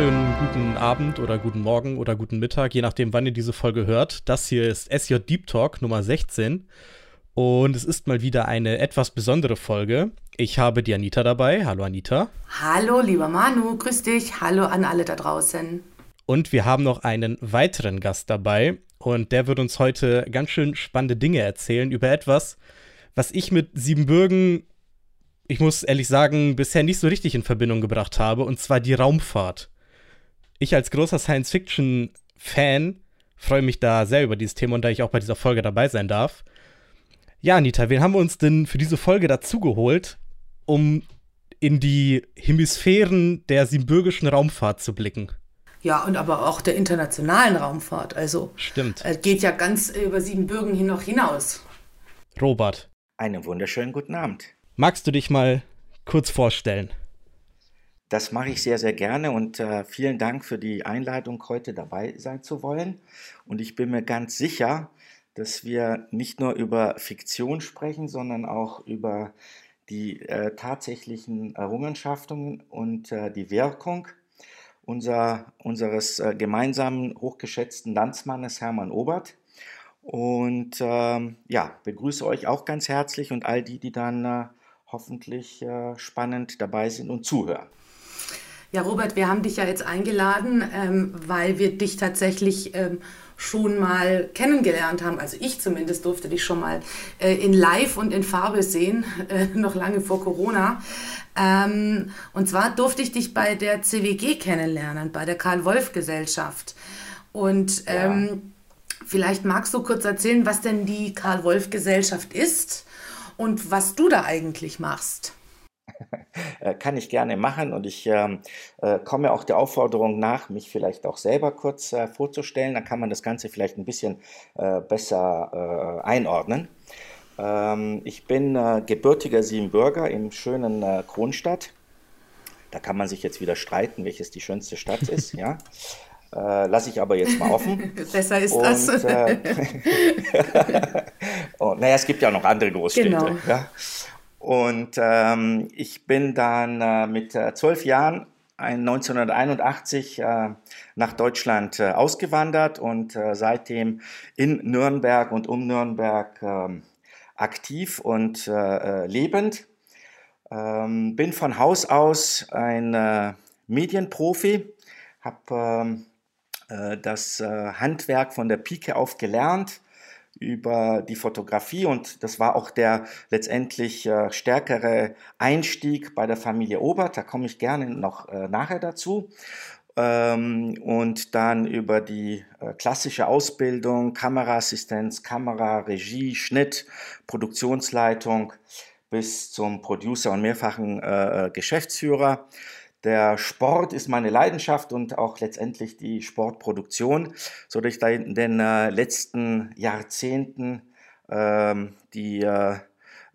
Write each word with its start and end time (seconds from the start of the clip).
Wunderschönen 0.00 0.34
guten 0.38 0.76
Abend 0.78 1.18
oder 1.18 1.36
guten 1.36 1.60
Morgen 1.60 1.98
oder 1.98 2.16
guten 2.16 2.38
Mittag, 2.38 2.74
je 2.74 2.80
nachdem, 2.80 3.12
wann 3.12 3.26
ihr 3.26 3.32
diese 3.32 3.52
Folge 3.52 3.84
hört. 3.84 4.26
Das 4.30 4.48
hier 4.48 4.66
ist 4.66 4.90
SJ 4.90 5.16
Deep 5.16 5.46
Talk 5.46 5.82
Nummer 5.82 6.02
16 6.02 6.66
und 7.34 7.76
es 7.76 7.84
ist 7.84 8.06
mal 8.06 8.22
wieder 8.22 8.48
eine 8.48 8.78
etwas 8.78 9.10
besondere 9.10 9.56
Folge. 9.56 10.12
Ich 10.38 10.58
habe 10.58 10.82
die 10.82 10.94
Anita 10.94 11.22
dabei. 11.22 11.66
Hallo 11.66 11.84
Anita. 11.84 12.30
Hallo 12.62 13.02
lieber 13.02 13.28
Manu, 13.28 13.76
grüß 13.76 14.02
dich. 14.04 14.40
Hallo 14.40 14.64
an 14.64 14.86
alle 14.86 15.04
da 15.04 15.16
draußen. 15.16 15.82
Und 16.24 16.50
wir 16.50 16.64
haben 16.64 16.82
noch 16.82 17.00
einen 17.00 17.36
weiteren 17.42 18.00
Gast 18.00 18.30
dabei 18.30 18.78
und 18.96 19.32
der 19.32 19.46
wird 19.46 19.58
uns 19.58 19.78
heute 19.78 20.24
ganz 20.30 20.48
schön 20.48 20.76
spannende 20.76 21.16
Dinge 21.16 21.40
erzählen 21.40 21.92
über 21.92 22.08
etwas, 22.08 22.56
was 23.14 23.32
ich 23.32 23.52
mit 23.52 23.72
Siebenbürgen, 23.74 24.62
ich 25.46 25.60
muss 25.60 25.82
ehrlich 25.82 26.08
sagen, 26.08 26.56
bisher 26.56 26.84
nicht 26.84 27.00
so 27.00 27.08
richtig 27.08 27.34
in 27.34 27.42
Verbindung 27.42 27.82
gebracht 27.82 28.18
habe, 28.18 28.44
und 28.44 28.58
zwar 28.58 28.80
die 28.80 28.94
Raumfahrt. 28.94 29.69
Ich 30.62 30.74
als 30.74 30.90
großer 30.90 31.18
Science-Fiction-Fan 31.18 33.00
freue 33.34 33.62
mich 33.62 33.80
da 33.80 34.04
sehr 34.04 34.22
über 34.22 34.36
dieses 34.36 34.54
Thema 34.54 34.74
und 34.74 34.84
da 34.84 34.90
ich 34.90 35.02
auch 35.02 35.08
bei 35.08 35.18
dieser 35.18 35.34
Folge 35.34 35.62
dabei 35.62 35.88
sein 35.88 36.06
darf. 36.06 36.44
Ja, 37.40 37.56
Anita, 37.56 37.88
wen 37.88 38.02
haben 38.02 38.12
wir 38.12 38.18
uns 38.18 38.36
denn 38.36 38.66
für 38.66 38.76
diese 38.76 38.98
Folge 38.98 39.26
dazugeholt, 39.26 40.18
um 40.66 41.02
in 41.60 41.80
die 41.80 42.26
Hemisphären 42.36 43.42
der 43.48 43.66
siebenbürgischen 43.66 44.28
Raumfahrt 44.28 44.82
zu 44.82 44.94
blicken? 44.94 45.32
Ja, 45.80 46.04
und 46.04 46.18
aber 46.18 46.46
auch 46.46 46.60
der 46.60 46.76
internationalen 46.76 47.56
Raumfahrt. 47.56 48.14
Also 48.14 48.52
Stimmt. 48.56 49.02
Äh, 49.02 49.16
geht 49.16 49.40
ja 49.40 49.52
ganz 49.52 49.88
über 49.88 50.20
Siebenbürgen 50.20 50.74
hin 50.74 50.86
noch 50.86 51.00
hinaus. 51.00 51.64
Robert. 52.38 52.90
Einen 53.16 53.46
wunderschönen 53.46 53.92
guten 53.92 54.14
Abend. 54.14 54.44
Magst 54.76 55.06
du 55.06 55.10
dich 55.10 55.30
mal 55.30 55.62
kurz 56.04 56.28
vorstellen? 56.28 56.90
Das 58.10 58.32
mache 58.32 58.48
ich 58.48 58.60
sehr, 58.60 58.76
sehr 58.76 58.92
gerne 58.92 59.30
und 59.30 59.60
äh, 59.60 59.84
vielen 59.84 60.18
Dank 60.18 60.44
für 60.44 60.58
die 60.58 60.84
Einladung, 60.84 61.40
heute 61.48 61.72
dabei 61.72 62.14
sein 62.18 62.42
zu 62.42 62.60
wollen. 62.60 63.00
Und 63.46 63.60
ich 63.60 63.76
bin 63.76 63.92
mir 63.92 64.02
ganz 64.02 64.36
sicher, 64.36 64.90
dass 65.34 65.64
wir 65.64 66.08
nicht 66.10 66.40
nur 66.40 66.54
über 66.54 66.96
Fiktion 66.98 67.60
sprechen, 67.60 68.08
sondern 68.08 68.46
auch 68.46 68.84
über 68.84 69.32
die 69.90 70.22
äh, 70.22 70.56
tatsächlichen 70.56 71.54
Errungenschaften 71.54 72.64
und 72.68 73.12
äh, 73.12 73.30
die 73.30 73.48
Wirkung 73.48 74.08
unser, 74.84 75.52
unseres 75.58 76.18
äh, 76.18 76.34
gemeinsamen 76.34 77.14
hochgeschätzten 77.16 77.94
Landsmannes 77.94 78.60
Hermann 78.60 78.90
Obert. 78.90 79.36
Und 80.02 80.78
ähm, 80.80 81.36
ja, 81.46 81.78
begrüße 81.84 82.26
euch 82.26 82.48
auch 82.48 82.64
ganz 82.64 82.88
herzlich 82.88 83.30
und 83.30 83.46
all 83.46 83.62
die, 83.62 83.78
die 83.78 83.92
dann 83.92 84.24
äh, 84.24 84.46
hoffentlich 84.88 85.62
äh, 85.62 85.96
spannend 85.96 86.60
dabei 86.60 86.88
sind 86.88 87.08
und 87.08 87.24
zuhören. 87.24 87.68
Ja, 88.72 88.82
Robert, 88.82 89.16
wir 89.16 89.26
haben 89.26 89.42
dich 89.42 89.56
ja 89.56 89.64
jetzt 89.64 89.84
eingeladen, 89.84 90.62
ähm, 90.72 91.12
weil 91.26 91.58
wir 91.58 91.76
dich 91.76 91.96
tatsächlich 91.96 92.72
ähm, 92.76 92.98
schon 93.36 93.80
mal 93.80 94.28
kennengelernt 94.32 95.02
haben. 95.02 95.18
Also 95.18 95.38
ich 95.40 95.60
zumindest 95.60 96.04
durfte 96.04 96.28
dich 96.28 96.44
schon 96.44 96.60
mal 96.60 96.80
äh, 97.18 97.34
in 97.34 97.52
Live 97.52 97.96
und 97.96 98.12
in 98.12 98.22
Farbe 98.22 98.62
sehen, 98.62 99.04
äh, 99.28 99.46
noch 99.46 99.74
lange 99.74 100.00
vor 100.00 100.22
Corona. 100.22 100.80
Ähm, 101.36 102.10
und 102.32 102.48
zwar 102.48 102.74
durfte 102.74 103.02
ich 103.02 103.10
dich 103.10 103.34
bei 103.34 103.56
der 103.56 103.82
CWG 103.82 104.36
kennenlernen, 104.36 105.10
bei 105.10 105.24
der 105.24 105.36
Karl-Wolf-Gesellschaft. 105.36 106.76
Und 107.32 107.84
ähm, 107.86 108.28
ja. 108.28 108.36
vielleicht 109.04 109.44
magst 109.44 109.74
du 109.74 109.82
kurz 109.82 110.04
erzählen, 110.04 110.46
was 110.46 110.60
denn 110.60 110.86
die 110.86 111.12
Karl-Wolf-Gesellschaft 111.12 112.32
ist 112.34 112.84
und 113.36 113.72
was 113.72 113.96
du 113.96 114.08
da 114.08 114.24
eigentlich 114.24 114.78
machst. 114.78 115.32
Äh, 116.60 116.74
kann 116.74 116.98
ich 116.98 117.08
gerne 117.08 117.38
machen 117.38 117.72
und 117.72 117.86
ich 117.86 118.06
ähm, 118.06 118.40
äh, 118.82 118.98
komme 118.98 119.32
auch 119.32 119.44
der 119.44 119.56
Aufforderung 119.56 120.18
nach, 120.18 120.50
mich 120.50 120.70
vielleicht 120.70 121.06
auch 121.06 121.16
selber 121.16 121.52
kurz 121.52 121.94
äh, 121.94 122.06
vorzustellen. 122.06 122.74
Dann 122.74 122.84
kann 122.84 123.00
man 123.00 123.08
das 123.08 123.22
Ganze 123.22 123.48
vielleicht 123.48 123.78
ein 123.78 123.86
bisschen 123.86 124.18
äh, 124.56 124.80
besser 124.80 126.02
äh, 126.04 126.06
einordnen. 126.06 126.68
Ähm, 127.38 128.02
ich 128.04 128.26
bin 128.26 128.56
äh, 128.56 128.82
gebürtiger 128.84 129.42
Siebenbürger 129.42 130.10
im 130.10 130.32
schönen 130.32 130.84
Kronstadt. 131.06 131.72
Da 132.70 132.78
kann 132.78 132.96
man 132.96 133.08
sich 133.08 133.22
jetzt 133.22 133.40
wieder 133.40 133.56
streiten, 133.56 134.04
welches 134.04 134.30
die 134.30 134.42
schönste 134.42 134.76
Stadt 134.76 135.02
ist. 135.02 135.32
ja. 135.34 135.58
Äh, 136.32 136.66
lasse 136.68 136.90
ich 136.90 137.00
aber 137.00 137.16
jetzt 137.16 137.38
mal 137.38 137.50
offen. 137.50 137.92
Besser 138.12 138.38
ist 138.38 138.52
und, 138.52 138.62
das. 138.62 138.88
Äh, 139.02 139.36
und, 141.58 141.80
naja, 141.80 141.96
es 141.96 142.06
gibt 142.06 142.22
ja 142.22 142.30
noch 142.30 142.44
andere 142.44 142.70
Großstädte. 142.70 143.08
Genau. 143.08 143.30
Ja. 143.48 143.68
Und 144.40 144.96
ähm, 144.96 145.68
ich 145.70 146.06
bin 146.06 146.34
dann 146.34 146.80
äh, 146.80 147.06
mit 147.06 147.34
äh, 147.34 147.52
zwölf 147.52 147.84
Jahren 147.84 148.26
1981 148.56 150.18
äh, 150.18 150.48
nach 150.94 151.12
Deutschland 151.12 151.78
äh, 151.78 151.90
ausgewandert 151.90 152.78
und 152.78 153.14
äh, 153.16 153.34
seitdem 153.34 154.00
in 154.36 154.56
Nürnberg 154.62 155.30
und 155.30 155.46
um 155.46 155.66
Nürnberg 155.66 156.42
ähm, 156.42 156.82
aktiv 157.36 157.98
und 157.98 158.48
äh, 158.48 159.06
lebend. 159.06 159.66
Ähm, 160.50 161.16
bin 161.16 161.34
von 161.34 161.58
Haus 161.58 161.84
aus 161.84 162.48
ein 162.50 163.36
Medienprofi, 163.66 164.72
habe 165.20 165.36
ähm, 165.50 166.06
das 167.02 167.40
Handwerk 167.40 168.32
von 168.32 168.48
der 168.48 168.56
Pike 168.56 168.94
auf 168.94 169.18
gelernt 169.18 169.80
über 170.40 171.02
die 171.02 171.16
Fotografie 171.16 171.86
und 171.86 172.22
das 172.24 172.40
war 172.40 172.56
auch 172.56 172.70
der 172.70 173.04
letztendlich 173.30 174.06
äh, 174.06 174.32
stärkere 174.32 175.14
Einstieg 175.38 176.14
bei 176.14 176.26
der 176.26 176.36
Familie 176.36 176.80
Obert. 176.80 177.16
Da 177.16 177.22
komme 177.22 177.46
ich 177.46 177.58
gerne 177.58 177.88
noch 177.88 178.28
äh, 178.28 178.48
nachher 178.48 178.80
dazu. 178.80 179.28
Ähm, 179.96 180.78
und 180.82 181.34
dann 181.34 181.66
über 181.66 182.00
die 182.00 182.44
äh, 182.60 182.72
klassische 182.72 183.26
Ausbildung, 183.26 184.14
Kameraassistenz, 184.14 185.22
Kamera, 185.22 185.80
Regie, 185.80 186.34
Schnitt, 186.34 186.86
Produktionsleitung 187.26 188.54
bis 189.10 189.50
zum 189.52 189.82
Producer 189.82 190.30
und 190.32 190.40
mehrfachen 190.40 191.02
äh, 191.02 191.46
äh, 191.46 191.50
Geschäftsführer. 191.50 192.48
Der 193.04 193.38
Sport 193.38 193.92
ist 193.92 194.08
meine 194.08 194.28
Leidenschaft 194.28 194.92
und 194.92 195.16
auch 195.16 195.40
letztendlich 195.40 195.96
die 195.96 196.20
Sportproduktion, 196.20 197.34
so 197.66 197.80
dass 197.80 197.94
ich 197.94 197.98
da 197.98 198.08
in 198.08 198.34
den 198.34 198.60
äh, 198.60 198.90
letzten 198.90 199.72
Jahrzehnten 199.76 200.82
ähm, 201.30 201.96
die 202.12 202.42
äh, 202.42 202.76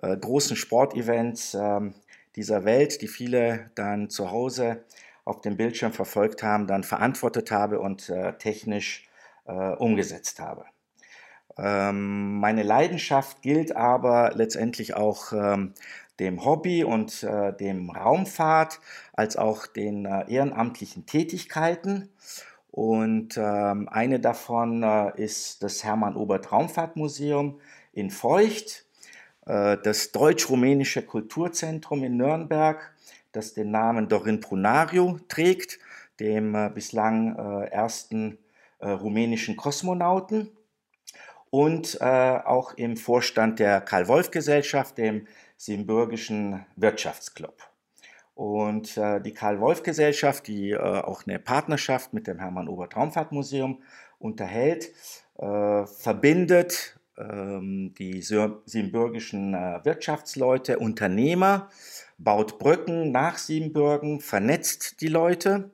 äh, 0.02 0.18
großen 0.18 0.56
Sportevents 0.56 1.56
ähm, 1.56 1.96
dieser 2.36 2.66
Welt, 2.66 3.02
die 3.02 3.08
viele 3.08 3.72
dann 3.76 4.10
zu 4.10 4.30
Hause 4.30 4.84
auf 5.24 5.42
dem 5.42 5.58
Bildschirm 5.58 5.94
verfolgt 5.94 6.44
haben, 6.44 6.68
dann 6.68 6.84
verantwortet 6.84 7.50
habe 7.50 7.80
und 7.80 8.10
äh, 8.10 8.34
technisch 8.38 9.08
äh, 9.46 9.52
umgesetzt 9.52 10.40
habe. 10.40 10.66
Ähm, 11.58 12.40
meine 12.40 12.64
Leidenschaft 12.64 13.42
gilt 13.42 13.76
aber 13.76 14.32
letztendlich 14.36 14.94
auch 14.94 15.32
ähm, 15.32 15.74
dem 16.20 16.46
Hobby 16.46 16.84
und 16.84 17.24
äh, 17.24 17.56
dem 17.56 17.90
Raumfahrt 17.90 18.80
als 19.14 19.38
auch 19.38 19.68
den 19.68 20.06
äh, 20.06 20.26
ehrenamtlichen 20.30 21.06
Tätigkeiten. 21.06 22.10
Und 22.72 23.38
ähm, 23.38 23.88
eine 23.90 24.20
davon 24.20 24.84
äh, 24.84 25.22
ist 25.22 25.64
das 25.64 25.84
Hermann-Obert 25.84 26.52
Raumfahrtmuseum 26.52 27.60
in 27.94 28.10
Feucht, 28.12 28.86
äh, 29.46 29.78
das 29.82 30.12
Deutsch-Rumänische 30.12 31.02
Kulturzentrum 31.02 32.04
in 32.04 32.18
Nürnberg, 32.18 32.94
das 33.32 33.54
den 33.54 33.72
Namen 33.72 34.10
Dorin 34.10 34.42
Prunario 34.42 35.20
trägt, 35.30 35.80
dem 36.20 36.56
äh, 36.56 36.70
bislang 36.70 37.38
äh, 37.38 37.70
ersten 37.70 38.38
rumänischen 38.82 39.56
Kosmonauten 39.56 40.52
und 41.50 42.00
auch 42.02 42.74
im 42.74 42.98
Vorstand 42.98 43.58
der 43.60 43.80
Karl-Wolf-Gesellschaft, 43.80 44.98
dem 44.98 45.28
Siebenbürgischen 45.58 46.66
Wirtschaftsclub. 46.76 47.56
Und 48.36 48.98
äh, 48.98 49.22
die 49.22 49.34
Karl-Wolf-Gesellschaft, 49.34 50.48
die 50.48 50.72
äh, 50.72 50.78
auch 50.78 51.26
eine 51.26 51.40
Partnerschaft 51.40 52.14
mit 52.14 52.28
dem 52.28 52.40
Hermann-Obert-Raumfahrtmuseum 52.40 53.82
unterhält, 54.20 54.92
äh, 55.38 55.86
verbindet 55.86 57.00
ähm, 57.18 57.94
die 57.98 58.22
siebenbürgischen 58.22 59.54
äh, 59.54 59.80
Wirtschaftsleute, 59.84 60.80
Unternehmer, 60.80 61.70
baut 62.18 62.60
Brücken 62.60 63.12
nach 63.12 63.38
Siebenbürgen, 63.38 64.20
vernetzt 64.20 65.02
die 65.02 65.08
Leute. 65.08 65.72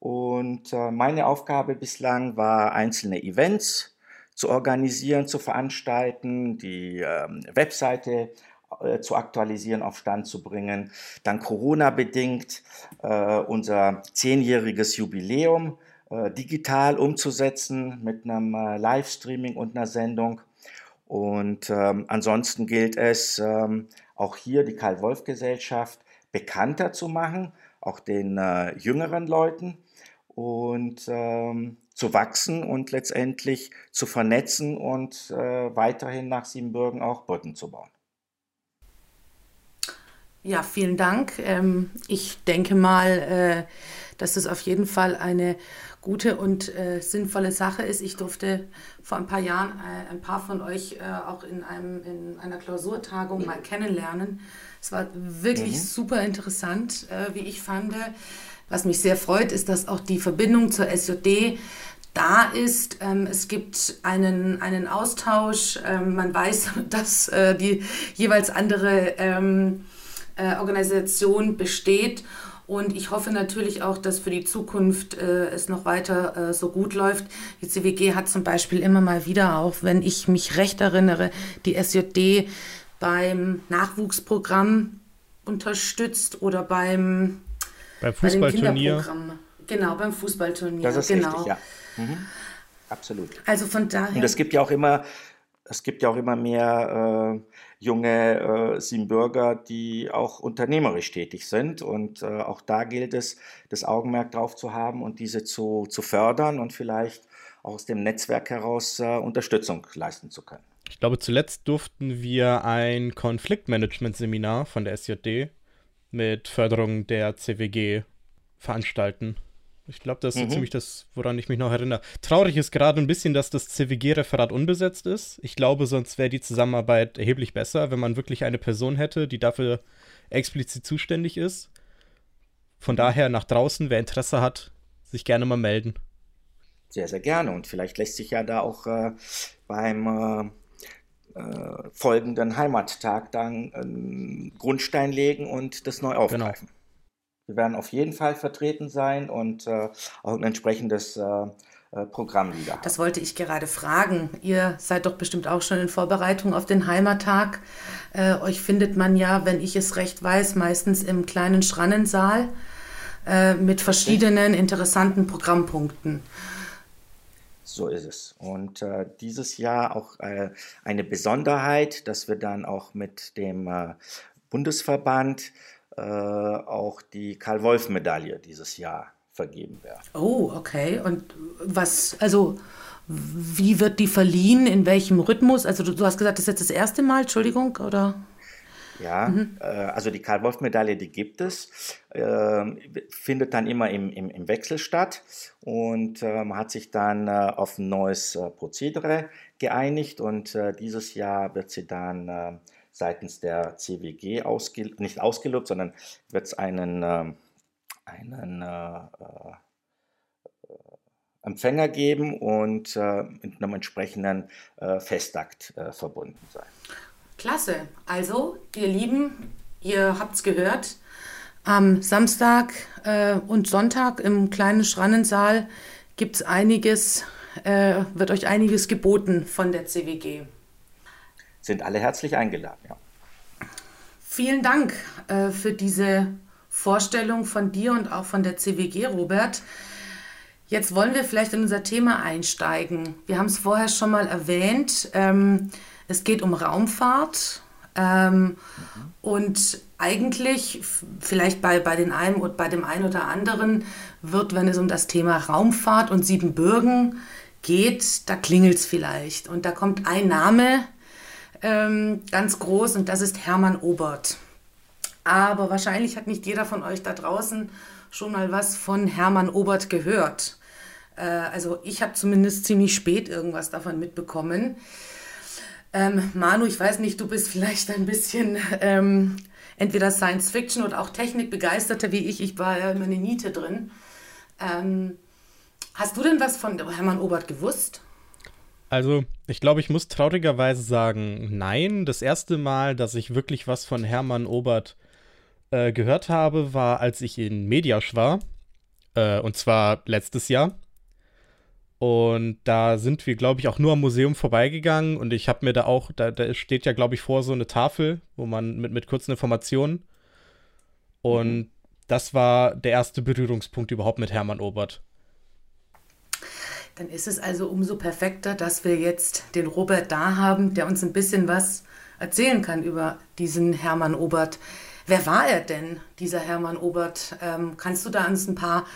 Und 0.00 0.72
äh, 0.72 0.90
meine 0.90 1.26
Aufgabe 1.26 1.76
bislang 1.76 2.36
war, 2.36 2.72
einzelne 2.72 3.22
Events 3.22 3.96
zu 4.34 4.48
organisieren, 4.48 5.28
zu 5.28 5.38
veranstalten, 5.38 6.58
die 6.58 6.98
ähm, 6.98 7.44
Webseite 7.54 8.32
äh, 8.80 9.00
zu 9.00 9.16
aktualisieren, 9.16 9.82
auf 9.82 9.98
Stand 9.98 10.26
zu 10.26 10.42
bringen. 10.42 10.90
Dann 11.22 11.40
Corona-bedingt 11.40 12.62
äh, 13.02 13.38
unser 13.38 14.02
zehnjähriges 14.12 14.96
Jubiläum 14.96 15.78
äh, 16.10 16.30
digital 16.30 16.98
umzusetzen 16.98 18.02
mit 18.02 18.24
einem 18.24 18.54
äh, 18.54 18.76
Livestreaming 18.76 19.56
und 19.56 19.76
einer 19.76 19.86
Sendung. 19.86 20.40
Und 21.06 21.68
ähm, 21.70 22.06
ansonsten 22.08 22.66
gilt 22.66 22.96
es, 22.96 23.38
ähm, 23.38 23.88
auch 24.14 24.36
hier 24.36 24.64
die 24.64 24.76
Karl-Wolf-Gesellschaft 24.76 26.00
bekannter 26.30 26.92
zu 26.92 27.08
machen, 27.08 27.52
auch 27.80 28.00
den 28.00 28.38
äh, 28.38 28.76
jüngeren 28.78 29.26
Leuten 29.26 29.78
und 30.28 31.06
ähm, 31.08 31.76
zu 31.94 32.14
wachsen 32.14 32.62
und 32.62 32.90
letztendlich 32.90 33.70
zu 33.90 34.06
vernetzen 34.06 34.76
und 34.76 35.30
äh, 35.30 35.76
weiterhin 35.76 36.28
nach 36.28 36.44
Siebenbürgen 36.44 37.02
auch 37.02 37.26
Brücken 37.26 37.54
zu 37.54 37.70
bauen. 37.70 37.90
Ja, 40.44 40.64
vielen 40.64 40.96
Dank. 40.96 41.38
Ähm, 41.38 41.90
ich 42.08 42.42
denke 42.44 42.74
mal, 42.74 43.08
äh, 43.10 43.64
dass 44.18 44.34
das 44.34 44.46
auf 44.48 44.60
jeden 44.62 44.86
Fall 44.86 45.14
eine 45.14 45.56
gute 46.00 46.36
und 46.36 46.74
äh, 46.76 47.00
sinnvolle 47.00 47.52
Sache 47.52 47.82
ist. 47.82 48.02
Ich 48.02 48.16
durfte 48.16 48.66
vor 49.04 49.18
ein 49.18 49.28
paar 49.28 49.38
Jahren 49.38 49.70
äh, 49.78 50.10
ein 50.10 50.20
paar 50.20 50.44
von 50.44 50.60
euch 50.60 50.94
äh, 50.94 51.28
auch 51.28 51.44
in, 51.44 51.62
einem, 51.62 52.02
in 52.02 52.40
einer 52.40 52.56
Klausurtagung 52.56 53.46
mal 53.46 53.60
kennenlernen. 53.62 54.40
Es 54.80 54.90
war 54.90 55.06
wirklich 55.14 55.74
mhm. 55.74 55.80
super 55.80 56.22
interessant, 56.22 57.06
äh, 57.08 57.32
wie 57.34 57.46
ich 57.46 57.62
fand. 57.62 57.94
Was 58.68 58.84
mich 58.84 59.00
sehr 59.00 59.16
freut, 59.16 59.52
ist, 59.52 59.68
dass 59.68 59.86
auch 59.86 60.00
die 60.00 60.18
Verbindung 60.18 60.72
zur 60.72 60.88
SJD 60.88 61.56
da 62.14 62.50
ist. 62.52 62.96
Ähm, 63.00 63.28
es 63.30 63.46
gibt 63.46 64.00
einen, 64.02 64.60
einen 64.60 64.88
Austausch. 64.88 65.78
Ähm, 65.86 66.16
man 66.16 66.34
weiß, 66.34 66.70
dass 66.90 67.28
äh, 67.28 67.54
die 67.54 67.84
jeweils 68.16 68.50
andere 68.50 69.14
ähm, 69.18 69.84
äh, 70.42 70.58
Organisation 70.58 71.56
besteht. 71.56 72.24
Und 72.66 72.96
ich 72.96 73.10
hoffe 73.10 73.32
natürlich 73.32 73.82
auch, 73.82 73.98
dass 73.98 74.18
für 74.18 74.30
die 74.30 74.44
Zukunft 74.44 75.14
äh, 75.14 75.48
es 75.48 75.68
noch 75.68 75.84
weiter 75.84 76.50
äh, 76.50 76.54
so 76.54 76.70
gut 76.70 76.94
läuft. 76.94 77.26
Die 77.60 77.68
CWG 77.68 78.14
hat 78.14 78.28
zum 78.28 78.44
Beispiel 78.44 78.80
immer 78.80 79.00
mal 79.00 79.26
wieder 79.26 79.58
auch, 79.58 79.76
wenn 79.82 80.02
ich 80.02 80.28
mich 80.28 80.56
recht 80.56 80.80
erinnere, 80.80 81.30
die 81.66 81.74
SJD 81.74 82.48
beim 83.00 83.60
Nachwuchsprogramm 83.68 85.00
unterstützt 85.44 86.40
oder 86.40 86.62
beim, 86.62 87.42
beim 88.00 88.14
Fußballturnier. 88.14 89.04
Genau, 89.66 89.96
beim 89.96 90.12
Fußballturnier. 90.12 90.82
Das 90.82 90.96
ist 90.96 91.08
genau. 91.08 91.28
richtig, 91.28 91.46
ja. 91.46 91.58
Mhm. 91.96 92.16
Absolut. 92.88 93.30
Also 93.46 93.66
von 93.66 93.88
daher. 93.88 94.14
Und 94.14 94.22
es 94.22 94.36
gibt 94.36 94.52
ja 94.52 94.60
auch 94.60 94.70
immer, 94.70 95.04
es 95.64 95.82
gibt 95.82 96.02
ja 96.02 96.10
auch 96.10 96.16
immer 96.16 96.36
mehr 96.36 97.40
äh, 97.42 97.51
junge 97.82 98.76
äh, 98.76 98.80
Siebenbürger, 98.80 99.56
die 99.56 100.08
auch 100.10 100.38
unternehmerisch 100.38 101.10
tätig 101.10 101.48
sind. 101.48 101.82
Und 101.82 102.22
äh, 102.22 102.26
auch 102.26 102.60
da 102.60 102.84
gilt 102.84 103.12
es, 103.12 103.36
das 103.70 103.82
Augenmerk 103.82 104.30
drauf 104.30 104.54
zu 104.54 104.72
haben 104.72 105.02
und 105.02 105.18
diese 105.18 105.42
zu, 105.42 105.86
zu 105.88 106.00
fördern 106.00 106.60
und 106.60 106.72
vielleicht 106.72 107.24
auch 107.64 107.74
aus 107.74 107.84
dem 107.84 108.02
Netzwerk 108.02 108.50
heraus 108.50 109.00
äh, 109.00 109.16
Unterstützung 109.16 109.86
leisten 109.94 110.30
zu 110.30 110.42
können. 110.42 110.62
Ich 110.88 111.00
glaube, 111.00 111.18
zuletzt 111.18 111.66
durften 111.66 112.22
wir 112.22 112.64
ein 112.64 113.14
Konfliktmanagement-Seminar 113.14 114.66
von 114.66 114.84
der 114.84 114.96
SJD 114.96 115.50
mit 116.10 116.46
Förderung 116.48 117.06
der 117.06 117.36
CWG 117.36 118.02
veranstalten. 118.58 119.36
Ich 119.92 120.00
glaube, 120.00 120.20
das 120.20 120.34
ist 120.34 120.40
mhm. 120.40 120.44
so 120.44 120.52
ziemlich 120.54 120.70
das, 120.70 121.06
woran 121.14 121.38
ich 121.38 121.50
mich 121.50 121.58
noch 121.58 121.70
erinnere. 121.70 122.00
Traurig 122.22 122.56
ist 122.56 122.70
gerade 122.70 122.98
ein 122.98 123.06
bisschen, 123.06 123.34
dass 123.34 123.50
das 123.50 123.68
CWG-Referat 123.68 124.50
unbesetzt 124.50 125.06
ist. 125.06 125.38
Ich 125.42 125.54
glaube, 125.54 125.86
sonst 125.86 126.16
wäre 126.16 126.30
die 126.30 126.40
Zusammenarbeit 126.40 127.18
erheblich 127.18 127.52
besser, 127.52 127.90
wenn 127.90 128.00
man 128.00 128.16
wirklich 128.16 128.44
eine 128.44 128.56
Person 128.56 128.96
hätte, 128.96 129.28
die 129.28 129.38
dafür 129.38 129.80
explizit 130.30 130.86
zuständig 130.86 131.36
ist. 131.36 131.70
Von 132.78 132.96
daher 132.96 133.28
nach 133.28 133.44
draußen, 133.44 133.90
wer 133.90 133.98
Interesse 133.98 134.40
hat, 134.40 134.72
sich 135.04 135.26
gerne 135.26 135.44
mal 135.44 135.58
melden. 135.58 135.94
Sehr, 136.88 137.06
sehr 137.06 137.20
gerne. 137.20 137.52
Und 137.52 137.66
vielleicht 137.66 137.98
lässt 137.98 138.16
sich 138.16 138.30
ja 138.30 138.42
da 138.42 138.60
auch 138.60 138.86
äh, 138.86 139.12
beim 139.66 140.50
äh, 141.34 141.38
äh, 141.38 141.90
folgenden 141.92 142.56
Heimattag 142.56 143.30
dann 143.30 143.74
einen 143.74 144.54
Grundstein 144.58 145.12
legen 145.12 145.46
und 145.46 145.86
das 145.86 146.00
neu 146.00 146.12
genau. 146.12 146.22
aufgreifen. 146.22 146.68
Genau. 146.68 146.81
Wir 147.46 147.56
werden 147.56 147.74
auf 147.74 147.92
jeden 147.92 148.12
Fall 148.12 148.34
vertreten 148.34 148.88
sein 148.88 149.28
und 149.28 149.66
äh, 149.66 149.88
auch 150.22 150.34
ein 150.34 150.44
entsprechendes 150.44 151.16
äh, 151.16 151.46
äh, 151.92 152.06
Programm 152.06 152.56
wieder. 152.56 152.78
Das 152.82 152.98
wollte 152.98 153.20
ich 153.20 153.34
gerade 153.34 153.66
fragen. 153.66 154.30
Ihr 154.40 154.76
seid 154.78 155.04
doch 155.04 155.16
bestimmt 155.16 155.46
auch 155.46 155.60
schon 155.60 155.78
in 155.78 155.88
Vorbereitung 155.88 156.54
auf 156.54 156.64
den 156.64 156.86
Heimattag. 156.86 157.60
Äh, 158.14 158.36
euch 158.36 158.62
findet 158.62 158.96
man 158.96 159.14
ja, 159.14 159.44
wenn 159.44 159.60
ich 159.60 159.76
es 159.76 159.96
recht 159.96 160.22
weiß, 160.22 160.54
meistens 160.54 161.02
im 161.02 161.26
kleinen 161.26 161.62
Schrannensaal 161.62 162.48
äh, 163.26 163.54
mit 163.54 163.82
verschiedenen 163.82 164.54
interessanten 164.54 165.26
Programmpunkten. 165.26 166.22
So 167.62 167.88
ist 167.88 168.06
es. 168.06 168.34
Und 168.38 168.80
äh, 168.80 169.04
dieses 169.20 169.58
Jahr 169.58 169.94
auch 169.94 170.18
äh, 170.20 170.48
eine 170.84 171.04
Besonderheit, 171.04 172.08
dass 172.08 172.26
wir 172.26 172.36
dann 172.36 172.64
auch 172.64 172.94
mit 172.94 173.36
dem 173.36 173.66
äh, 173.66 173.94
Bundesverband 174.48 175.52
auch 175.96 177.02
die 177.02 177.38
Karl-Wolf-Medaille 177.38 178.38
dieses 178.38 178.76
Jahr 178.78 179.12
vergeben 179.32 179.82
werden. 179.82 180.02
Oh, 180.14 180.52
okay. 180.54 181.00
Und 181.00 181.34
was, 181.64 182.16
also 182.20 182.58
wie 183.06 183.80
wird 183.80 183.98
die 183.98 184.06
verliehen? 184.06 184.66
In 184.66 184.86
welchem 184.86 185.20
Rhythmus? 185.20 185.66
Also 185.66 185.82
du, 185.82 185.94
du 185.94 186.04
hast 186.04 186.18
gesagt, 186.18 186.38
das 186.38 186.44
ist 186.44 186.48
jetzt 186.48 186.60
das 186.60 186.70
erste 186.70 187.02
Mal, 187.02 187.22
Entschuldigung, 187.22 187.76
oder? 187.78 188.14
Ja, 189.00 189.28
mhm. 189.28 189.56
äh, 189.60 189.64
also 189.64 190.10
die 190.10 190.20
Karl-Wolf-Medaille, 190.20 190.96
die 190.96 191.10
gibt 191.10 191.40
es, 191.40 191.98
äh, 192.10 192.64
findet 193.10 193.54
dann 193.54 193.66
immer 193.66 193.90
im, 193.90 194.10
im, 194.10 194.30
im 194.30 194.48
Wechsel 194.48 194.78
statt 194.78 195.22
und 195.62 196.22
äh, 196.22 196.44
man 196.44 196.58
hat 196.58 196.70
sich 196.70 196.90
dann 196.90 197.26
äh, 197.26 197.52
auf 197.56 197.78
ein 197.78 197.88
neues 197.88 198.36
äh, 198.36 198.50
Prozedere 198.50 199.28
geeinigt 199.58 200.20
und 200.20 200.54
äh, 200.54 200.72
dieses 200.72 201.14
Jahr 201.14 201.54
wird 201.54 201.70
sie 201.70 201.86
dann 201.86 202.60
seitens 202.92 203.40
der 203.40 203.76
CWG 203.76 204.42
ausge, 204.42 204.90
nicht 204.98 205.20
ausgelobt, 205.20 205.66
sondern 205.66 205.94
wird 206.30 206.46
es 206.46 206.54
einen, 206.54 207.02
äh, 207.02 207.32
einen 208.04 208.62
äh, 208.62 208.96
äh, 208.96 209.52
Empfänger 211.42 211.88
geben 211.88 212.38
und 212.38 212.94
äh, 212.94 213.24
mit 213.42 213.60
einem 213.60 213.74
entsprechenden 213.74 214.48
äh, 214.76 215.00
Festakt 215.00 215.72
äh, 215.76 215.90
verbunden 215.92 216.38
sein. 216.52 216.66
Klasse. 217.36 217.88
Also, 218.06 218.58
ihr 218.76 218.86
Lieben, 218.86 219.52
ihr 219.80 220.18
habt 220.18 220.36
es 220.36 220.42
gehört. 220.42 220.96
Am 221.64 222.02
Samstag 222.02 222.72
und 223.46 223.68
Sonntag 223.68 224.18
im 224.18 224.50
kleinen 224.50 224.82
Schrannensaal 224.82 225.68
gibt 226.16 226.34
es 226.34 226.42
einiges, 226.42 227.24
wird 227.62 228.32
euch 228.32 228.48
einiges 228.48 228.88
geboten 228.88 229.46
von 229.46 229.70
der 229.70 229.86
CWG 229.86 230.42
sind 231.62 231.82
alle 231.82 231.98
herzlich 231.98 232.36
eingeladen. 232.36 232.80
Ja. 232.88 232.96
Vielen 234.20 234.62
Dank 234.62 234.92
äh, 235.28 235.50
für 235.50 235.72
diese 235.72 236.28
Vorstellung 236.68 237.44
von 237.44 237.72
dir 237.72 237.92
und 237.92 238.12
auch 238.12 238.24
von 238.24 238.42
der 238.42 238.56
CWG, 238.56 239.06
Robert. 239.06 239.62
Jetzt 240.66 240.94
wollen 240.94 241.14
wir 241.14 241.24
vielleicht 241.24 241.52
in 241.52 241.60
unser 241.60 241.82
Thema 241.82 242.22
einsteigen. 242.22 243.14
Wir 243.26 243.38
haben 243.38 243.46
es 243.46 243.58
vorher 243.58 243.88
schon 243.88 244.10
mal 244.10 244.26
erwähnt. 244.26 245.10
Ähm, 245.12 245.70
es 246.08 246.24
geht 246.24 246.42
um 246.42 246.54
Raumfahrt. 246.54 247.60
Ähm, 247.94 248.42
mhm. 248.42 248.56
Und 249.20 249.80
eigentlich, 249.98 250.80
vielleicht 251.20 251.60
bei, 251.60 251.78
bei, 251.78 251.94
den 251.94 252.10
einen, 252.10 252.40
bei 252.56 252.68
dem 252.68 252.84
einen 252.84 253.04
oder 253.04 253.28
anderen, 253.28 253.84
wird, 254.22 254.54
wenn 254.54 254.66
es 254.66 254.78
um 254.78 254.88
das 254.88 255.06
Thema 255.06 255.36
Raumfahrt 255.36 256.10
und 256.10 256.24
Siebenbürgen 256.24 257.18
geht, 257.60 258.28
da 258.30 258.36
klingelt 258.36 258.76
es 258.76 258.86
vielleicht. 258.86 259.48
Und 259.48 259.64
da 259.66 259.72
kommt 259.72 260.06
ein 260.06 260.26
Name 260.26 260.84
ähm, 261.62 262.22
ganz 262.30 262.58
groß 262.58 262.96
und 262.96 263.08
das 263.08 263.20
ist 263.20 263.46
Hermann 263.46 263.76
Obert. 263.80 264.36
Aber 265.24 265.70
wahrscheinlich 265.70 266.16
hat 266.16 266.26
nicht 266.26 266.46
jeder 266.46 266.64
von 266.64 266.82
euch 266.82 267.02
da 267.02 267.12
draußen 267.12 267.70
schon 268.10 268.32
mal 268.32 268.50
was 268.50 268.76
von 268.76 269.06
Hermann 269.06 269.48
Obert 269.48 269.88
gehört. 269.88 270.58
Äh, 271.16 271.22
also 271.22 271.78
ich 271.84 272.02
habe 272.02 272.14
zumindest 272.14 272.64
ziemlich 272.64 272.94
spät 272.94 273.28
irgendwas 273.28 273.70
davon 273.70 273.98
mitbekommen. 273.98 274.76
Ähm, 275.92 276.30
Manu, 276.34 276.64
ich 276.64 276.78
weiß 276.78 276.98
nicht, 276.98 277.20
du 277.20 277.28
bist 277.28 277.48
vielleicht 277.48 277.90
ein 277.90 278.06
bisschen 278.06 278.58
ähm, 278.80 279.36
entweder 279.76 280.10
Science 280.10 280.50
Fiction 280.50 280.82
oder 280.82 281.00
auch 281.00 281.10
Technikbegeisterter 281.10 282.12
wie 282.12 282.26
ich. 282.26 282.40
Ich 282.40 282.58
war 282.58 282.78
ja 282.78 282.90
immer 282.90 283.04
eine 283.04 283.16
Niete 283.16 283.50
drin. 283.50 283.90
Ähm, 284.60 285.18
hast 285.94 286.16
du 286.16 286.22
denn 286.22 286.40
was 286.40 286.56
von 286.56 286.78
Hermann 286.90 287.20
Obert 287.20 287.46
gewusst? 287.46 288.00
Also, 288.92 289.24
ich 289.46 289.60
glaube, 289.60 289.80
ich 289.80 289.88
muss 289.88 290.08
traurigerweise 290.08 290.82
sagen, 290.82 291.48
nein. 291.56 292.04
Das 292.04 292.20
erste 292.20 292.58
Mal, 292.58 292.94
dass 292.94 293.14
ich 293.14 293.34
wirklich 293.34 293.66
was 293.66 293.86
von 293.86 294.04
Hermann 294.04 294.44
Obert 294.44 294.98
äh, 295.70 295.94
gehört 295.94 296.28
habe, 296.28 296.74
war, 296.74 297.00
als 297.00 297.22
ich 297.22 297.38
in 297.38 297.64
Mediasch 297.64 298.14
war. 298.14 298.40
Äh, 299.14 299.40
und 299.40 299.56
zwar 299.56 300.02
letztes 300.04 300.48
Jahr. 300.48 300.78
Und 302.00 302.58
da 302.64 302.98
sind 302.98 303.26
wir, 303.26 303.34
glaube 303.34 303.60
ich, 303.60 303.68
auch 303.68 303.78
nur 303.78 303.92
am 303.92 304.00
Museum 304.00 304.34
vorbeigegangen. 304.34 305.16
Und 305.16 305.32
ich 305.32 305.48
habe 305.48 305.64
mir 305.64 305.72
da 305.72 305.84
auch, 305.84 306.12
da, 306.12 306.30
da 306.30 306.52
steht 306.52 306.84
ja, 306.84 306.92
glaube 306.92 307.14
ich, 307.14 307.22
vor 307.22 307.42
so 307.42 307.54
eine 307.54 307.66
Tafel, 307.66 308.20
wo 308.36 308.44
man 308.44 308.76
mit, 308.76 308.92
mit 308.92 309.06
kurzen 309.06 309.30
Informationen. 309.30 310.04
Und 311.22 311.56
mhm. 311.56 311.70
das 312.08 312.34
war 312.34 312.76
der 312.76 312.92
erste 312.92 313.22
Berührungspunkt 313.22 313.90
überhaupt 313.90 314.18
mit 314.18 314.32
Hermann 314.32 314.60
Obert. 314.60 315.02
Dann 316.94 317.08
ist 317.08 317.26
es 317.26 317.38
also 317.38 317.68
umso 317.68 317.96
perfekter, 317.96 318.54
dass 318.54 318.84
wir 318.84 318.96
jetzt 318.96 319.44
den 319.54 319.66
Robert 319.66 320.12
da 320.12 320.36
haben, 320.36 320.74
der 320.74 320.86
uns 320.86 321.02
ein 321.02 321.12
bisschen 321.12 321.48
was 321.48 321.84
erzählen 322.18 322.62
kann 322.62 322.82
über 322.82 323.18
diesen 323.38 323.72
Hermann 323.72 324.14
Obert. 324.14 324.58
Wer 325.06 325.26
war 325.26 325.48
er 325.48 325.60
denn, 325.60 326.00
dieser 326.18 326.38
Hermann 326.38 326.76
Obert? 326.76 327.36
Ähm, 327.40 327.76
kannst 327.76 328.06
du 328.06 328.10
da 328.10 328.26
uns 328.26 328.46
ein 328.46 328.54
paar 328.54 328.86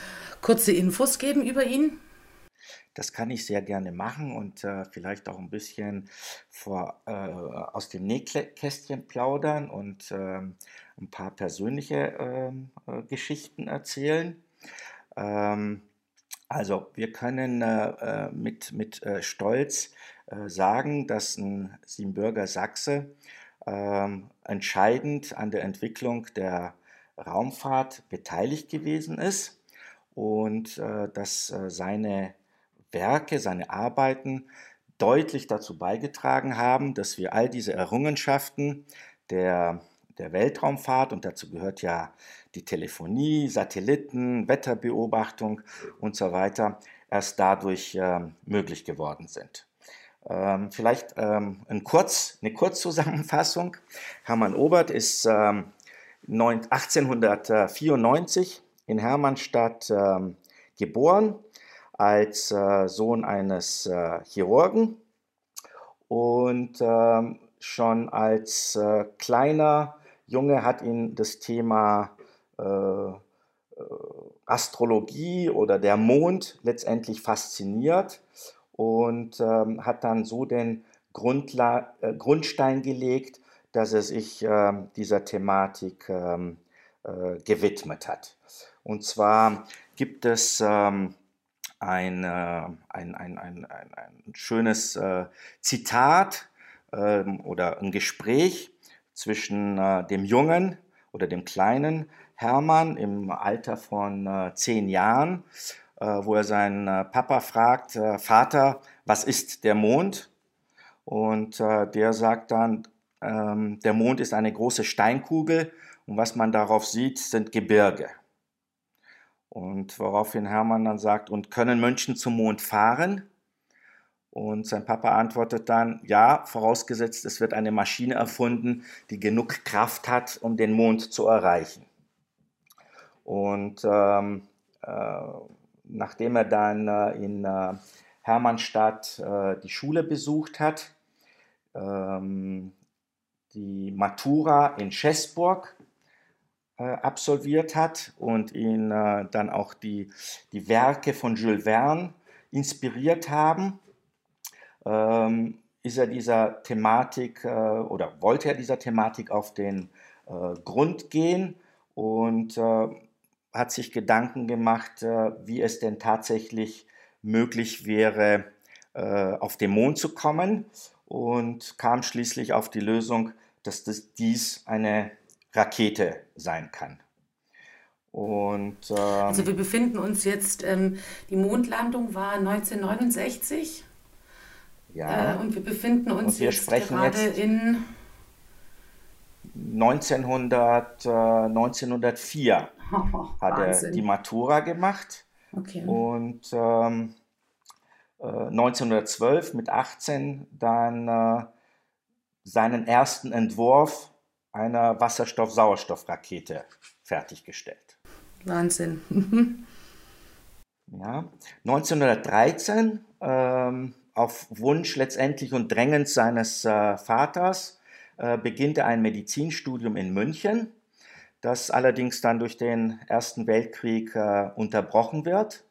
kurze 0.41 0.73
Infos 0.73 1.19
geben 1.19 1.45
über 1.45 1.65
ihn? 1.65 1.99
Das 2.95 3.13
kann 3.13 3.31
ich 3.31 3.45
sehr 3.45 3.61
gerne 3.61 3.93
machen 3.93 4.35
und 4.35 4.65
äh, 4.65 4.85
vielleicht 4.87 5.29
auch 5.29 5.39
ein 5.39 5.51
bisschen 5.51 6.09
vor, 6.49 7.03
äh, 7.07 7.11
aus 7.13 7.91
dem 7.91 8.05
Nähkästchen 8.05 9.07
plaudern 9.07 9.69
und 9.69 10.11
äh, 10.11 10.39
ein 10.39 11.11
paar 11.11 11.31
persönliche 11.31 12.17
ähm, 12.19 12.71
äh, 12.87 13.03
Geschichten 13.03 13.69
erzählen. 13.69 14.43
Ähm, 15.15 15.83
also 16.49 16.91
wir 16.95 17.13
können 17.13 17.63
äh, 17.63 17.89
äh, 17.89 18.33
mit, 18.33 18.73
mit 18.73 19.01
Stolz 19.21 19.93
sagen, 20.47 21.07
dass 21.07 21.37
ein 21.37 21.79
Siebenbürger 21.87 22.49
Sachse 22.49 23.15
ähm, 23.65 24.31
entscheidend 24.45 25.37
an 25.37 25.53
der 25.53 25.63
Entwicklung 25.63 26.27
der 26.35 26.75
Raumfahrt 27.17 28.09
beteiligt 28.09 28.69
gewesen 28.69 29.19
ist 29.19 29.63
und 30.15 30.79
dass 30.79 31.47
seine 31.69 32.35
Werke, 32.91 33.39
seine 33.39 33.71
Arbeiten 33.71 34.47
deutlich 34.99 35.47
dazu 35.47 35.79
beigetragen 35.79 36.57
haben, 36.57 36.95
dass 36.95 37.19
wir 37.19 37.33
all 37.35 37.49
diese 37.49 37.73
Errungenschaften 37.73 38.87
der, 39.31 39.81
der 40.19 40.33
Weltraumfahrt, 40.33 41.13
und 41.13 41.25
dazu 41.25 41.51
gehört 41.51 41.83
ja 41.83 42.13
die 42.57 42.65
Telefonie, 42.65 43.49
Satelliten, 43.49 44.49
Wetterbeobachtung 44.49 45.61
und 46.01 46.17
so 46.17 46.33
weiter, 46.33 46.81
erst 47.11 47.39
dadurch 47.39 47.95
äh, 47.95 48.21
möglich 48.45 48.85
geworden 48.85 49.29
sind. 49.29 49.69
Ähm, 50.29 50.73
vielleicht 50.73 51.15
ähm, 51.17 51.65
ein 51.69 51.85
Kurz, 51.85 52.39
eine 52.43 52.53
Kurzzusammenfassung. 52.53 53.77
Hermann 54.25 54.57
Obert 54.57 54.91
ist 54.91 55.25
ähm, 55.27 55.67
1894 56.29 58.61
in 58.87 58.99
Hermannstadt 58.99 59.89
ähm, 59.91 60.37
geboren 60.79 61.39
als 61.93 62.51
äh, 62.51 62.89
Sohn 62.89 63.25
eines 63.25 63.87
äh, 63.87 64.19
Chirurgen 64.25 64.97
und 66.09 66.81
ähm, 66.81 67.39
schon 67.59 68.09
als 68.09 68.77
äh, 68.77 69.05
kleiner 69.19 69.97
Junge 70.27 70.65
hat 70.65 70.83
ihn 70.83 71.15
das 71.15 71.39
Thema 71.39 72.16
Astrologie 74.47 75.51
oder 75.51 75.79
der 75.79 75.97
Mond 75.97 76.59
letztendlich 76.63 77.21
fasziniert 77.21 78.23
und 78.73 79.39
ähm, 79.41 79.85
hat 79.85 80.05
dann 80.05 80.25
so 80.25 80.45
den 80.45 80.85
Grundla 81.13 81.95
äh, 82.01 82.15
Grundstein 82.15 82.83
gelegt, 82.83 83.41
dass 83.73 83.93
er 83.93 84.03
sich 84.03 84.43
ähm, 84.43 84.89
dieser 84.97 85.25
Thematik 85.25 86.09
ähm, 86.09 86.59
gewidmet 87.45 88.09
hat. 88.09 88.37
Und 88.83 89.05
zwar 89.05 89.65
gibt 89.95 90.25
es 90.25 90.61
ähm, 90.61 91.15
ein, 91.79 92.25
äh, 92.25 92.27
ein, 92.27 93.15
ein, 93.15 93.39
ein, 93.39 93.67
ein, 93.67 94.33
schönes 94.33 94.97
äh, 94.97 95.27
Zitat 95.61 96.49
ähm, 96.93 97.41
oder 97.41 97.81
ein 97.81 97.91
Gespräch 97.91 98.73
zwischen 99.13 99.79
äh, 99.79 100.07
dem 100.07 100.25
jungen 100.25 100.79
oder 101.13 101.27
dem 101.27 101.45
kleinen 101.45 102.11
Hermann 102.37 102.97
im 102.99 103.31
Alter 103.31 103.77
von 103.77 104.27
äh, 104.27 104.53
zehn 104.55 104.89
Jahren, 104.89 105.43
äh, 106.01 106.07
wo 106.07 106.35
er 106.35 106.45
seinen 106.45 106.87
äh, 106.87 107.05
Papa 107.05 107.41
fragt, 107.41 107.99
Vater, 108.19 108.81
was 109.07 109.25
ist 109.25 109.65
der 109.65 109.75
Mond? 109.75 110.31
Und 111.05 111.61
der 111.61 112.13
sagt 112.13 112.51
dann, 112.51 112.83
ähm, 113.23 113.79
der 113.81 113.93
Mond 113.93 114.19
ist 114.19 114.35
eine 114.35 114.53
große 114.53 114.83
Steinkugel 114.83 115.73
und 116.07 116.17
was 116.17 116.35
man 116.35 116.51
darauf 116.51 116.85
sieht, 116.85 117.19
sind 117.21 117.53
Gebirge. 117.53 118.11
Und 119.49 119.99
woraufhin 120.01 120.47
Hermann 120.47 120.85
dann 120.85 120.99
sagt, 120.99 121.31
und 121.31 121.51
können 121.51 121.81
Mönchen 121.81 122.17
zum 122.17 122.37
Mond 122.37 122.61
fahren? 122.61 123.31
Und 124.31 124.67
sein 124.67 124.85
Papa 124.85 125.17
antwortet 125.17 125.69
dann, 125.71 126.03
ja, 126.05 126.45
vorausgesetzt, 126.45 127.25
es 127.25 127.41
wird 127.41 127.55
eine 127.55 127.71
Maschine 127.71 128.15
erfunden, 128.15 128.85
die 129.09 129.19
genug 129.19 129.65
Kraft 129.65 130.09
hat, 130.09 130.39
um 130.43 130.59
den 130.59 130.73
Mond 130.73 131.13
zu 131.13 131.27
erreichen. 131.27 131.86
Und 133.27 133.85
ähm, 133.85 134.43
äh, 134.83 135.21
nachdem 135.83 136.37
er 136.37 136.45
dann 136.45 136.87
äh, 136.87 137.11
in 137.17 137.45
äh, 137.45 137.75
Hermannstadt 138.23 139.19
äh, 139.19 139.61
die 139.61 139.69
Schule 139.69 140.05
besucht 140.05 140.61
hat, 140.61 140.93
ähm, 141.75 142.73
die 143.53 143.91
Matura 143.91 144.77
in 144.77 144.93
Schäßburg 144.93 145.75
äh, 146.79 146.85
absolviert 146.85 147.75
hat 147.75 148.13
und 148.17 148.53
ihn 148.53 148.93
äh, 148.93 149.27
dann 149.29 149.51
auch 149.51 149.75
die, 149.75 150.13
die 150.53 150.69
Werke 150.69 151.13
von 151.13 151.35
Jules 151.35 151.65
Verne 151.65 152.15
inspiriert 152.53 153.29
haben, 153.29 153.81
ähm, 154.85 155.59
ist 155.83 155.99
er 155.99 156.07
dieser 156.07 156.63
Thematik 156.63 157.45
oder 157.45 158.21
wollte 158.21 158.49
er 158.49 158.55
dieser 158.55 158.77
Thematik 158.77 159.31
auf 159.31 159.55
den 159.55 159.89
Grund 160.65 161.11
gehen. 161.11 161.55
Und 161.95 162.59
äh, 162.59 162.89
hat 163.57 163.73
sich 163.73 163.93
Gedanken 163.93 164.47
gemacht, 164.47 165.03
äh, 165.03 165.33
wie 165.45 165.63
es 165.63 165.79
denn 165.79 165.99
tatsächlich 165.99 166.87
möglich 167.23 167.87
wäre, 167.87 168.45
auf 168.95 169.59
den 169.59 169.73
Mond 169.73 169.99
zu 169.99 170.15
kommen 170.15 170.65
und 171.05 171.77
kam 171.77 172.03
schließlich 172.03 172.55
auf 172.55 172.71
die 172.71 172.81
Lösung, 172.81 173.33
dass 173.63 173.85
das, 173.85 174.15
dies 174.15 174.63
eine 174.65 175.11
Rakete 175.53 176.21
sein 176.35 176.71
kann. 176.73 176.99
Und, 178.13 178.91
ähm, 178.91 178.97
also 178.97 179.47
wir 179.47 179.55
befinden 179.55 179.99
uns 179.99 180.25
jetzt, 180.25 180.65
ähm, 180.65 180.99
die 181.29 181.37
Mondlandung 181.37 182.15
war 182.15 182.39
1969. 182.39 183.85
Ja. 184.95 185.35
Äh, 185.35 185.37
und 185.39 185.55
wir 185.55 185.63
befinden 185.63 186.11
uns 186.11 186.41
wir 186.41 186.51
jetzt 186.51 186.67
gerade 186.67 187.21
jetzt 187.21 187.39
in 187.39 187.85
1900, 189.55 191.05
äh, 191.05 191.09
1904 191.11 192.71
oh, 192.93 193.29
hat 193.41 193.59
er 193.59 193.91
die 193.91 194.03
Matura 194.03 194.61
gemacht. 194.61 195.27
Okay. 195.53 195.85
Und 195.87 196.51
ähm, 196.53 197.15
äh, 198.19 198.27
1912 198.27 199.55
mit 199.55 199.69
18 199.69 200.47
dann 200.51 201.09
äh, 201.09 201.45
seinen 202.45 202.87
ersten 202.87 203.33
Entwurf 203.33 204.11
einer 204.53 205.01
Wasserstoff-Sauerstoff-Rakete 205.01 206.65
fertiggestellt. 207.03 207.99
Wahnsinn. 208.45 209.67
ja. 210.87 211.25
1913, 211.65 213.05
ähm, 213.21 213.95
auf 214.15 214.47
Wunsch 214.51 214.97
letztendlich 214.97 215.53
und 215.53 215.71
drängend 215.71 216.09
seines 216.09 216.65
äh, 216.65 216.97
Vaters, 216.97 217.81
äh, 218.17 218.39
beginnt 218.39 218.79
er 218.79 218.87
ein 218.87 219.03
Medizinstudium 219.03 219.97
in 219.97 220.15
München, 220.15 220.73
das 221.47 221.71
allerdings 221.71 222.21
dann 222.21 222.41
durch 222.41 222.57
den 222.57 222.99
Ersten 223.07 223.47
Weltkrieg 223.47 224.17
äh, 224.17 224.51
unterbrochen 224.57 225.25
wird. 225.25 225.63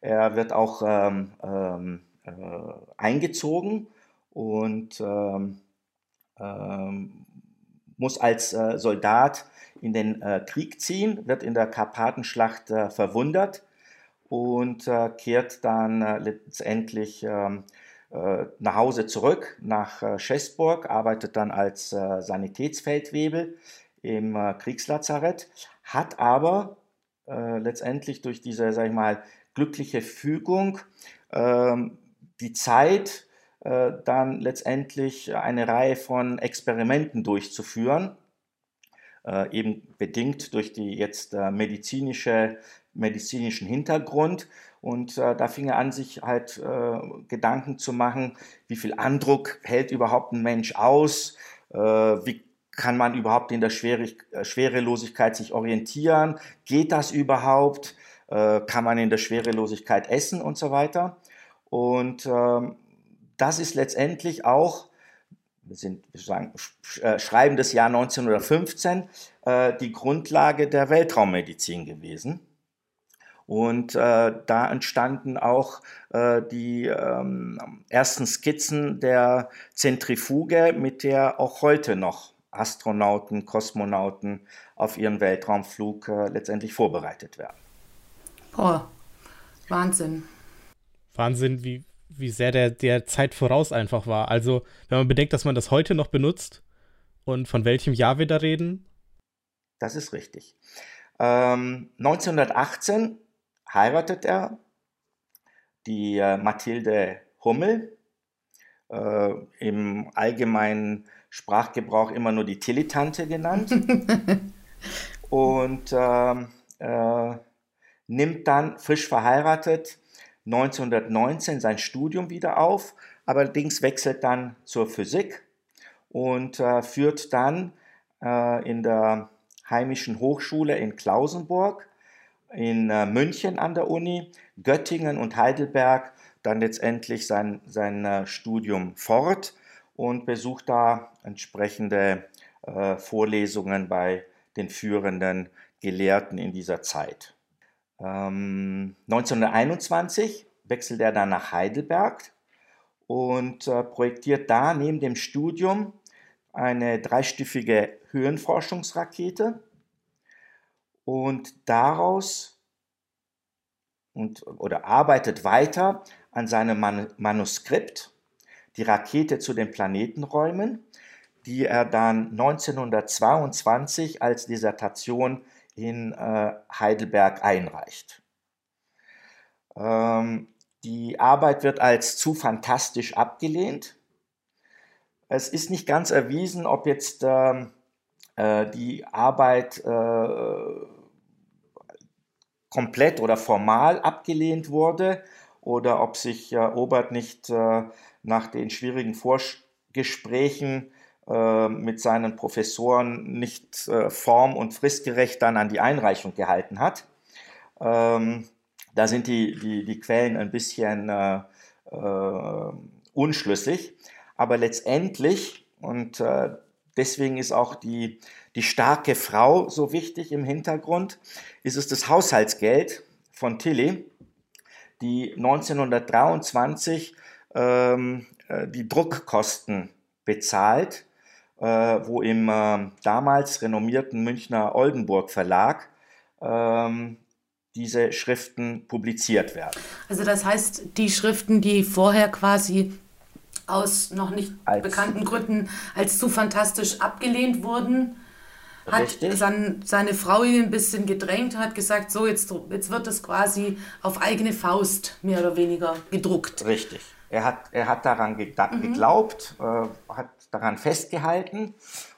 Er 0.00 0.36
wird 0.36 0.52
auch 0.52 0.80
ähm, 0.86 1.32
ähm, 1.42 2.02
äh, 2.22 2.30
eingezogen 2.96 3.88
und 4.32 5.00
ähm, 5.00 5.58
ähm 6.38 7.24
muss 8.00 8.20
als 8.20 8.52
äh, 8.52 8.78
Soldat 8.78 9.44
in 9.80 9.92
den 9.92 10.22
äh, 10.22 10.40
Krieg 10.46 10.80
ziehen, 10.80 11.26
wird 11.26 11.42
in 11.42 11.52
der 11.52 11.66
Karpatenschlacht 11.66 12.70
äh, 12.70 12.88
verwundet 12.88 13.64
und 14.28 14.86
äh, 14.86 15.10
kehrt 15.18 15.64
dann 15.64 16.22
letztendlich 16.22 17.24
ähm, 17.24 17.64
äh, 18.10 18.44
nach 18.60 18.76
Hause 18.76 19.06
zurück 19.06 19.58
nach 19.60 20.20
Schäßburg, 20.20 20.88
arbeitet 20.88 21.34
dann 21.34 21.50
als 21.50 21.90
Sanitätsfeldwebel 21.90 23.56
im 24.08 24.34
Kriegslazarett, 24.58 25.48
hat 25.84 26.18
aber 26.18 26.76
letztendlich 27.26 28.22
durch 28.22 28.40
diese, 28.40 28.72
sag 28.72 28.86
ich 28.86 28.92
mal, 28.92 29.22
glückliche 29.54 30.00
Fügung 30.00 30.78
ähm, 31.32 31.98
die 32.40 32.52
Zeit, 32.52 33.26
äh, 33.60 33.92
dann 34.04 34.40
letztendlich 34.40 35.34
eine 35.34 35.66
Reihe 35.66 35.96
von 35.96 36.38
Experimenten 36.38 37.24
durchzuführen, 37.24 38.16
äh, 39.26 39.50
eben 39.50 39.82
bedingt 39.98 40.54
durch 40.54 40.72
die 40.72 40.94
jetzt 40.94 41.34
äh, 41.34 41.50
medizinische, 41.50 42.58
medizinischen 42.94 43.66
Hintergrund. 43.66 44.48
Und 44.80 45.18
äh, 45.18 45.34
da 45.34 45.48
fing 45.48 45.66
er 45.66 45.76
an, 45.76 45.90
sich 45.90 46.22
halt 46.22 46.58
äh, 46.58 47.00
Gedanken 47.26 47.78
zu 47.78 47.92
machen, 47.92 48.36
wie 48.68 48.76
viel 48.76 48.94
Andruck 48.94 49.58
hält 49.64 49.90
überhaupt 49.90 50.32
ein 50.32 50.42
Mensch 50.42 50.76
aus, 50.76 51.36
äh, 51.70 51.78
wie 51.78 52.44
kann 52.78 52.96
man 52.96 53.14
überhaupt 53.14 53.52
in 53.52 53.60
der 53.60 53.70
Schwierig 53.70 54.24
Schwerelosigkeit 54.42 55.36
sich 55.36 55.52
orientieren, 55.52 56.38
geht 56.64 56.92
das 56.92 57.10
überhaupt, 57.10 57.96
kann 58.28 58.84
man 58.84 58.98
in 58.98 59.10
der 59.10 59.16
Schwerelosigkeit 59.16 60.08
essen 60.10 60.40
und 60.40 60.56
so 60.56 60.70
weiter. 60.70 61.16
Und 61.70 62.26
ähm, 62.26 62.76
das 63.36 63.58
ist 63.58 63.74
letztendlich 63.74 64.44
auch 64.44 64.88
wir 65.68 65.76
sind, 65.76 66.04
wir 66.12 66.20
sagen, 66.20 66.52
äh, 67.02 67.18
schreiben 67.18 67.56
das 67.56 67.72
Jahr 67.72 67.86
1915, 67.86 69.08
äh, 69.44 69.74
die 69.78 69.92
Grundlage 69.92 70.68
der 70.68 70.88
Weltraummedizin 70.88 71.84
gewesen. 71.84 72.40
Und 73.46 73.94
äh, 73.94 74.32
da 74.46 74.70
entstanden 74.70 75.38
auch 75.38 75.80
äh, 76.10 76.42
die 76.50 76.86
ähm, 76.86 77.82
ersten 77.88 78.26
Skizzen 78.26 79.00
der 79.00 79.48
Zentrifuge, 79.72 80.74
mit 80.76 81.02
der 81.02 81.40
auch 81.40 81.62
heute 81.62 81.96
noch 81.96 82.34
Astronauten, 82.50 83.44
Kosmonauten 83.44 84.46
auf 84.76 84.96
ihren 84.98 85.20
Weltraumflug 85.20 86.08
äh, 86.08 86.28
letztendlich 86.28 86.72
vorbereitet 86.72 87.38
werden. 87.38 87.56
Boah, 88.52 88.90
Wahnsinn. 89.68 90.24
Wahnsinn, 91.14 91.62
wie, 91.62 91.84
wie 92.08 92.30
sehr 92.30 92.52
der, 92.52 92.70
der 92.70 93.06
Zeit 93.06 93.34
voraus 93.34 93.72
einfach 93.72 94.06
war. 94.06 94.30
Also, 94.30 94.64
wenn 94.88 94.98
man 94.98 95.08
bedenkt, 95.08 95.32
dass 95.32 95.44
man 95.44 95.54
das 95.54 95.70
heute 95.70 95.94
noch 95.94 96.08
benutzt 96.08 96.62
und 97.24 97.48
von 97.48 97.64
welchem 97.64 97.92
Jahr 97.92 98.18
wir 98.18 98.26
da 98.26 98.36
reden. 98.36 98.86
Das 99.78 99.94
ist 99.94 100.12
richtig. 100.12 100.56
Ähm, 101.18 101.90
1918 101.98 103.18
heiratet 103.72 104.24
er 104.24 104.58
die 105.86 106.18
äh, 106.18 106.36
Mathilde 106.36 107.20
Hummel, 107.44 107.96
äh, 108.88 109.30
im 109.58 110.10
allgemeinen 110.14 111.06
Sprachgebrauch 111.30 112.10
immer 112.10 112.32
nur 112.32 112.44
die 112.44 112.58
Tillitante 112.58 113.26
genannt. 113.26 113.70
und 115.30 115.92
ähm, 115.92 116.48
äh, 116.78 117.36
nimmt 118.06 118.48
dann 118.48 118.78
frisch 118.78 119.08
verheiratet 119.08 119.98
1919 120.46 121.60
sein 121.60 121.78
Studium 121.78 122.30
wieder 122.30 122.58
auf, 122.58 122.94
allerdings 123.26 123.82
wechselt 123.82 124.24
dann 124.24 124.56
zur 124.64 124.86
Physik 124.86 125.42
und 126.08 126.58
äh, 126.58 126.80
führt 126.82 127.32
dann 127.32 127.72
äh, 128.22 128.68
in 128.68 128.82
der 128.82 129.28
heimischen 129.68 130.20
Hochschule 130.20 130.78
in 130.78 130.96
Klausenburg 130.96 131.86
in 132.50 132.90
äh, 132.90 133.06
München 133.06 133.58
an 133.58 133.74
der 133.74 133.90
Uni, 133.90 134.30
Göttingen 134.62 135.18
und 135.18 135.36
Heidelberg 135.36 136.12
dann 136.42 136.60
letztendlich 136.60 137.26
sein, 137.26 137.60
sein 137.66 138.04
äh, 138.04 138.26
Studium 138.26 138.96
fort 138.96 139.54
und 139.98 140.26
besucht 140.26 140.68
da 140.68 141.10
entsprechende 141.24 142.28
äh, 142.62 142.96
Vorlesungen 142.98 143.88
bei 143.88 144.24
den 144.56 144.68
führenden 144.68 145.50
Gelehrten 145.80 146.38
in 146.38 146.52
dieser 146.52 146.82
Zeit. 146.82 147.34
Ähm, 147.98 148.94
1921 149.10 150.46
wechselt 150.62 151.00
er 151.00 151.10
dann 151.10 151.30
nach 151.30 151.50
Heidelberg 151.50 152.30
und 153.08 153.66
äh, 153.66 153.82
projektiert 153.82 154.48
da 154.48 154.72
neben 154.72 155.00
dem 155.00 155.16
Studium 155.16 155.92
eine 156.52 157.00
dreistufige 157.00 157.98
Höhenforschungsrakete 158.12 159.60
und 161.04 161.68
daraus 161.68 162.60
und, 164.12 164.46
oder 164.46 164.84
arbeitet 164.84 165.42
weiter 165.42 166.04
an 166.30 166.46
seinem 166.46 166.78
Man 166.78 167.08
Manuskript, 167.16 168.12
die 168.78 168.84
Rakete 168.84 169.38
zu 169.38 169.52
den 169.52 169.70
Planetenräumen, 169.70 170.86
die 171.44 171.66
er 171.66 171.84
dann 171.84 172.30
1922 172.30 174.22
als 174.22 174.46
Dissertation 174.46 175.44
in 175.74 176.12
äh, 176.12 176.52
Heidelberg 176.72 177.44
einreicht. 177.44 178.22
Ähm, 179.76 180.48
die 180.84 181.18
Arbeit 181.18 181.64
wird 181.64 181.80
als 181.80 182.16
zu 182.16 182.34
fantastisch 182.34 183.16
abgelehnt. 183.16 183.96
Es 185.28 185.48
ist 185.48 185.70
nicht 185.70 185.86
ganz 185.86 186.10
erwiesen, 186.10 186.66
ob 186.66 186.86
jetzt 186.86 187.24
ähm, 187.24 187.72
äh, 188.36 188.70
die 188.70 189.04
Arbeit 189.06 189.82
äh, 189.84 190.86
komplett 192.70 193.20
oder 193.20 193.36
formal 193.36 194.00
abgelehnt 194.00 194.70
wurde 194.70 195.24
oder 195.60 196.00
ob 196.02 196.16
sich 196.16 196.52
äh, 196.52 196.58
Obert 196.58 197.12
nicht 197.12 197.50
äh, 197.50 197.82
nach 198.28 198.46
den 198.46 198.70
schwierigen 198.70 199.14
Vorgesprächen 199.14 200.92
äh, 201.28 201.68
mit 201.68 202.00
seinen 202.00 202.36
Professoren 202.36 203.24
nicht 203.32 203.88
äh, 203.88 204.10
form- 204.10 204.56
und 204.56 204.72
fristgerecht 204.74 205.42
dann 205.42 205.56
an 205.56 205.68
die 205.68 205.80
Einreichung 205.80 206.34
gehalten 206.34 206.78
hat. 206.78 207.06
Ähm, 207.80 208.48
da 208.94 209.08
sind 209.08 209.26
die, 209.26 209.58
die, 209.58 209.84
die 209.84 210.00
Quellen 210.00 210.36
ein 210.36 210.50
bisschen 210.50 211.08
äh, 211.08 211.40
äh, 211.90 212.72
unschlüssig, 213.14 213.94
aber 214.36 214.56
letztendlich, 214.56 215.66
und 215.80 216.22
deswegen 216.96 217.38
ist 217.38 217.50
auch 217.50 217.74
die, 217.74 218.20
die 218.54 218.62
starke 218.62 219.14
Frau 219.16 219.68
so 219.68 219.92
wichtig 219.92 220.30
im 220.30 220.44
Hintergrund, 220.44 221.18
ist 221.64 221.76
es 221.76 221.88
das 221.88 222.08
Haushaltsgeld 222.08 223.02
von 223.32 223.58
Tilly, 223.58 224.04
die 225.00 225.34
1923 225.34 227.14
ähm, 227.54 228.26
äh, 228.48 228.66
die 228.66 228.88
Druckkosten 228.88 229.90
bezahlt, 230.24 231.04
äh, 231.58 231.66
wo 231.66 232.22
im 232.22 232.48
äh, 232.48 232.90
damals 233.02 233.62
renommierten 233.62 234.22
Münchner 234.22 234.74
Oldenburg 234.74 235.30
Verlag 235.30 235.88
ähm, 236.40 237.18
diese 237.74 238.12
Schriften 238.12 238.86
publiziert 238.88 239.54
werden. 239.54 239.80
Also 240.08 240.24
das 240.24 240.44
heißt, 240.44 240.96
die 240.96 241.10
Schriften, 241.10 241.60
die 241.60 241.84
vorher 241.84 242.28
quasi 242.28 242.92
aus 243.66 244.10
noch 244.10 244.30
nicht 244.30 244.52
als, 244.64 244.82
bekannten 244.82 245.24
Gründen 245.24 245.68
als 245.94 246.18
zu 246.18 246.28
fantastisch 246.28 247.00
abgelehnt 247.00 247.62
wurden, 247.62 248.16
hat 248.86 249.18
sein, 249.34 249.82
seine 249.84 250.14
Frau 250.14 250.42
ihn 250.42 250.64
ein 250.64 250.70
bisschen 250.70 251.04
gedrängt, 251.04 251.56
hat 251.58 251.74
gesagt, 251.74 252.10
so 252.10 252.26
jetzt, 252.26 252.52
jetzt 252.70 252.90
wird 252.90 253.06
das 253.06 253.22
quasi 253.22 253.76
auf 254.02 254.22
eigene 254.22 254.52
Faust 254.52 255.18
mehr 255.22 255.40
oder 255.40 255.56
weniger 255.56 255.96
gedruckt. 256.10 256.64
Richtig. 256.64 257.00
Er 257.30 257.44
hat, 257.44 257.68
er 257.72 257.86
hat 257.86 258.04
daran 258.04 258.32
mhm. 258.32 258.82
geglaubt, 258.82 259.56
äh, 259.60 260.12
hat 260.12 260.30
daran 260.50 260.78
festgehalten 260.78 261.74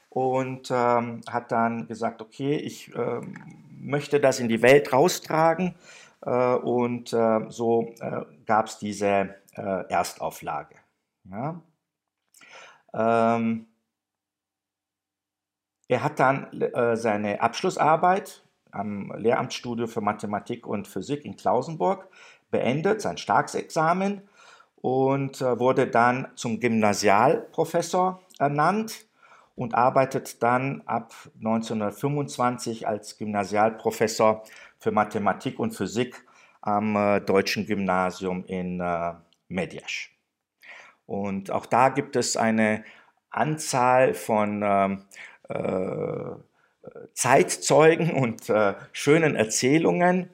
und 0.08 0.70
ähm, 0.70 1.22
hat 1.28 1.52
dann 1.52 1.86
gesagt, 1.86 2.20
okay, 2.22 2.56
ich 2.56 2.94
äh, 2.94 3.20
möchte 3.80 4.20
das 4.20 4.40
in 4.40 4.48
die 4.48 4.62
Welt 4.62 4.92
raustragen 4.92 5.74
äh, 6.22 6.54
und 6.54 7.12
äh, 7.12 7.46
so 7.48 7.94
äh, 8.00 8.22
gab 8.46 8.66
es 8.66 8.78
diese 8.78 9.34
äh, 9.54 9.88
Erstauflage. 9.88 10.76
Ja? 11.24 11.60
Ähm, 12.92 13.66
er 15.88 16.04
hat 16.04 16.20
dann 16.20 16.46
seine 16.94 17.40
Abschlussarbeit 17.40 18.44
am 18.70 19.12
Lehramtsstudio 19.16 19.88
für 19.88 20.00
Mathematik 20.00 20.64
und 20.64 20.86
Physik 20.86 21.24
in 21.24 21.34
Klausenburg 21.36 22.08
beendet, 22.52 23.00
sein 23.00 23.18
Staatsexamen, 23.18 24.22
und 24.80 25.40
äh, 25.40 25.58
wurde 25.58 25.86
dann 25.86 26.28
zum 26.34 26.60
Gymnasialprofessor 26.60 28.22
ernannt 28.38 29.06
und 29.54 29.74
arbeitet 29.74 30.42
dann 30.42 30.82
ab 30.86 31.12
1925 31.36 32.88
als 32.88 33.18
Gymnasialprofessor 33.18 34.42
für 34.78 34.90
Mathematik 34.90 35.58
und 35.58 35.72
Physik 35.72 36.24
am 36.62 36.96
äh, 36.96 37.20
Deutschen 37.20 37.66
Gymnasium 37.66 38.44
in 38.46 38.80
äh, 38.80 39.12
Mediasch. 39.48 40.16
Und 41.06 41.50
auch 41.50 41.66
da 41.66 41.88
gibt 41.88 42.16
es 42.16 42.36
eine 42.36 42.84
Anzahl 43.30 44.14
von 44.14 44.62
ähm, 44.64 45.04
äh, 45.48 46.36
Zeitzeugen 47.12 48.14
und 48.14 48.48
äh, 48.48 48.74
schönen 48.92 49.36
Erzählungen 49.36 50.30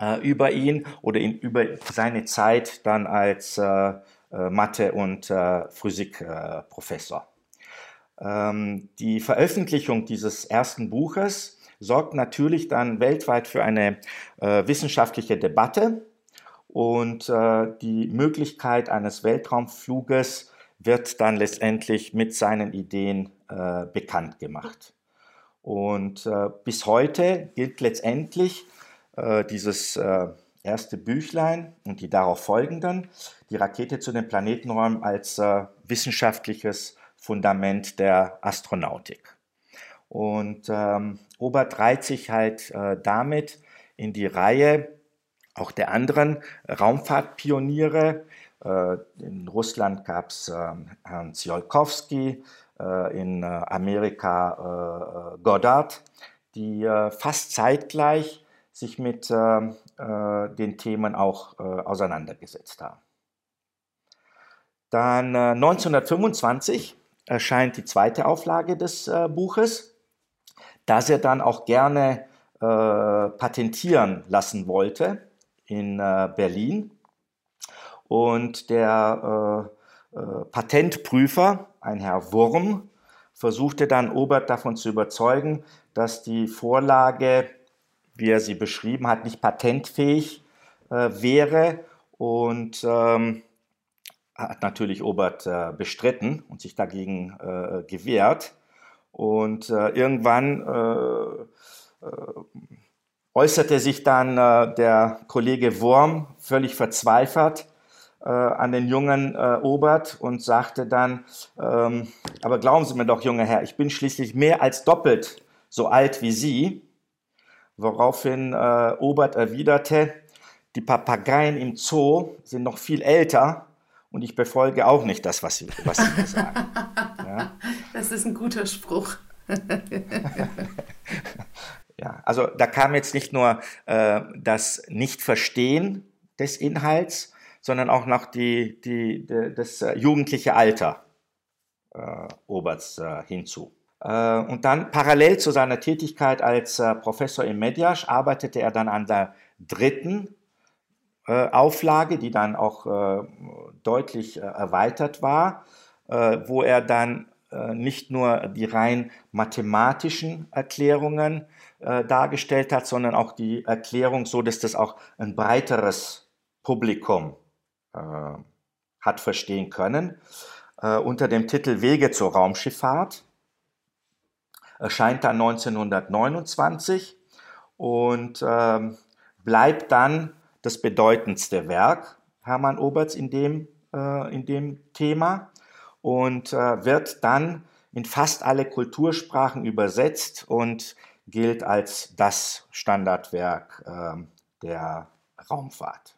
äh, 0.00 0.20
über 0.20 0.50
ihn 0.52 0.86
oder 1.02 1.20
in, 1.20 1.38
über 1.38 1.64
seine 1.92 2.24
Zeit 2.24 2.86
dann 2.86 3.06
als 3.06 3.58
äh, 3.58 3.94
äh, 4.32 4.50
Mathe- 4.50 4.92
und 4.92 5.30
äh, 5.30 5.68
Physikprofessor. 5.70 7.26
Ähm, 8.20 8.88
die 8.98 9.20
Veröffentlichung 9.20 10.04
dieses 10.06 10.44
ersten 10.44 10.90
Buches 10.90 11.58
sorgt 11.78 12.14
natürlich 12.14 12.68
dann 12.68 13.00
weltweit 13.00 13.46
für 13.46 13.62
eine 13.62 13.98
wissenschaftliche 14.38 15.36
Debatte 15.36 16.06
und 16.68 17.28
die 17.28 18.08
Möglichkeit 18.08 18.88
eines 18.88 19.24
Weltraumfluges 19.24 20.50
wird 20.78 21.20
dann 21.20 21.36
letztendlich 21.36 22.14
mit 22.14 22.34
seinen 22.34 22.72
Ideen 22.72 23.30
äh, 23.48 23.86
bekannt 23.92 24.38
gemacht. 24.38 24.94
Und 25.62 26.26
äh, 26.26 26.48
bis 26.64 26.86
heute 26.86 27.50
gilt 27.56 27.80
letztendlich 27.80 28.64
äh, 29.16 29.44
dieses 29.44 29.96
äh, 29.96 30.28
erste 30.62 30.98
Büchlein 30.98 31.74
und 31.84 32.00
die 32.00 32.10
darauf 32.10 32.44
folgenden, 32.44 33.08
die 33.50 33.56
Rakete 33.56 33.98
zu 33.98 34.12
den 34.12 34.28
Planetenräumen 34.28 35.02
als 35.02 35.38
äh, 35.38 35.64
wissenschaftliches 35.84 36.96
Fundament 37.16 37.98
der 37.98 38.38
Astronautik. 38.42 39.36
Und 40.08 40.68
ähm, 40.68 41.18
Obert 41.38 41.78
reiht 41.78 42.04
sich 42.04 42.30
halt 42.30 42.70
äh, 42.72 42.96
damit 43.02 43.58
in 43.96 44.12
die 44.12 44.26
Reihe 44.26 44.88
auch 45.54 45.70
der 45.72 45.90
anderen 45.90 46.42
Raumfahrtpioniere, 46.68 48.24
in 49.18 49.48
Russland 49.48 50.04
gab 50.04 50.28
es 50.28 50.52
Herrn 50.52 51.32
Tsiolkovsky, 51.32 52.42
in 53.12 53.44
Amerika 53.44 55.36
Goddard, 55.42 56.02
die 56.54 56.86
fast 57.10 57.52
zeitgleich 57.52 58.44
sich 58.76 58.98
mit 58.98 59.30
den 59.30 60.76
Themen 60.76 61.14
auch 61.14 61.58
auseinandergesetzt 61.58 62.82
haben. 62.82 63.00
Dann 64.90 65.34
1925 65.34 66.94
erscheint 67.24 67.78
die 67.78 67.86
zweite 67.86 68.26
Auflage 68.26 68.76
des 68.76 69.10
Buches, 69.30 69.96
das 70.84 71.08
er 71.08 71.18
dann 71.18 71.40
auch 71.40 71.64
gerne 71.64 72.26
patentieren 72.60 74.24
lassen 74.28 74.66
wollte 74.66 75.22
in 75.64 75.96
Berlin 75.96 76.90
und 78.08 78.70
der 78.70 79.70
äh, 80.14 80.18
äh, 80.18 80.44
Patentprüfer, 80.46 81.66
ein 81.80 82.00
Herr 82.00 82.32
Wurm, 82.32 82.88
versuchte 83.32 83.86
dann 83.86 84.12
Obert 84.12 84.48
davon 84.48 84.76
zu 84.76 84.88
überzeugen, 84.88 85.64
dass 85.92 86.22
die 86.22 86.46
Vorlage, 86.46 87.50
wie 88.16 88.30
er 88.30 88.40
sie 88.40 88.54
beschrieben 88.54 89.06
hat, 89.06 89.24
nicht 89.24 89.40
patentfähig 89.40 90.44
äh, 90.90 91.10
wäre 91.20 91.80
und 92.18 92.84
ähm, 92.88 93.42
hat 94.34 94.62
natürlich 94.62 95.02
Obert 95.02 95.46
äh, 95.46 95.72
bestritten 95.76 96.42
und 96.48 96.60
sich 96.60 96.74
dagegen 96.74 97.36
äh, 97.40 97.82
gewehrt. 97.84 98.54
Und 99.12 99.70
äh, 99.70 99.88
irgendwann 99.90 100.60
äh, 100.62 102.06
äußerte 103.34 103.80
sich 103.80 104.02
dann 104.04 104.36
der 104.36 105.20
Kollege 105.26 105.80
Wurm 105.80 106.28
völlig 106.38 106.74
verzweifelt 106.74 107.66
äh, 108.26 108.28
an 108.28 108.72
den 108.72 108.88
jungen 108.88 109.34
äh, 109.34 109.58
Obert 109.62 110.16
und 110.20 110.42
sagte 110.42 110.86
dann, 110.86 111.24
ähm, 111.60 112.08
aber 112.42 112.58
glauben 112.58 112.84
Sie 112.84 112.94
mir 112.94 113.06
doch, 113.06 113.22
junger 113.22 113.44
Herr, 113.44 113.62
ich 113.62 113.76
bin 113.76 113.88
schließlich 113.88 114.34
mehr 114.34 114.62
als 114.62 114.84
doppelt 114.84 115.42
so 115.68 115.86
alt 115.86 116.22
wie 116.22 116.32
Sie. 116.32 116.82
Woraufhin 117.76 118.52
äh, 118.52 118.94
Obert 118.98 119.34
erwiderte, 119.34 120.14
die 120.74 120.80
Papageien 120.80 121.56
im 121.56 121.76
Zoo 121.76 122.36
sind 122.44 122.62
noch 122.62 122.78
viel 122.78 123.02
älter 123.02 123.66
und 124.10 124.22
ich 124.22 124.34
befolge 124.34 124.86
auch 124.86 125.04
nicht 125.04 125.26
das, 125.26 125.42
was 125.42 125.58
Sie, 125.58 125.68
was 125.84 125.98
Sie 125.98 126.20
mir 126.20 126.26
sagen. 126.26 126.66
Ja? 127.26 127.56
Das 127.92 128.12
ist 128.12 128.24
ein 128.24 128.34
guter 128.34 128.64
Spruch. 128.66 129.16
ja, 131.98 132.22
also 132.24 132.46
da 132.46 132.66
kam 132.68 132.94
jetzt 132.94 133.14
nicht 133.14 133.32
nur 133.32 133.60
äh, 133.86 134.20
das 134.36 134.84
Nicht-Verstehen 134.88 136.04
des 136.38 136.56
Inhalts, 136.56 137.32
sondern 137.60 137.90
auch 137.90 138.06
noch 138.06 138.26
die, 138.26 138.80
die, 138.80 139.26
die 139.26 139.54
das 139.54 139.82
äh, 139.82 139.98
jugendliche 139.98 140.54
Alter 140.54 141.04
äh, 141.94 142.28
Oberts 142.46 142.98
äh, 142.98 143.22
hinzu. 143.26 143.75
Äh, 144.00 144.38
und 144.38 144.64
dann 144.64 144.90
parallel 144.90 145.38
zu 145.38 145.50
seiner 145.50 145.80
Tätigkeit 145.80 146.42
als 146.42 146.78
äh, 146.78 146.94
Professor 146.94 147.44
im 147.44 147.58
Mediasch 147.58 148.08
arbeitete 148.08 148.60
er 148.60 148.70
dann 148.70 148.88
an 148.88 149.06
der 149.06 149.34
dritten 149.58 150.34
äh, 151.26 151.48
Auflage, 151.50 152.18
die 152.18 152.30
dann 152.30 152.56
auch 152.56 152.86
deutlich 153.82 154.40
erweitert 154.40 155.22
war, 155.22 155.64
wo 156.06 156.62
er 156.62 156.80
dann 156.80 157.26
nicht 157.50 158.10
nur 158.10 158.48
die 158.48 158.64
rein 158.64 159.10
mathematischen 159.32 160.46
Erklärungen 160.50 161.46
dargestellt 161.80 162.72
hat, 162.72 162.86
sondern 162.86 163.14
auch 163.14 163.32
die 163.32 163.64
Erklärung 163.64 164.26
so, 164.26 164.42
dass 164.42 164.60
das 164.60 164.74
auch 164.76 164.96
ein 165.18 165.34
breiteres 165.34 166.30
Publikum 166.62 167.36
hat 169.00 169.20
verstehen 169.20 169.70
können. 169.70 170.20
Unter 170.80 171.28
dem 171.28 171.48
Titel 171.48 171.80
Wege 171.80 172.10
zur 172.10 172.32
Raumschifffahrt 172.32 173.25
erscheint 174.78 175.24
dann 175.24 175.40
1929 175.40 177.16
und 177.76 178.44
ähm, 178.46 178.96
bleibt 179.44 179.92
dann 179.92 180.34
das 180.62 180.80
bedeutendste 180.80 181.68
Werk 181.68 182.18
Hermann 182.42 182.78
Oberts 182.78 183.14
in 183.14 183.28
dem, 183.30 183.68
äh, 183.92 184.34
in 184.34 184.46
dem 184.46 184.92
Thema 184.92 185.50
und 186.00 186.52
äh, 186.52 186.84
wird 186.84 187.24
dann 187.24 187.64
in 187.92 188.04
fast 188.04 188.42
alle 188.42 188.64
Kultursprachen 188.64 189.64
übersetzt 189.64 190.44
und 190.48 190.94
gilt 191.26 191.64
als 191.64 192.14
das 192.14 192.68
Standardwerk 192.70 193.82
äh, 193.84 194.22
der 194.62 195.08
Raumfahrt. 195.50 196.16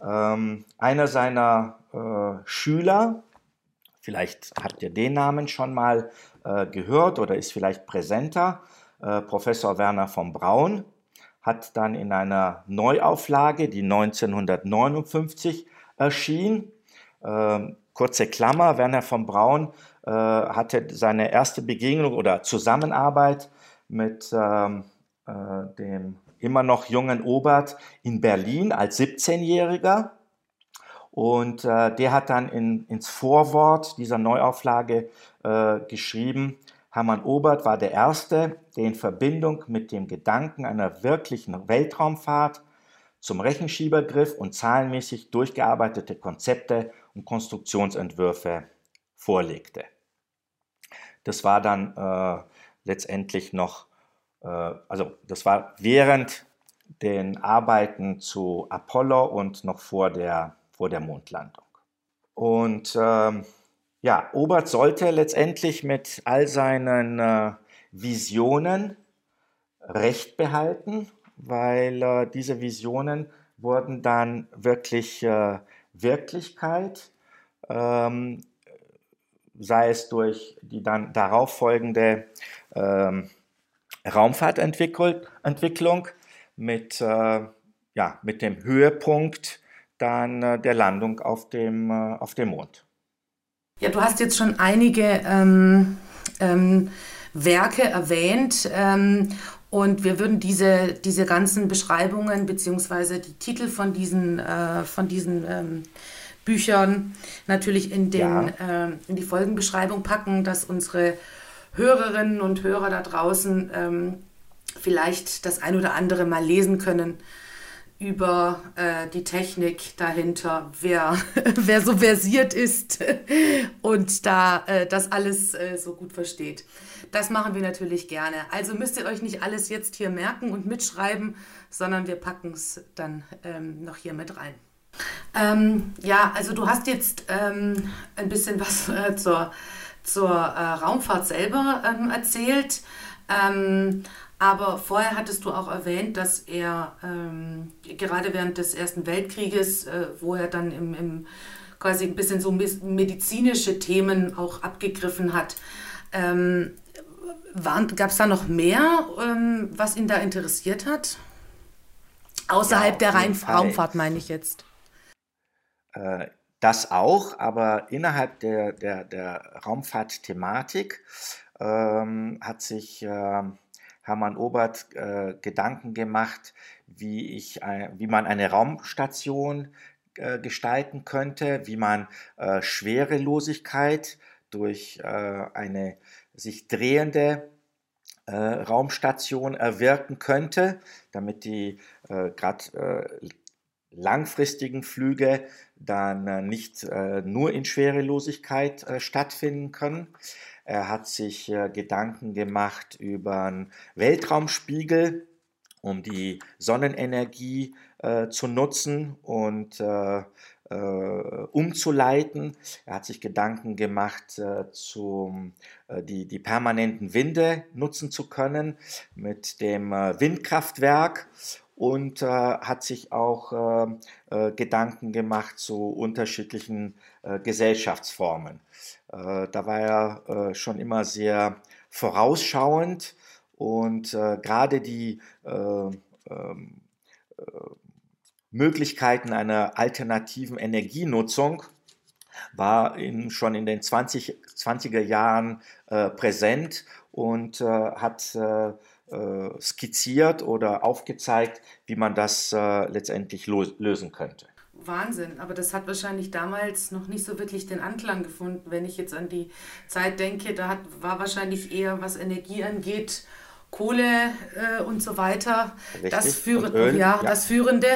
Ähm, 0.00 0.64
einer 0.76 1.06
seiner 1.06 1.78
äh, 1.92 2.42
Schüler, 2.44 3.22
vielleicht 4.00 4.52
habt 4.62 4.82
ihr 4.82 4.90
den 4.90 5.14
Namen 5.14 5.48
schon 5.48 5.72
mal 5.72 6.10
gehört 6.70 7.18
oder 7.18 7.36
ist 7.36 7.52
vielleicht 7.52 7.86
präsenter, 7.86 8.62
äh, 9.00 9.20
Professor 9.22 9.78
Werner 9.78 10.08
von 10.08 10.32
Braun, 10.32 10.84
hat 11.42 11.76
dann 11.76 11.94
in 11.94 12.12
einer 12.12 12.64
Neuauflage, 12.66 13.68
die 13.68 13.82
1959 13.82 15.66
erschien, 15.96 16.72
ähm, 17.24 17.76
kurze 17.92 18.26
Klammer, 18.26 18.78
Werner 18.78 19.02
von 19.02 19.26
Braun 19.26 19.72
äh, 20.06 20.10
hatte 20.10 20.86
seine 20.90 21.32
erste 21.32 21.62
Begegnung 21.62 22.14
oder 22.14 22.42
Zusammenarbeit 22.42 23.50
mit 23.88 24.30
ähm, 24.32 24.84
äh, 25.26 25.74
dem 25.78 26.16
immer 26.38 26.62
noch 26.62 26.86
jungen 26.86 27.22
Obert 27.22 27.76
in 28.02 28.20
Berlin 28.20 28.72
als 28.72 29.00
17-Jähriger. 29.00 30.10
Und 31.10 31.64
äh, 31.64 31.94
der 31.94 32.12
hat 32.12 32.30
dann 32.30 32.48
in, 32.48 32.86
ins 32.86 33.08
Vorwort 33.08 33.98
dieser 33.98 34.18
Neuauflage 34.18 35.10
äh, 35.42 35.80
geschrieben, 35.88 36.58
Hermann 36.90 37.22
Obert 37.22 37.64
war 37.64 37.76
der 37.76 37.92
Erste, 37.92 38.56
der 38.76 38.84
in 38.84 38.94
Verbindung 38.94 39.64
mit 39.68 39.92
dem 39.92 40.08
Gedanken 40.08 40.64
einer 40.64 41.02
wirklichen 41.02 41.68
Weltraumfahrt 41.68 42.62
zum 43.20 43.40
Rechenschieber 43.40 44.02
griff 44.02 44.34
und 44.34 44.54
zahlenmäßig 44.54 45.30
durchgearbeitete 45.30 46.14
Konzepte 46.14 46.92
und 47.14 47.24
Konstruktionsentwürfe 47.24 48.64
vorlegte. 49.16 49.84
Das 51.24 51.44
war 51.44 51.60
dann 51.60 51.94
äh, 51.96 52.42
letztendlich 52.84 53.52
noch 53.52 53.88
äh, 54.40 54.74
also 54.88 55.12
das 55.26 55.44
war 55.44 55.74
während 55.78 56.46
den 57.02 57.36
Arbeiten 57.38 58.20
zu 58.20 58.66
Apollo 58.70 59.26
und 59.26 59.64
noch 59.64 59.78
vor 59.78 60.10
der, 60.10 60.56
vor 60.78 60.88
der 60.88 61.00
Mondlandung. 61.00 61.66
Und 62.34 62.96
ähm, 62.98 63.44
ja, 64.00 64.30
Obert 64.32 64.68
sollte 64.68 65.10
letztendlich 65.10 65.82
mit 65.82 66.22
all 66.24 66.46
seinen 66.46 67.18
äh, 67.18 67.52
Visionen 67.90 68.96
Recht 69.80 70.36
behalten, 70.36 71.10
weil 71.36 72.02
äh, 72.02 72.26
diese 72.26 72.60
Visionen 72.60 73.26
wurden 73.56 74.02
dann 74.02 74.46
wirklich 74.54 75.24
äh, 75.24 75.58
Wirklichkeit, 75.94 77.10
ähm, 77.68 78.44
sei 79.58 79.90
es 79.90 80.08
durch 80.08 80.56
die 80.62 80.84
dann 80.84 81.12
darauffolgende 81.12 82.28
ähm, 82.76 83.30
Raumfahrtentwicklung 84.06 86.06
mit, 86.54 87.00
äh, 87.00 87.40
ja, 87.94 88.18
mit 88.22 88.42
dem 88.42 88.62
Höhepunkt 88.62 89.60
dann 89.98 90.42
äh, 90.42 90.58
der 90.58 90.74
Landung 90.74 91.20
auf 91.20 91.50
dem, 91.50 91.90
äh, 91.90 92.16
auf 92.18 92.34
dem 92.34 92.48
Mond. 92.48 92.84
Ja, 93.80 93.90
du 93.90 94.00
hast 94.00 94.18
jetzt 94.20 94.36
schon 94.36 94.58
einige 94.58 95.20
ähm, 95.24 95.98
ähm, 96.40 96.90
Werke 97.32 97.82
erwähnt 97.82 98.68
ähm, 98.72 99.28
und 99.70 100.02
wir 100.02 100.18
würden 100.18 100.40
diese, 100.40 100.94
diese 101.04 101.26
ganzen 101.26 101.68
Beschreibungen 101.68 102.46
bzw. 102.46 103.18
die 103.20 103.34
Titel 103.34 103.68
von 103.68 103.92
diesen, 103.92 104.38
äh, 104.38 104.82
von 104.84 105.06
diesen 105.08 105.44
ähm, 105.48 105.82
Büchern 106.44 107.14
natürlich 107.46 107.92
in, 107.92 108.10
den, 108.10 108.20
ja. 108.20 108.86
äh, 108.86 108.92
in 109.06 109.16
die 109.16 109.22
Folgenbeschreibung 109.22 110.02
packen, 110.02 110.42
dass 110.42 110.64
unsere 110.64 111.14
Hörerinnen 111.74 112.40
und 112.40 112.62
Hörer 112.62 112.90
da 112.90 113.02
draußen 113.02 113.70
ähm, 113.74 114.14
vielleicht 114.80 115.46
das 115.46 115.62
ein 115.62 115.76
oder 115.76 115.94
andere 115.94 116.24
mal 116.24 116.42
lesen 116.42 116.78
können 116.78 117.18
über 117.98 118.60
äh, 118.76 119.08
die 119.08 119.24
Technik 119.24 119.96
dahinter, 119.96 120.70
wer, 120.80 121.16
wer 121.56 121.80
so 121.80 121.96
versiert 121.96 122.54
ist 122.54 123.02
und 123.82 124.24
da 124.24 124.64
äh, 124.66 124.86
das 124.86 125.10
alles 125.10 125.54
äh, 125.54 125.76
so 125.76 125.94
gut 125.94 126.12
versteht. 126.12 126.64
Das 127.10 127.30
machen 127.30 127.54
wir 127.54 127.62
natürlich 127.62 128.06
gerne. 128.06 128.36
Also 128.52 128.74
müsst 128.74 128.98
ihr 128.98 129.06
euch 129.06 129.22
nicht 129.22 129.42
alles 129.42 129.68
jetzt 129.68 129.96
hier 129.96 130.10
merken 130.10 130.52
und 130.52 130.66
mitschreiben, 130.66 131.34
sondern 131.70 132.06
wir 132.06 132.16
packen 132.16 132.52
es 132.52 132.84
dann 132.94 133.24
ähm, 133.42 133.82
noch 133.82 133.96
hier 133.96 134.12
mit 134.12 134.36
rein. 134.36 134.54
Ähm, 135.34 135.94
ja, 136.00 136.32
also 136.34 136.54
du 136.54 136.66
hast 136.66 136.86
jetzt 136.86 137.24
ähm, 137.28 137.90
ein 138.16 138.28
bisschen 138.28 138.60
was 138.60 138.88
äh, 138.88 139.16
zur 139.16 139.52
zur 140.08 140.30
äh, 140.30 140.62
Raumfahrt 140.72 141.26
selber 141.26 141.82
ähm, 141.84 142.10
erzählt. 142.10 142.82
Aber 144.38 144.78
vorher 144.78 145.16
hattest 145.16 145.44
du 145.44 145.50
auch 145.50 145.68
erwähnt, 145.68 146.16
dass 146.16 146.40
er 146.40 146.96
ähm, 147.02 147.72
gerade 147.82 148.32
während 148.32 148.58
des 148.58 148.74
Ersten 148.74 149.06
Weltkrieges, 149.06 149.86
äh, 149.86 150.08
wo 150.20 150.36
er 150.36 150.46
dann 150.46 150.70
im, 150.70 150.94
im 150.94 151.26
quasi 151.80 152.04
ein 152.04 152.14
bisschen 152.14 152.40
so 152.40 152.52
medizinische 152.52 153.78
Themen 153.78 154.36
auch 154.36 154.62
abgegriffen 154.62 155.32
hat, 155.32 155.56
ähm, 156.12 156.74
Gab 157.96 158.10
es 158.10 158.16
da 158.16 158.26
noch 158.26 158.46
mehr, 158.46 159.06
ähm, 159.20 159.70
was 159.72 159.96
ihn 159.96 160.06
da 160.06 160.16
interessiert 160.16 160.86
hat? 160.86 161.18
Außerhalb 162.48 162.94
ja, 162.94 163.10
der 163.10 163.14
Rein 163.14 163.32
Raumfahrt 163.32 163.94
meine 163.94 164.16
ich 164.16 164.28
jetzt. 164.28 164.64
Äh, 165.92 166.28
das 166.60 166.90
auch, 166.90 167.38
aber 167.38 167.90
innerhalb 167.90 168.40
der, 168.40 168.72
der, 168.72 169.04
der 169.04 169.60
Raumfahrtthematik 169.64 171.02
ähm, 171.60 172.38
hat 172.40 172.62
sich 172.62 173.02
äh, 173.02 173.42
Hermann 174.08 174.36
Obert 174.36 174.88
äh, 174.94 175.34
Gedanken 175.40 175.94
gemacht, 175.94 176.54
wie, 176.86 177.36
ich, 177.36 177.62
äh, 177.62 177.90
wie 177.96 178.06
man 178.06 178.26
eine 178.26 178.50
Raumstation 178.50 179.74
äh, 180.16 180.38
gestalten 180.38 181.04
könnte, 181.04 181.62
wie 181.66 181.76
man 181.76 182.08
äh, 182.36 182.62
Schwerelosigkeit 182.62 184.18
durch 184.50 185.04
eine 185.04 185.98
sich 186.34 186.68
drehende 186.68 187.50
äh, 188.28 188.36
Raumstation 188.36 189.54
erwirken 189.54 190.18
könnte, 190.18 190.80
damit 191.12 191.44
die 191.44 191.80
äh, 192.08 192.30
gerade 192.30 193.08
äh, 193.22 193.28
langfristigen 193.90 194.82
Flüge 194.82 195.46
dann 195.76 196.26
äh, 196.26 196.42
nicht 196.42 196.84
äh, 196.84 197.22
nur 197.22 197.52
in 197.52 197.64
Schwerelosigkeit 197.64 198.82
äh, 198.84 199.00
stattfinden 199.00 199.72
können. 199.72 200.08
Er 200.68 200.88
hat 200.88 201.08
sich 201.08 201.46
Gedanken 201.72 202.34
gemacht 202.34 202.96
über 203.00 203.44
einen 203.44 203.72
Weltraumspiegel, 203.94 205.26
um 205.80 206.02
die 206.02 206.40
Sonnenenergie 206.58 207.74
zu 208.28 208.46
nutzen 208.48 209.16
und 209.22 209.80
äh, 210.70 210.76
umzuleiten. 210.76 212.56
Er 212.84 212.96
hat 212.96 213.06
sich 213.06 213.20
Gedanken 213.20 213.76
gemacht, 213.76 214.38
äh, 214.38 214.70
zum, 214.72 215.54
äh, 215.88 216.02
die, 216.02 216.26
die 216.26 216.38
permanenten 216.38 217.14
Winde 217.14 217.64
nutzen 217.72 218.10
zu 218.10 218.28
können 218.28 218.76
mit 219.14 219.60
dem 219.60 219.92
äh, 219.92 220.20
Windkraftwerk 220.20 221.28
und 221.74 222.22
äh, 222.22 222.26
hat 222.26 222.82
sich 222.82 223.12
auch 223.12 223.88
äh, 224.30 224.52
Gedanken 224.52 225.12
gemacht 225.12 225.58
zu 225.58 225.88
unterschiedlichen 225.88 226.94
Gesellschaftsformen. 227.42 228.60
Da 229.10 229.66
war 229.66 229.80
er 229.80 230.54
schon 230.54 230.78
immer 230.78 231.04
sehr 231.04 231.56
vorausschauend 231.88 233.16
und 233.56 234.10
gerade 234.10 234.80
die 234.80 235.20
ähm, 235.44 236.02
Möglichkeiten 238.50 239.32
einer 239.32 239.78
alternativen 239.78 240.58
Energienutzung 240.58 241.62
war 242.54 242.96
in, 242.96 243.30
schon 243.30 243.54
in 243.54 243.66
den 243.66 243.82
20, 243.82 244.38
20er 244.56 245.00
Jahren 245.00 245.62
äh, 245.86 246.10
präsent 246.10 246.84
und 247.12 247.60
äh, 247.60 247.64
hat 247.64 248.34
äh, 248.34 248.68
äh 249.10 249.60
skizziert 249.60 250.42
oder 250.42 250.84
aufgezeigt, 250.84 251.60
wie 251.86 251.96
man 251.96 252.14
das 252.14 252.52
äh, 252.52 252.86
letztendlich 252.90 253.46
lösen 253.46 254.12
könnte. 254.12 254.46
Wahnsinn, 254.84 255.40
aber 255.40 255.54
das 255.54 255.74
hat 255.74 255.86
wahrscheinlich 255.86 256.30
damals 256.30 256.90
noch 256.90 257.08
nicht 257.08 257.24
so 257.24 257.38
wirklich 257.38 257.66
den 257.66 257.80
Anklang 257.80 258.22
gefunden. 258.22 258.70
Wenn 258.70 258.84
ich 258.84 258.96
jetzt 258.96 259.14
an 259.14 259.28
die 259.28 259.50
Zeit 259.86 260.20
denke, 260.20 260.54
da 260.54 260.68
hat, 260.68 260.78
war 261.00 261.18
wahrscheinlich 261.18 261.72
eher, 261.72 262.00
was 262.00 262.16
Energie 262.16 262.64
angeht, 262.64 263.24
Kohle 263.70 264.30
äh, 264.54 264.82
und 264.82 265.02
so 265.02 265.16
weiter. 265.18 265.76
Richtig. 265.94 266.10
Das, 266.10 266.34
führen, 266.36 266.74
ja, 266.74 266.92
ja, 266.92 267.20
das 267.22 267.44
Führende. 267.44 267.88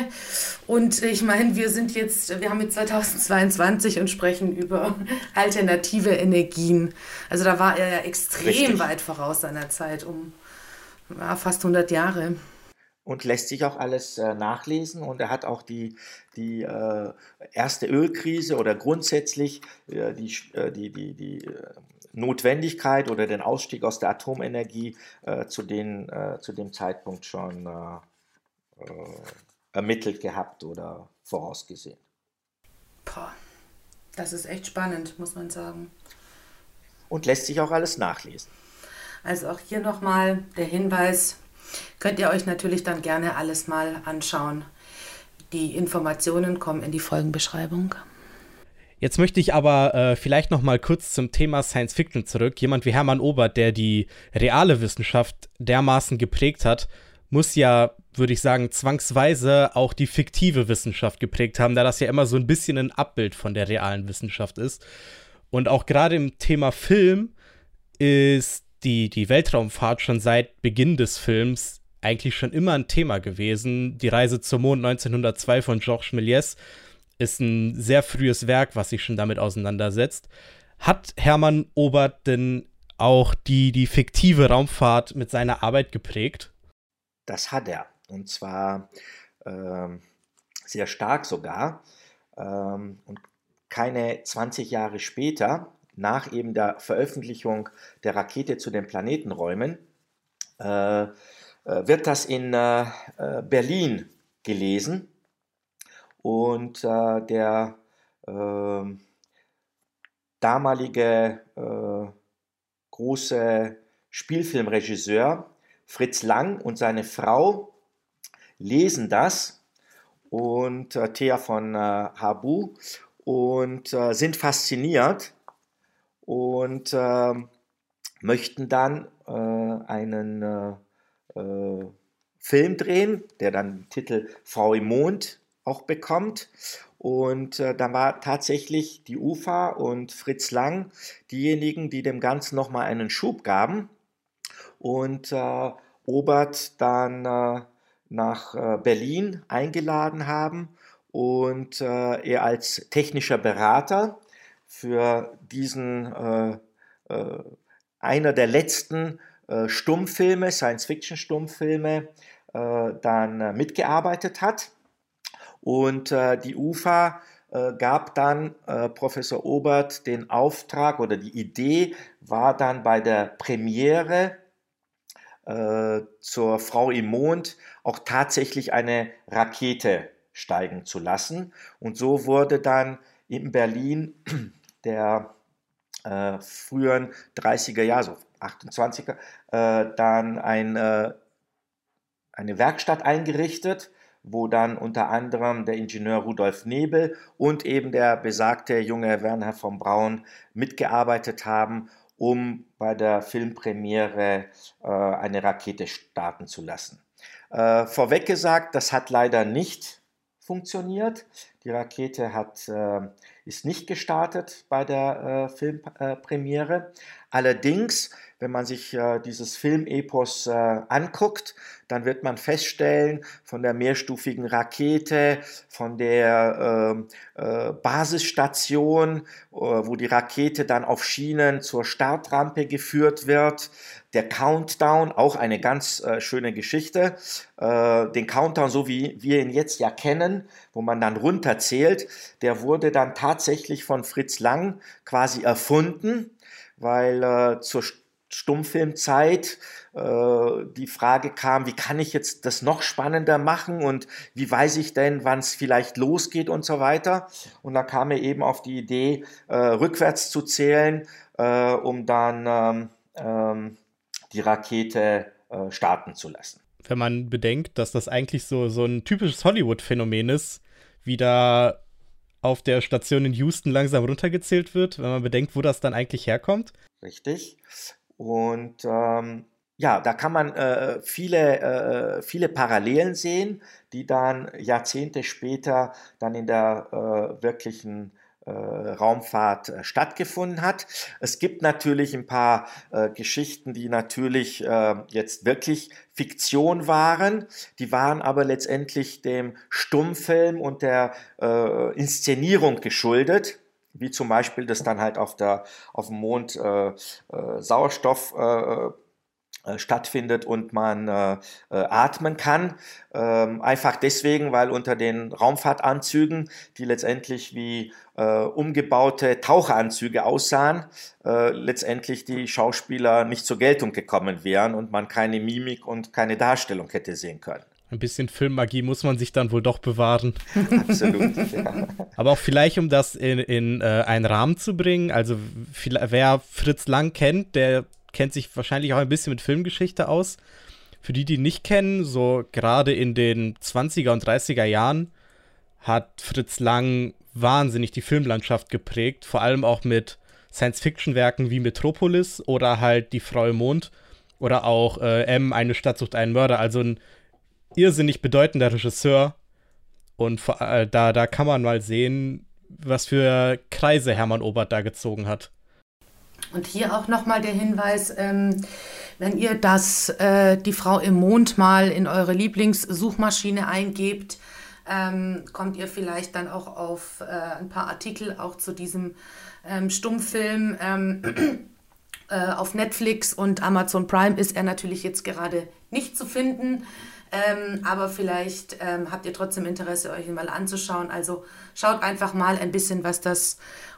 Und 0.67 1.03
ich 1.03 1.23
meine, 1.23 1.57
wir 1.57 1.71
sind 1.71 1.95
jetzt, 1.95 2.41
wir 2.41 2.51
haben 2.51 2.61
jetzt 2.61 2.75
2022 2.75 3.99
und 3.99 4.11
sprechen 4.11 4.55
über 4.55 4.95
alternative 5.35 6.11
Energien. 6.11 6.93
Also 7.31 7.45
da 7.45 7.59
war 7.59 7.79
er 7.79 7.89
ja 7.89 7.99
extrem 7.99 8.49
Richtig. 8.49 8.79
weit 8.79 9.01
voraus 9.01 9.41
seiner 9.41 9.71
Zeit, 9.71 10.05
um 10.05 10.33
ja, 11.19 11.37
fast 11.37 11.65
100 11.65 11.91
Jahre. 11.91 12.35
Und 13.05 13.25
lässt 13.25 13.49
sich 13.49 13.65
auch 13.65 13.77
alles 13.77 14.17
äh, 14.19 14.35
nachlesen. 14.35 15.03
Und 15.03 15.21
er 15.21 15.29
hat 15.29 15.45
auch 15.45 15.63
die, 15.63 15.97
die 16.37 16.63
äh, 16.63 17.13
erste 17.53 17.87
Ölkrise 17.87 18.57
oder 18.57 18.77
grundsätzlich 18.77 19.61
äh, 19.89 20.13
die, 20.13 20.33
äh, 20.53 20.71
die, 20.71 20.91
die, 20.91 21.13
die 21.15 21.45
äh, 21.45 21.73
Notwendigkeit 22.13 23.11
oder 23.11 23.27
den 23.27 23.41
Ausstieg 23.41 23.83
aus 23.83 23.99
der 23.99 24.11
Atomenergie 24.11 24.97
äh, 25.23 25.47
zu, 25.47 25.63
den, 25.63 26.11
zu 26.41 26.53
dem 26.53 26.73
Zeitpunkt 26.73 27.25
schon 27.25 27.67
ermittelt 29.73 30.21
gehabt 30.21 30.63
oder 30.63 31.09
vorausgesehen. 31.25 31.97
Boah, 33.07 33.33
das 34.17 34.33
ist 34.33 34.47
echt 34.47 34.67
spannend, 34.67 35.19
muss 35.19 35.35
man 35.35 35.51
sagen. 35.51 35.91
Und 37.09 37.27
lässt 37.27 37.47
sich 37.47 37.61
auch 37.61 37.71
alles 37.71 37.99
nachlesen. 37.99 38.51
Also 39.25 39.49
auch 39.49 39.59
hier 39.59 39.81
nochmal 39.81 40.45
der 40.57 40.65
Hinweis, 40.65 41.37
könnt 41.99 42.19
ihr 42.19 42.31
euch 42.31 42.47
natürlich 42.47 42.85
dann 42.85 43.03
gerne 43.03 43.37
alles 43.37 43.69
mal 43.69 44.03
anschauen. 44.05 44.65
Die 45.53 45.77
Informationen 45.77 46.59
kommen 46.59 46.83
in 46.83 46.93
die 46.93 47.01
Folgenbeschreibung. 47.01 47.95
Jetzt 48.99 49.19
möchte 49.19 49.41
ich 49.41 49.53
aber 49.53 49.95
äh, 49.95 50.17
vielleicht 50.17 50.53
noch 50.53 50.63
mal 50.63 50.79
kurz 50.79 51.13
zum 51.13 51.33
Thema 51.33 51.65
Science 51.65 51.93
Fiction 51.93 52.25
zurück. 52.25 52.63
Jemand 52.63 52.85
wie 52.87 52.93
Hermann 52.93 53.19
Obert, 53.19 53.57
der 53.57 53.73
die 53.73 54.07
reale 54.33 54.81
Wissenschaft 54.81 55.51
dermaßen 55.59 56.19
geprägt 56.19 56.65
hat, 56.65 56.89
muss 57.29 57.57
ja, 57.57 57.97
würde 58.15 58.33
ich 58.33 58.41
sagen, 58.41 58.71
zwangsweise 58.71 59.75
auch 59.75 59.93
die 59.93 60.07
fiktive 60.07 60.69
Wissenschaft 60.69 61.19
geprägt 61.19 61.59
haben, 61.59 61.75
da 61.75 61.83
das 61.83 61.99
ja 61.99 62.09
immer 62.09 62.27
so 62.27 62.37
ein 62.37 62.47
bisschen 62.47 62.79
ein 62.79 62.93
Abbild 62.93 63.35
von 63.35 63.55
der 63.55 63.69
realen 63.69 64.07
Wissenschaft 64.07 64.59
ist. 64.59 64.87
Und 65.51 65.67
auch 65.67 65.87
gerade 65.87 66.15
im 66.15 66.39
Thema 66.39 66.71
Film 66.71 67.31
ist 67.99 68.62
die, 68.85 69.11
die 69.11 69.29
Weltraumfahrt 69.29 70.01
schon 70.01 70.21
seit 70.21 70.61
Beginn 70.63 70.97
des 70.97 71.19
Films 71.19 71.81
eigentlich 72.01 72.37
schon 72.37 72.53
immer 72.53 72.73
ein 72.73 72.89
Thema 72.89 73.19
gewesen. 73.19 73.97
Die 73.99 74.09
Reise 74.09 74.41
zum 74.41 74.63
Mond 74.63 74.85
1902 74.85 75.63
von 75.63 75.81
Georges 75.81 76.13
Méliès 76.13 76.57
ist 77.19 77.41
ein 77.41 77.81
sehr 77.81 78.03
frühes 78.03 78.47
Werk, 78.47 78.75
was 78.75 78.91
sich 78.91 79.03
schon 79.03 79.17
damit 79.17 79.39
auseinandersetzt. 79.39 80.29
Hat 80.79 81.15
Hermann 81.17 81.71
Obert 81.75 82.27
denn 82.27 82.67
auch 82.99 83.35
die, 83.35 83.73
die 83.73 83.87
fiktive 83.87 84.49
Raumfahrt 84.49 85.15
mit 85.15 85.31
seiner 85.31 85.63
Arbeit 85.63 85.93
geprägt? 85.93 86.53
Das 87.27 87.53
hat 87.53 87.69
er. 87.69 87.87
Und 88.09 88.29
zwar 88.29 88.91
ähm, 89.47 90.03
sehr 90.67 90.87
stark 90.87 91.25
sogar. 91.25 91.85
Ähm, 92.37 93.01
und 93.05 93.21
keine 93.69 94.23
20 94.23 94.71
Jahre 94.71 94.99
später, 94.99 95.73
nach 95.95 96.33
eben 96.33 96.55
der 96.55 96.81
Veröffentlichung 96.81 97.69
der 98.05 98.17
Rakete 98.17 98.57
zu 98.57 98.71
den 98.71 98.87
Planetenräumen, 98.87 99.79
äh, 100.59 101.03
äh 101.03 101.09
wird 101.65 102.07
das 102.07 102.25
in 102.25 102.55
äh, 102.55 102.83
äh 102.83 103.43
Berlin 103.43 104.09
gelesen. 104.43 105.09
Und 106.23 106.85
äh, 106.85 107.21
der 107.27 107.77
äh, 108.27 108.85
damalige 110.41 111.41
äh, 111.57 112.13
große 112.91 113.77
Spielfilmregisseur 114.11 115.51
Fritz 115.87 116.23
Lang 116.23 116.61
und 116.61 116.79
seine 116.79 117.05
Frau 117.05 117.75
lesen 118.59 119.09
das 119.09 119.65
und 120.31 120.99
Thea 121.15 121.37
von 121.37 121.77
Habu 121.77 122.75
und 123.25 123.89
sind 123.89 124.37
fasziniert 124.37 125.35
und 126.33 126.95
äh, 126.95 127.35
möchten 128.23 128.71
dann 128.71 129.07
äh, 129.27 129.33
einen 129.33 130.43
äh, 130.43 131.39
äh, 131.39 131.85
Film 132.39 132.77
drehen, 132.79 133.25
der 133.41 133.51
dann 133.51 133.81
den 133.81 133.91
Titel 133.91 134.31
Frau 134.43 134.73
im 134.73 134.87
Mond 134.87 135.41
auch 135.65 135.83
bekommt. 135.83 136.49
Und 136.97 137.61
äh, 137.61 137.75
dann 137.75 137.93
war 137.93 138.23
tatsächlich 138.23 139.05
die 139.05 139.19
UFA 139.19 139.69
und 139.69 140.11
Fritz 140.11 140.51
Lang 140.53 140.91
diejenigen, 141.31 141.91
die 141.91 142.03
dem 142.03 142.19
Ganzen 142.19 142.57
nochmal 142.57 142.87
einen 142.87 143.11
Schub 143.11 143.45
gaben. 143.45 143.91
Und 144.79 145.33
äh, 145.33 145.71
Obert 146.07 146.81
dann 146.81 147.23
nach 148.09 148.83
Berlin 148.83 149.43
eingeladen 149.47 150.27
haben 150.27 150.69
und 151.13 151.81
er 151.81 152.43
als 152.43 152.89
technischer 152.91 153.39
Berater 153.39 154.19
für 154.73 155.39
diesen 155.43 156.11
äh, 156.13 156.59
äh, 157.15 157.39
einer 158.01 158.33
der 158.33 158.47
letzten 158.47 159.21
äh, 159.47 159.69
Stummfilme, 159.69 160.51
Science-Fiction-Stummfilme, 160.51 162.09
äh, 162.55 162.93
dann 163.03 163.55
mitgearbeitet 163.55 164.41
hat. 164.41 164.71
Und 165.61 166.11
äh, 166.11 166.39
die 166.39 166.57
UFA 166.57 167.21
äh, 167.51 167.75
gab 167.75 168.15
dann 168.15 168.55
äh, 168.67 168.89
Professor 168.89 169.45
Obert 169.45 170.07
den 170.07 170.31
Auftrag 170.31 171.01
oder 171.01 171.19
die 171.19 171.39
Idee 171.39 171.95
war 172.23 172.57
dann 172.57 172.83
bei 172.83 173.01
der 173.01 173.27
Premiere 173.27 174.39
äh, 175.45 176.01
zur 176.19 176.59
Frau 176.59 176.91
im 176.91 177.07
Mond 177.07 177.59
auch 177.83 177.99
tatsächlich 177.99 178.73
eine 178.73 179.11
Rakete 179.29 180.09
steigen 180.33 180.87
zu 180.87 180.99
lassen. 180.99 181.53
Und 181.79 181.99
so 181.99 182.25
wurde 182.25 182.59
dann 182.59 182.99
in 183.29 183.53
Berlin 183.53 184.15
der 184.85 185.35
äh, 186.05 186.39
frühen 186.41 187.13
30er 187.37 187.83
Jahre, 187.83 188.05
so 188.05 188.17
28er, 188.41 189.17
äh, 189.53 189.95
dann 189.97 190.39
ein, 190.39 190.77
äh, 190.77 191.13
eine 192.33 192.59
Werkstatt 192.59 193.05
eingerichtet, 193.05 193.91
wo 194.23 194.47
dann 194.47 194.79
unter 194.79 195.09
anderem 195.09 195.65
der 195.65 195.75
Ingenieur 195.77 196.19
Rudolf 196.19 196.65
Nebel 196.65 197.17
und 197.39 197.67
eben 197.67 197.93
der 197.93 198.17
besagte 198.17 198.79
junge 198.79 199.23
Werner 199.23 199.53
von 199.53 199.79
Braun 199.79 200.25
mitgearbeitet 200.55 201.45
haben, 201.45 201.91
um 202.17 202.67
bei 202.79 202.95
der 202.95 203.21
Filmpremiere 203.23 204.45
äh, 204.83 204.87
eine 204.87 205.43
Rakete 205.43 205.87
starten 205.89 206.47
zu 206.47 206.63
lassen. 206.63 207.03
Äh, 207.51 207.87
vorweg 207.87 208.27
gesagt, 208.27 208.75
das 208.75 208.93
hat 208.93 209.11
leider 209.11 209.45
nicht 209.45 210.01
funktioniert. 210.39 211.27
Die 211.65 211.71
Rakete 211.71 212.33
hat, 212.33 212.69
äh, 212.69 213.01
ist 213.45 213.65
nicht 213.65 213.87
gestartet 213.87 214.65
bei 214.69 214.85
der 214.85 215.49
äh, 215.51 215.57
Filmpremiere. 215.57 216.93
Allerdings, 217.31 218.11
wenn 218.41 218.51
man 218.51 218.67
sich 218.67 218.93
äh, 218.93 219.19
dieses 219.21 219.57
Filmepos 219.57 220.47
äh, 220.49 220.53
anguckt, 220.53 221.55
dann 221.89 222.05
wird 222.05 222.25
man 222.25 222.37
feststellen, 222.37 223.25
von 223.43 223.63
der 223.63 223.73
mehrstufigen 223.73 224.45
Rakete, 224.45 225.39
von 225.69 225.97
der 225.97 226.95
ähm, 226.95 227.09
äh, 227.35 227.73
Basisstation, 227.73 229.19
äh, 229.53 229.57
wo 229.57 229.97
die 229.97 230.07
Rakete 230.07 230.65
dann 230.65 230.85
auf 230.85 231.05
Schienen 231.05 231.63
zur 231.63 231.85
Startrampe 231.85 232.67
geführt 232.67 233.27
wird, 233.27 233.71
der 234.13 234.29
Countdown, 234.29 235.11
auch 235.11 235.37
eine 235.37 235.59
ganz 235.59 236.05
schöne 236.19 236.53
Geschichte. 236.53 237.17
Den 237.59 238.27
Countdown, 238.27 238.69
so 238.69 238.87
wie 238.87 239.17
wir 239.23 239.41
ihn 239.41 239.49
jetzt 239.49 239.81
ja 239.81 239.91
kennen, 239.91 240.47
wo 240.73 240.83
man 240.83 241.01
dann 241.01 241.17
runterzählt, 241.17 242.09
der 242.43 242.63
wurde 242.63 242.91
dann 242.91 243.15
tatsächlich 243.15 243.85
von 243.85 244.05
Fritz 244.05 244.41
Lang 244.41 244.81
quasi 245.05 245.43
erfunden 245.43 246.31
weil 246.83 247.23
äh, 247.23 247.61
zur 247.61 247.83
Stummfilmzeit 248.29 249.59
äh, 249.95 250.65
die 250.77 250.87
Frage 250.87 251.31
kam, 251.31 251.67
wie 251.67 251.75
kann 251.75 251.99
ich 251.99 252.13
jetzt 252.13 252.45
das 252.45 252.63
noch 252.63 252.83
spannender 252.83 253.39
machen 253.39 253.83
und 253.83 254.07
wie 254.35 254.51
weiß 254.51 254.79
ich 254.79 254.95
denn, 254.95 255.25
wann 255.25 255.39
es 255.39 255.55
vielleicht 255.55 255.97
losgeht 255.97 256.49
und 256.49 256.65
so 256.65 256.81
weiter. 256.81 257.29
Und 257.63 257.75
da 257.75 257.83
kam 257.83 258.11
er 258.11 258.21
eben 258.21 258.43
auf 258.43 258.63
die 258.63 258.79
Idee, 258.79 259.25
äh, 259.49 259.57
rückwärts 259.57 260.31
zu 260.31 260.43
zählen, 260.43 261.07
äh, 261.39 261.73
um 261.73 262.07
dann 262.07 262.47
ähm, 262.47 262.89
ähm, 263.17 263.77
die 264.33 264.41
Rakete 264.41 265.31
äh, 265.51 265.71
starten 265.71 266.15
zu 266.15 266.31
lassen. 266.31 266.62
Wenn 266.89 266.99
man 266.99 267.31
bedenkt, 267.31 267.79
dass 267.79 267.93
das 267.93 268.09
eigentlich 268.09 268.45
so, 268.45 268.69
so 268.69 268.85
ein 268.85 269.05
typisches 269.05 269.45
Hollywood-Phänomen 269.45 270.29
ist, 270.29 270.63
wie 271.05 271.17
da 271.17 271.81
auf 272.41 272.63
der 272.63 272.81
Station 272.81 273.25
in 273.25 273.33
Houston 273.35 273.71
langsam 273.71 274.05
runtergezählt 274.05 274.75
wird, 274.75 274.99
wenn 274.99 275.11
man 275.11 275.23
bedenkt, 275.23 275.55
wo 275.55 275.63
das 275.63 275.81
dann 275.81 275.95
eigentlich 275.95 276.27
herkommt. 276.27 276.73
Richtig. 277.03 277.57
Und 278.17 278.85
ähm, 278.85 279.45
ja, 279.77 280.01
da 280.01 280.13
kann 280.13 280.33
man 280.33 280.53
äh, 280.55 281.01
viele, 281.03 281.61
äh, 281.61 282.23
viele 282.23 282.49
Parallelen 282.49 283.15
sehen, 283.15 283.63
die 283.93 284.07
dann 284.07 284.51
Jahrzehnte 284.59 285.23
später 285.23 285.93
dann 286.19 286.35
in 286.35 286.47
der 286.47 286.89
äh, 286.93 287.43
wirklichen 287.43 288.13
Raumfahrt 288.51 289.69
äh, 289.69 289.85
stattgefunden 289.85 290.63
hat. 290.63 290.87
Es 291.21 291.39
gibt 291.39 291.63
natürlich 291.63 292.15
ein 292.15 292.27
paar 292.27 292.67
äh, 292.91 293.11
Geschichten, 293.11 293.73
die 293.75 293.89
natürlich 293.89 294.65
äh, 294.65 294.97
jetzt 295.09 295.45
wirklich 295.45 295.91
Fiktion 296.13 296.87
waren. 296.87 297.47
Die 297.79 297.93
waren 297.93 298.21
aber 298.21 298.45
letztendlich 298.45 299.23
dem 299.23 299.57
Stummfilm 299.71 300.61
und 300.61 300.83
der 300.83 301.13
äh, 301.41 301.93
Inszenierung 301.95 302.81
geschuldet 302.81 303.59
wie 303.95 304.11
zum 304.11 304.29
Beispiel, 304.29 304.67
dass 304.67 304.83
dann 304.83 305.01
halt 305.01 305.19
auf, 305.19 305.37
der, 305.37 305.65
auf 305.93 306.07
dem 306.09 306.17
Mond 306.17 306.57
äh, 306.57 306.89
äh, 306.89 306.93
Sauerstoff 307.59 308.35
äh, 308.37 308.43
äh, 308.43 308.91
stattfindet 309.77 310.45
und 310.45 310.73
man 310.73 311.09
äh, 311.09 311.33
äh, 311.33 311.39
atmen 311.71 312.37
kann. 312.37 312.75
Ähm, 313.15 313.63
einfach 313.63 313.97
deswegen, 313.97 314.53
weil 314.53 314.71
unter 314.71 314.97
den 314.97 315.33
Raumfahrtanzügen, 315.33 316.51
die 316.79 316.85
letztendlich 316.85 317.55
wie 317.55 317.93
äh, 318.17 318.25
umgebaute 318.25 319.41
Taucheranzüge 319.41 320.25
aussahen, 320.25 320.85
äh, 321.25 321.51
letztendlich 321.51 322.25
die 322.25 322.49
Schauspieler 322.49 323.25
nicht 323.25 323.47
zur 323.47 323.59
Geltung 323.59 323.93
gekommen 323.93 324.45
wären 324.45 324.75
und 324.75 324.91
man 324.91 325.09
keine 325.09 325.41
Mimik 325.41 325.87
und 325.87 326.13
keine 326.13 326.37
Darstellung 326.37 326.91
hätte 326.91 327.17
sehen 327.17 327.41
können. 327.41 327.65
Ein 327.93 327.99
bisschen 327.99 328.31
Filmmagie 328.31 328.81
muss 328.81 329.03
man 329.05 329.19
sich 329.19 329.33
dann 329.33 329.53
wohl 329.53 329.61
doch 329.61 329.79
bewahren. 329.79 330.33
Absolut. 330.89 331.37
ja. 331.53 331.87
Aber 332.17 332.31
auch 332.31 332.39
vielleicht, 332.39 332.79
um 332.79 332.89
das 332.89 333.15
in, 333.15 333.39
in 333.39 333.83
äh, 333.83 334.05
einen 334.07 334.25
Rahmen 334.25 334.57
zu 334.57 334.75
bringen. 334.75 335.11
Also, 335.11 335.37
wer 335.85 336.41
Fritz 336.51 336.89
Lang 336.89 337.13
kennt, 337.13 337.55
der 337.55 337.85
kennt 338.13 338.33
sich 338.33 338.55
wahrscheinlich 338.57 338.95
auch 338.95 338.99
ein 338.99 339.09
bisschen 339.09 339.31
mit 339.31 339.41
Filmgeschichte 339.41 340.09
aus. 340.09 340.37
Für 341.01 341.13
die, 341.13 341.25
die 341.25 341.39
nicht 341.39 341.65
kennen, 341.65 342.05
so 342.05 342.45
gerade 342.53 342.93
in 342.93 343.15
den 343.15 343.55
20er 343.57 344.11
und 344.11 344.25
30er 344.25 344.65
Jahren 344.65 345.11
hat 345.81 346.21
Fritz 346.21 346.61
Lang 346.61 347.15
wahnsinnig 347.35 347.91
die 347.91 348.03
Filmlandschaft 348.03 348.71
geprägt, 348.71 349.25
vor 349.25 349.43
allem 349.43 349.65
auch 349.65 349.85
mit 349.85 350.19
Science-Fiction-Werken 350.53 351.51
wie 351.51 351.61
Metropolis 351.61 352.43
oder 352.47 352.81
halt 352.81 353.13
Die 353.13 353.21
Frau 353.21 353.47
im 353.47 353.57
Mond 353.57 353.91
oder 354.39 354.65
auch 354.65 354.99
äh, 354.99 355.25
M, 355.25 355.53
eine 355.53 355.75
Stadt 355.75 355.99
sucht 355.99 356.15
einen 356.15 356.33
Mörder, 356.33 356.59
also 356.59 356.81
ein 356.81 357.01
irrsinnig 357.75 358.23
bedeutender 358.23 358.73
Regisseur. 358.73 359.35
Und 360.17 360.41
äh, 360.61 360.87
da, 360.87 361.13
da 361.13 361.27
kann 361.27 361.47
man 361.47 361.63
mal 361.63 361.81
sehen, 361.81 362.47
was 362.69 363.07
für 363.07 363.59
Kreise 363.71 364.15
Hermann 364.15 364.43
Obert 364.43 364.73
da 364.73 364.83
gezogen 364.83 365.27
hat. 365.27 365.51
Und 366.53 366.67
hier 366.67 366.97
auch 366.97 367.09
nochmal 367.09 367.41
der 367.41 367.53
Hinweis, 367.53 368.13
ähm, 368.17 368.65
wenn 369.19 369.39
ihr 369.39 369.55
das, 369.55 370.09
äh, 370.09 370.57
die 370.57 370.73
Frau 370.73 370.99
im 370.99 371.15
Mond 371.15 371.59
mal 371.59 371.89
in 371.89 372.07
eure 372.07 372.33
Lieblingssuchmaschine 372.33 373.69
eingebt, 373.69 374.39
ähm, 374.89 375.45
kommt 375.53 375.77
ihr 375.77 375.87
vielleicht 375.87 376.35
dann 376.35 376.49
auch 376.49 376.77
auf 376.77 377.21
äh, 377.21 377.59
ein 377.61 377.69
paar 377.69 377.89
Artikel 377.89 378.37
auch 378.39 378.57
zu 378.57 378.73
diesem 378.73 379.15
ähm, 379.67 379.91
Stummfilm. 379.91 380.77
Ähm, 380.81 381.23
äh, 382.29 382.53
auf 382.53 382.75
Netflix 382.75 383.33
und 383.33 383.63
Amazon 383.63 384.07
Prime 384.07 384.39
ist 384.39 384.57
er 384.57 384.63
natürlich 384.63 385.03
jetzt 385.03 385.23
gerade 385.25 385.69
nicht 385.91 386.17
zu 386.17 386.27
finden. 386.27 386.85
Ähm, 387.35 387.81
aber 387.85 388.11
vielleicht 388.11 388.77
ähm, 388.81 389.11
habt 389.11 389.25
ihr 389.25 389.33
trotzdem 389.33 389.65
Interesse, 389.65 390.11
euch 390.11 390.29
ihn 390.29 390.35
mal 390.35 390.51
anzuschauen. 390.51 391.11
Also 391.11 391.45
schaut 391.75 392.03
einfach 392.03 392.35
mal 392.35 392.59
ein 392.59 392.73
bisschen, 392.73 393.05
was 393.05 393.23
das 393.23 393.57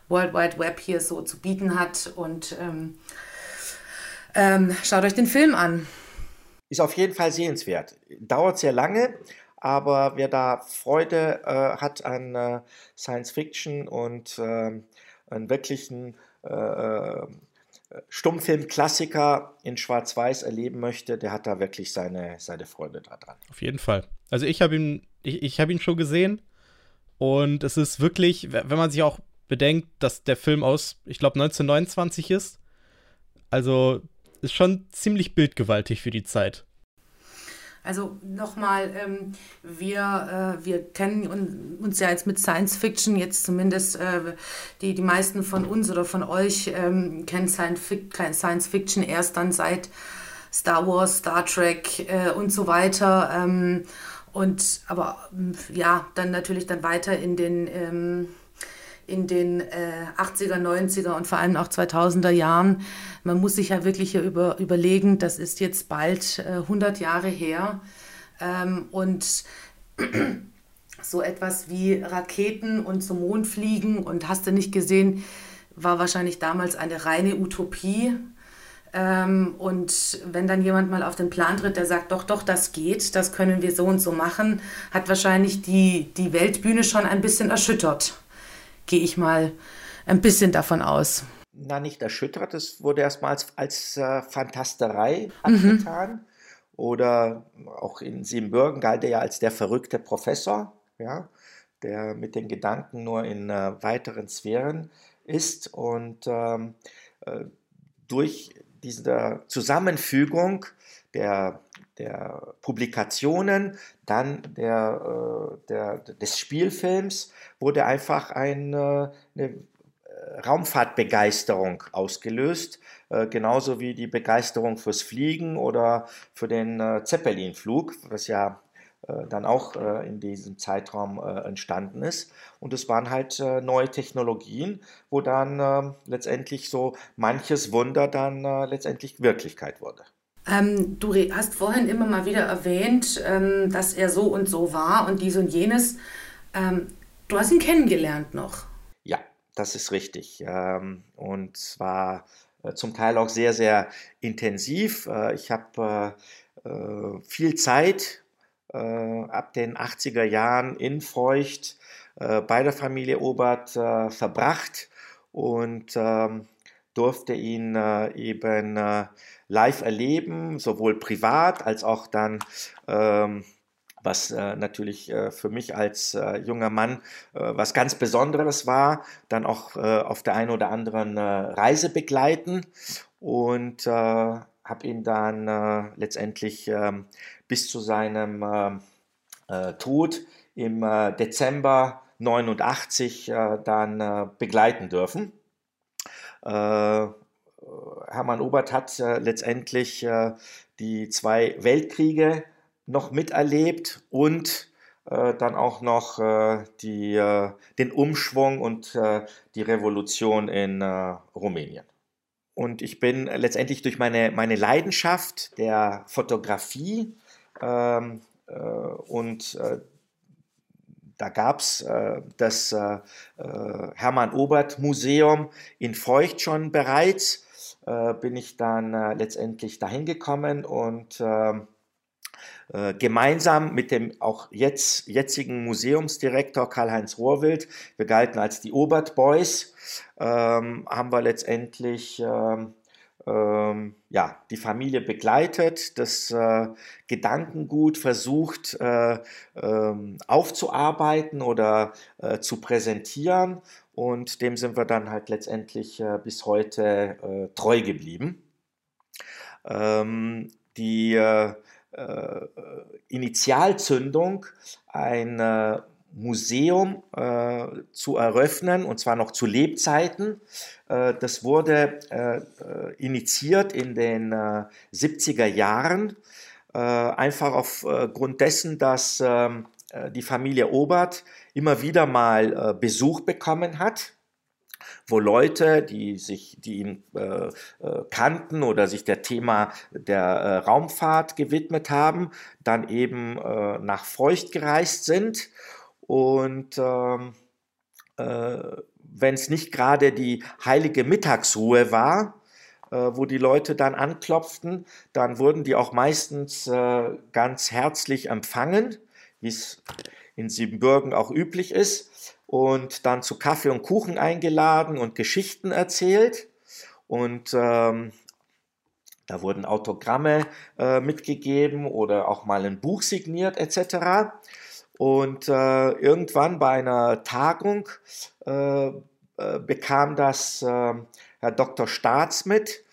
World 0.09 0.35
Wide 0.35 0.59
Web 0.59 0.81
hier 0.81 1.01
so 1.01 1.23
zu 1.23 1.39
bieten 1.39 1.79
hat 1.79 2.13
und 2.17 2.57
ähm, 2.61 2.99
ähm, 4.35 4.77
schaut 4.83 5.05
euch 5.05 5.15
den 5.15 5.27
Film 5.27 5.55
an. 5.55 5.87
Ist 6.69 6.81
auf 6.81 6.95
jeden 6.95 7.15
Fall 7.15 7.31
sehenswert. 7.31 7.97
Dauert 8.21 8.59
sehr 8.59 8.73
lange, 8.73 9.15
aber 9.57 10.13
wer 10.17 10.29
da 10.29 10.59
Freude 10.59 11.41
äh, 11.45 11.77
hat 11.77 12.05
an 12.05 12.35
äh, 12.35 12.61
Science 12.97 13.31
Fiction 13.31 13.87
und 13.89 14.39
äh, 14.39 14.81
einen 15.31 15.51
wirklichen 15.51 16.17
äh, 16.43 16.53
äh, 16.53 17.27
Stummfilm-Klassiker 18.09 19.57
in 19.63 19.77
Schwarz-Weiß 19.77 20.43
erleben 20.43 20.81
möchte, 20.81 21.17
der 21.17 21.33
hat 21.33 21.47
da 21.47 21.61
wirklich 21.61 21.93
seine, 21.93 22.37
seine 22.39 22.67
Freude 22.67 23.01
daran. 23.01 23.37
Auf 23.51 23.63
jeden 23.63 23.79
Fall. 23.79 24.05
Also 24.31 24.47
ich 24.47 24.63
habe 24.63 24.75
ihn, 24.75 25.07
ich, 25.23 25.43
ich 25.43 25.61
habe 25.61 25.73
ihn 25.73 25.81
schon 25.81 25.97
gesehen 25.97 26.43
und 27.19 27.63
es 27.63 27.77
ist 27.77 28.01
wirklich, 28.01 28.53
wenn 28.53 28.67
man 28.69 28.91
sich 28.91 29.03
auch 29.03 29.21
bedenkt, 29.49 29.89
dass 29.99 30.25
der 30.25 30.37
Film 30.37 30.63
aus, 30.63 31.01
ich 31.05 31.19
glaube, 31.19 31.35
1929 31.37 32.31
ist. 32.31 32.59
Also 33.51 34.03
ist 34.41 34.53
schon 34.53 34.87
ziemlich 34.91 35.35
bildgewaltig 35.35 36.03
für 36.03 36.11
die 36.11 36.25
Zeit. 36.25 36.65
Also 37.85 38.19
nochmal, 38.23 38.91
ähm, 38.97 39.33
wir, 39.63 40.57
äh, 40.61 40.65
wir 40.65 40.83
kennen 40.83 41.77
uns 41.79 42.01
ja 42.01 42.09
jetzt 42.09 42.27
mit 42.27 42.39
Science 42.39 42.79
Fiction, 42.79 43.15
jetzt 43.15 43.45
zumindest 43.45 43.97
äh, 43.97 44.35
die, 44.81 44.95
die 44.95 45.03
meisten 45.03 45.43
von 45.43 45.67
uns 45.67 45.91
oder 45.91 46.07
von 46.07 46.23
euch 46.23 46.73
ähm, 46.75 47.27
kennen 47.27 47.47
Science 47.47 48.67
Fiction 48.67 49.03
erst 49.03 49.37
dann 49.37 49.53
seit 49.53 49.91
Star 50.51 50.87
Wars, 50.87 51.19
Star 51.19 51.45
Trek 51.45 52.09
äh, 52.09 52.31
und 52.31 52.51
so 52.51 52.67
weiter. 52.67 53.31
Ähm, 53.35 53.85
und 54.33 54.81
aber 54.87 55.29
ja, 55.73 56.07
dann 56.15 56.31
natürlich 56.31 56.67
dann 56.67 56.83
weiter 56.83 57.19
in 57.19 57.37
den 57.37 57.67
ähm, 57.67 58.29
in 59.07 59.27
den 59.27 59.61
äh, 59.61 60.07
80er, 60.17 60.57
90er 60.57 61.13
und 61.17 61.27
vor 61.27 61.39
allem 61.39 61.57
auch 61.57 61.69
2000er 61.69 62.31
Jahren. 62.31 62.83
Man 63.23 63.41
muss 63.41 63.57
sich 63.57 63.71
ja 63.71 63.85
wirklich 63.85 64.13
hier 64.13 64.23
über, 64.23 64.59
überlegen, 64.59 65.19
das 65.19 65.39
ist 65.39 65.61
jetzt 65.61 65.89
bald 65.89 66.39
äh, 66.39 66.59
100 66.59 67.01
Jahre 67.01 67.29
her. 67.29 67.81
Ähm, 68.41 68.87
und 68.91 69.45
so 71.03 71.23
etwas 71.23 71.69
wie 71.69 72.03
Raketen 72.03 72.85
und 72.85 73.03
zum 73.03 73.21
Mond 73.21 73.47
fliegen 73.47 73.99
und 73.99 74.29
hast 74.29 74.47
du 74.47 74.53
nicht 74.53 74.73
gesehen, 74.73 75.25
war 75.77 75.99
wahrscheinlich 75.99 76.39
damals 76.39 76.77
eine 76.77 77.05
reine 77.05 77.37
Utopie. 77.37 78.17
Ähm, 78.93 79.57
und 79.59 80.21
wenn 80.31 80.47
dann 80.47 80.63
jemand 80.63 80.91
mal 80.91 81.03
auf 81.03 81.17
den 81.17 81.29
Plan 81.29 81.57
tritt, 81.57 81.77
der 81.77 81.85
sagt, 81.85 82.13
doch, 82.13 82.23
doch, 82.23 82.43
das 82.43 82.73
geht, 82.73 83.15
das 83.17 83.33
können 83.33 83.61
wir 83.61 83.75
so 83.75 83.87
und 83.87 83.99
so 83.99 84.13
machen, 84.13 84.61
hat 84.93 85.09
wahrscheinlich 85.09 85.63
die, 85.63 86.13
die 86.17 86.33
Weltbühne 86.33 86.85
schon 86.85 87.05
ein 87.05 87.21
bisschen 87.21 87.51
erschüttert. 87.51 88.15
Gehe 88.87 89.01
ich 89.01 89.17
mal 89.17 89.53
ein 90.07 90.21
bisschen 90.21 90.53
davon 90.53 90.83
aus. 90.83 91.25
Na, 91.53 91.81
nicht 91.81 92.03
erschüttert, 92.03 92.53
es 92.55 92.83
wurde 92.83 93.03
erstmal 93.03 93.31
als, 93.31 93.57
als 93.57 93.97
äh, 93.97 94.23
Fantasterei 94.23 95.29
mhm. 95.29 95.55
abgetan. 95.55 96.11
Mhm. 96.11 96.21
Oder 96.77 97.47
auch 97.77 98.01
in 98.01 98.25
Siebenbürgen 98.25 98.81
galt 98.81 99.05
er 99.05 99.11
ja 99.11 99.19
als 99.21 99.39
der 99.39 99.53
verrückte 99.53 100.01
Professor, 100.01 100.73
ja, 100.99 101.29
der 101.83 102.15
mit 102.15 102.35
den 102.35 102.49
Gedanken 102.49 103.05
nur 103.05 103.25
in 103.25 103.49
äh, 103.49 103.81
weiteren 103.81 104.29
Sphären 104.29 104.91
ist. 105.25 105.73
Und 105.73 106.27
ähm, 106.27 106.75
äh, 107.21 107.45
durch 108.09 108.51
diese 108.83 109.43
Zusammenfügung 109.47 110.67
der, 111.15 111.61
der 111.99 112.55
Publikationen, 112.61 113.79
dann 114.07 114.43
der, 114.57 115.01
äh, 115.55 115.67
der, 115.69 115.99
des 115.99 116.39
Spielfilms, 116.39 117.33
wurde 117.61 117.85
einfach 117.85 118.31
ein, 118.31 118.75
eine 118.75 119.55
Raumfahrtbegeisterung 120.45 121.85
ausgelöst, 121.93 122.81
äh, 123.11 123.27
genauso 123.27 123.81
wie 123.81 123.95
die 123.95 124.07
Begeisterung 124.07 124.77
fürs 124.77 125.03
Fliegen 125.03 125.57
oder 125.57 126.09
für 126.33 126.49
den 126.49 126.81
äh, 126.81 127.05
Zeppelin-Flug, 127.05 127.95
was 128.09 128.27
ja 128.27 128.61
äh, 129.07 129.27
dann 129.29 129.45
auch 129.45 129.77
äh, 129.77 130.07
in 130.07 130.21
diesem 130.21 130.59
Zeitraum 130.59 131.19
äh, 131.19 131.41
entstanden 131.47 132.03
ist. 132.03 132.33
Und 132.61 132.73
es 132.73 132.89
waren 132.89 133.11
halt 133.11 133.39
äh, 133.41 133.61
neue 133.61 133.91
Technologien, 133.91 134.81
wo 135.11 135.21
dann 135.21 135.61
ähm, 135.61 135.95
letztendlich 136.07 136.71
so 136.71 136.95
manches 137.17 137.73
Wunder 137.73 138.09
dann 138.09 138.43
letztendlich 138.69 139.21
Wirklichkeit 139.21 139.81
wurde. 139.81 140.05
Ähm, 140.47 140.99
du 140.99 141.15
hast 141.33 141.55
vorhin 141.55 141.89
immer 141.89 142.07
mal 142.07 142.27
wieder 142.27 142.43
erwähnt, 142.43 143.23
ähm, 143.27 143.71
dass 143.71 143.95
er 143.95 144.09
so 144.11 144.23
und 144.27 144.49
so 144.49 144.73
war 144.73 145.09
und 145.09 145.23
dies 145.23 145.37
und 145.37 145.49
jenes. 145.49 145.97
Ähm, 146.53 146.89
du 147.29 147.39
hast 147.39 147.51
ihn 147.53 147.59
kennengelernt 147.59 148.35
noch. 148.35 148.67
Das 149.55 149.77
ist 149.77 149.93
richtig. 149.93 150.43
Ähm, 150.47 151.05
und 151.17 151.57
zwar 151.57 152.27
äh, 152.63 152.75
zum 152.75 152.95
Teil 152.95 153.19
auch 153.19 153.29
sehr, 153.29 153.53
sehr 153.53 153.89
intensiv. 154.21 155.07
Äh, 155.07 155.35
ich 155.35 155.51
habe 155.51 156.15
äh, 156.65 157.21
viel 157.27 157.55
Zeit 157.55 158.21
ab 158.73 159.53
den 159.53 159.77
80er 159.77 160.25
Jahren 160.25 160.75
in 160.75 161.01
Feucht 161.01 161.79
bei 162.17 162.65
der 162.65 162.73
Familie 162.73 163.21
Obert 163.21 163.71
verbracht 163.71 164.89
und 165.31 165.93
ähm, 165.95 166.49
durfte 166.93 167.35
ihn 167.35 167.77
eben 168.17 168.77
live 169.49 169.83
erleben, 169.83 170.59
sowohl 170.59 170.99
privat 170.99 171.67
als 171.67 171.85
auch 171.85 172.07
dann 172.07 172.39
ähm, 172.89 173.45
was 174.05 174.31
äh, 174.31 174.55
natürlich 174.55 175.11
äh, 175.11 175.31
für 175.31 175.49
mich 175.49 175.75
als 175.75 176.15
äh, 176.15 176.37
junger 176.39 176.71
Mann 176.71 177.01
äh, 177.33 177.53
was 177.55 177.75
ganz 177.75 177.95
Besonderes 177.95 178.67
war, 178.67 179.05
dann 179.29 179.47
auch 179.47 179.77
äh, 179.77 179.81
auf 179.81 180.23
der 180.23 180.35
einen 180.35 180.51
oder 180.51 180.71
anderen 180.71 181.17
äh, 181.17 181.21
Reise 181.21 181.89
begleiten 181.91 182.61
und 183.19 183.87
habe 183.87 184.87
ihn 184.87 185.03
dann 185.03 185.95
letztendlich 185.97 186.69
ähm, 186.69 187.07
bis 187.49 187.69
zu 187.71 187.81
seinem 187.81 188.83
Tod 189.79 190.21
im 190.55 190.81
Dezember 191.19 192.03
89 192.19 193.33
dann 193.65 194.31
begleiten 194.39 194.91
dürfen. 194.91 195.33
Hermann 198.09 198.41
Obert 198.41 198.73
hat 198.73 198.99
letztendlich 198.99 200.07
die 200.79 201.09
zwei 201.09 201.57
Weltkriege 201.59 202.45
noch 202.87 203.11
miterlebt 203.11 204.03
und 204.11 204.69
äh, 205.07 205.35
dann 205.35 205.55
auch 205.55 205.83
noch 205.83 206.19
äh, 206.19 206.65
die, 206.81 207.15
äh, 207.15 207.51
den 207.79 207.93
Umschwung 207.93 208.61
und 208.61 208.95
äh, 208.95 209.27
die 209.55 209.63
Revolution 209.63 210.49
in 210.49 210.81
äh, 210.81 211.17
Rumänien. 211.35 211.85
Und 212.55 212.83
ich 212.83 213.01
bin 213.01 213.27
letztendlich 213.27 213.83
durch 213.83 213.99
meine, 213.99 214.31
meine 214.31 214.55
Leidenschaft 214.55 215.59
der 215.59 216.05
Fotografie 216.07 217.15
ähm, 217.61 218.23
äh, 218.47 218.55
und 218.55 219.59
da 221.17 221.29
gab 221.29 221.61
es 221.61 221.87
das 222.39 222.75
Hermann 223.37 224.33
Obert 224.33 224.81
Museum 224.81 225.49
in 225.79 225.95
Feucht 225.95 226.41
schon 226.41 226.73
bereits, 226.73 227.44
bin 227.85 228.37
ich 228.37 228.57
dann 228.57 229.19
letztendlich 229.19 229.79
dahin 229.79 230.07
gekommen 230.07 230.65
und 230.65 231.21
ähm, 231.21 231.69
äh, 232.73 232.95
gemeinsam 232.95 233.75
mit 233.75 233.91
dem 233.91 234.13
auch 234.21 234.49
jetzt, 234.51 235.07
jetzigen 235.07 235.65
Museumsdirektor 235.65 236.69
Karl-Heinz 236.69 237.19
Rohrwild, 237.19 237.69
wir 237.97 238.07
galten 238.07 238.39
als 238.39 238.61
die 238.61 238.73
Obert 238.73 239.15
Boys, 239.15 239.75
ähm, 240.19 240.87
haben 240.89 241.13
wir 241.13 241.21
letztendlich 241.21 242.21
ähm, 242.21 242.75
ähm, 243.27 243.95
ja, 244.11 244.37
die 244.51 244.57
Familie 244.57 245.01
begleitet, 245.01 245.99
das 245.99 246.31
äh, 246.31 246.69
Gedankengut 247.07 247.97
versucht 247.97 248.75
äh, 248.81 249.19
ähm, 249.57 250.19
aufzuarbeiten 250.27 251.43
oder 251.43 251.93
äh, 252.19 252.41
zu 252.41 252.61
präsentieren 252.61 253.63
und 253.95 254.41
dem 254.43 254.57
sind 254.57 254.77
wir 254.77 254.85
dann 254.85 255.11
halt 255.11 255.29
letztendlich 255.29 256.01
äh, 256.01 256.19
bis 256.23 256.47
heute 256.47 257.17
äh, 257.23 257.49
treu 257.55 257.81
geblieben. 257.83 258.43
Ähm, 259.65 260.51
die 260.77 261.15
äh, 261.15 261.55
Initialzündung 263.09 264.47
ein 264.89 265.39
äh, 265.39 265.79
Museum 266.13 267.03
äh, 267.17 267.67
zu 267.93 268.17
eröffnen, 268.17 268.85
und 268.85 268.99
zwar 268.99 269.17
noch 269.17 269.33
zu 269.33 269.47
Lebzeiten. 269.47 270.41
Äh, 270.89 271.15
das 271.15 271.45
wurde 271.45 272.01
äh, 272.11 272.39
äh 272.39 272.95
initiiert 272.99 273.73
in 273.73 273.95
den 273.95 274.33
70er 274.93 275.47
Jahren, 275.47 276.17
einfach 276.73 277.53
aufgrund 277.53 278.41
dessen, 278.41 278.79
dass 278.81 279.23
ähm, 279.25 279.67
die 280.15 280.23
Familie 280.23 280.71
Obert 280.71 281.25
immer 281.53 281.83
wieder 281.83 282.07
mal 282.07 282.75
Besuch 282.75 283.21
bekommen 283.21 283.79
hat 283.79 284.15
wo 285.07 285.19
Leute, 285.19 285.83
die 285.83 286.19
sich, 286.19 286.57
die 286.61 286.79
ihn 286.79 287.05
äh, 287.15 287.49
äh, 287.49 287.51
kannten 288.11 288.63
oder 288.63 288.89
sich 288.89 289.05
der 289.05 289.23
Thema 289.23 289.73
der 289.91 290.23
äh, 290.23 290.57
Raumfahrt 290.59 291.37
gewidmet 291.37 291.91
haben, 291.91 292.31
dann 292.63 292.89
eben 292.89 293.39
äh, 293.39 293.79
nach 293.79 294.05
Feucht 294.05 294.53
gereist 294.53 295.05
sind. 295.05 295.51
Und 296.01 296.79
ähm, 296.79 297.35
äh, 298.17 298.59
wenn 298.99 299.35
es 299.35 299.49
nicht 299.49 299.73
gerade 299.73 300.13
die 300.13 300.43
heilige 300.65 301.05
Mittagsruhe 301.05 301.93
war, 301.93 302.41
äh, 302.91 302.97
wo 302.97 303.27
die 303.27 303.39
Leute 303.39 303.75
dann 303.75 303.95
anklopften, 303.95 304.87
dann 305.13 305.39
wurden 305.39 305.65
die 305.65 305.75
auch 305.75 305.93
meistens 305.93 306.71
ganz 307.33 307.71
herzlich 307.71 308.31
empfangen, 308.31 308.97
wie 309.45 309.49
es 309.49 309.83
in 310.35 310.49
Siebenbürgen 310.49 311.13
auch 311.13 311.31
üblich 311.31 311.73
ist 311.73 312.11
und 312.47 313.07
dann 313.07 313.23
zu 313.23 313.39
Kaffee 313.39 313.69
und 313.69 313.83
Kuchen 313.83 314.19
eingeladen 314.19 314.99
und 314.99 315.15
Geschichten 315.15 315.71
erzählt. 315.71 316.49
Und 317.07 317.55
ähm, 317.55 318.13
da 319.27 319.43
wurden 319.43 319.65
Autogramme 319.65 320.47
äh, 320.79 321.01
mitgegeben 321.01 321.87
oder 321.87 322.29
auch 322.29 322.47
mal 322.47 322.65
ein 322.65 322.81
Buch 322.81 323.03
signiert 323.03 323.57
etc. 323.57 324.33
Und 324.99 325.49
äh, 325.49 325.91
irgendwann 325.93 326.59
bei 326.59 326.71
einer 326.71 327.23
Tagung 327.23 327.89
äh, 328.47 328.89
äh 328.89 328.93
bekam 329.61 330.17
das 330.17 330.63
äh, 330.63 330.95
Herr 331.41 331.53
Dr. 331.53 331.87
Staats 331.87 332.47
mit 332.47 332.85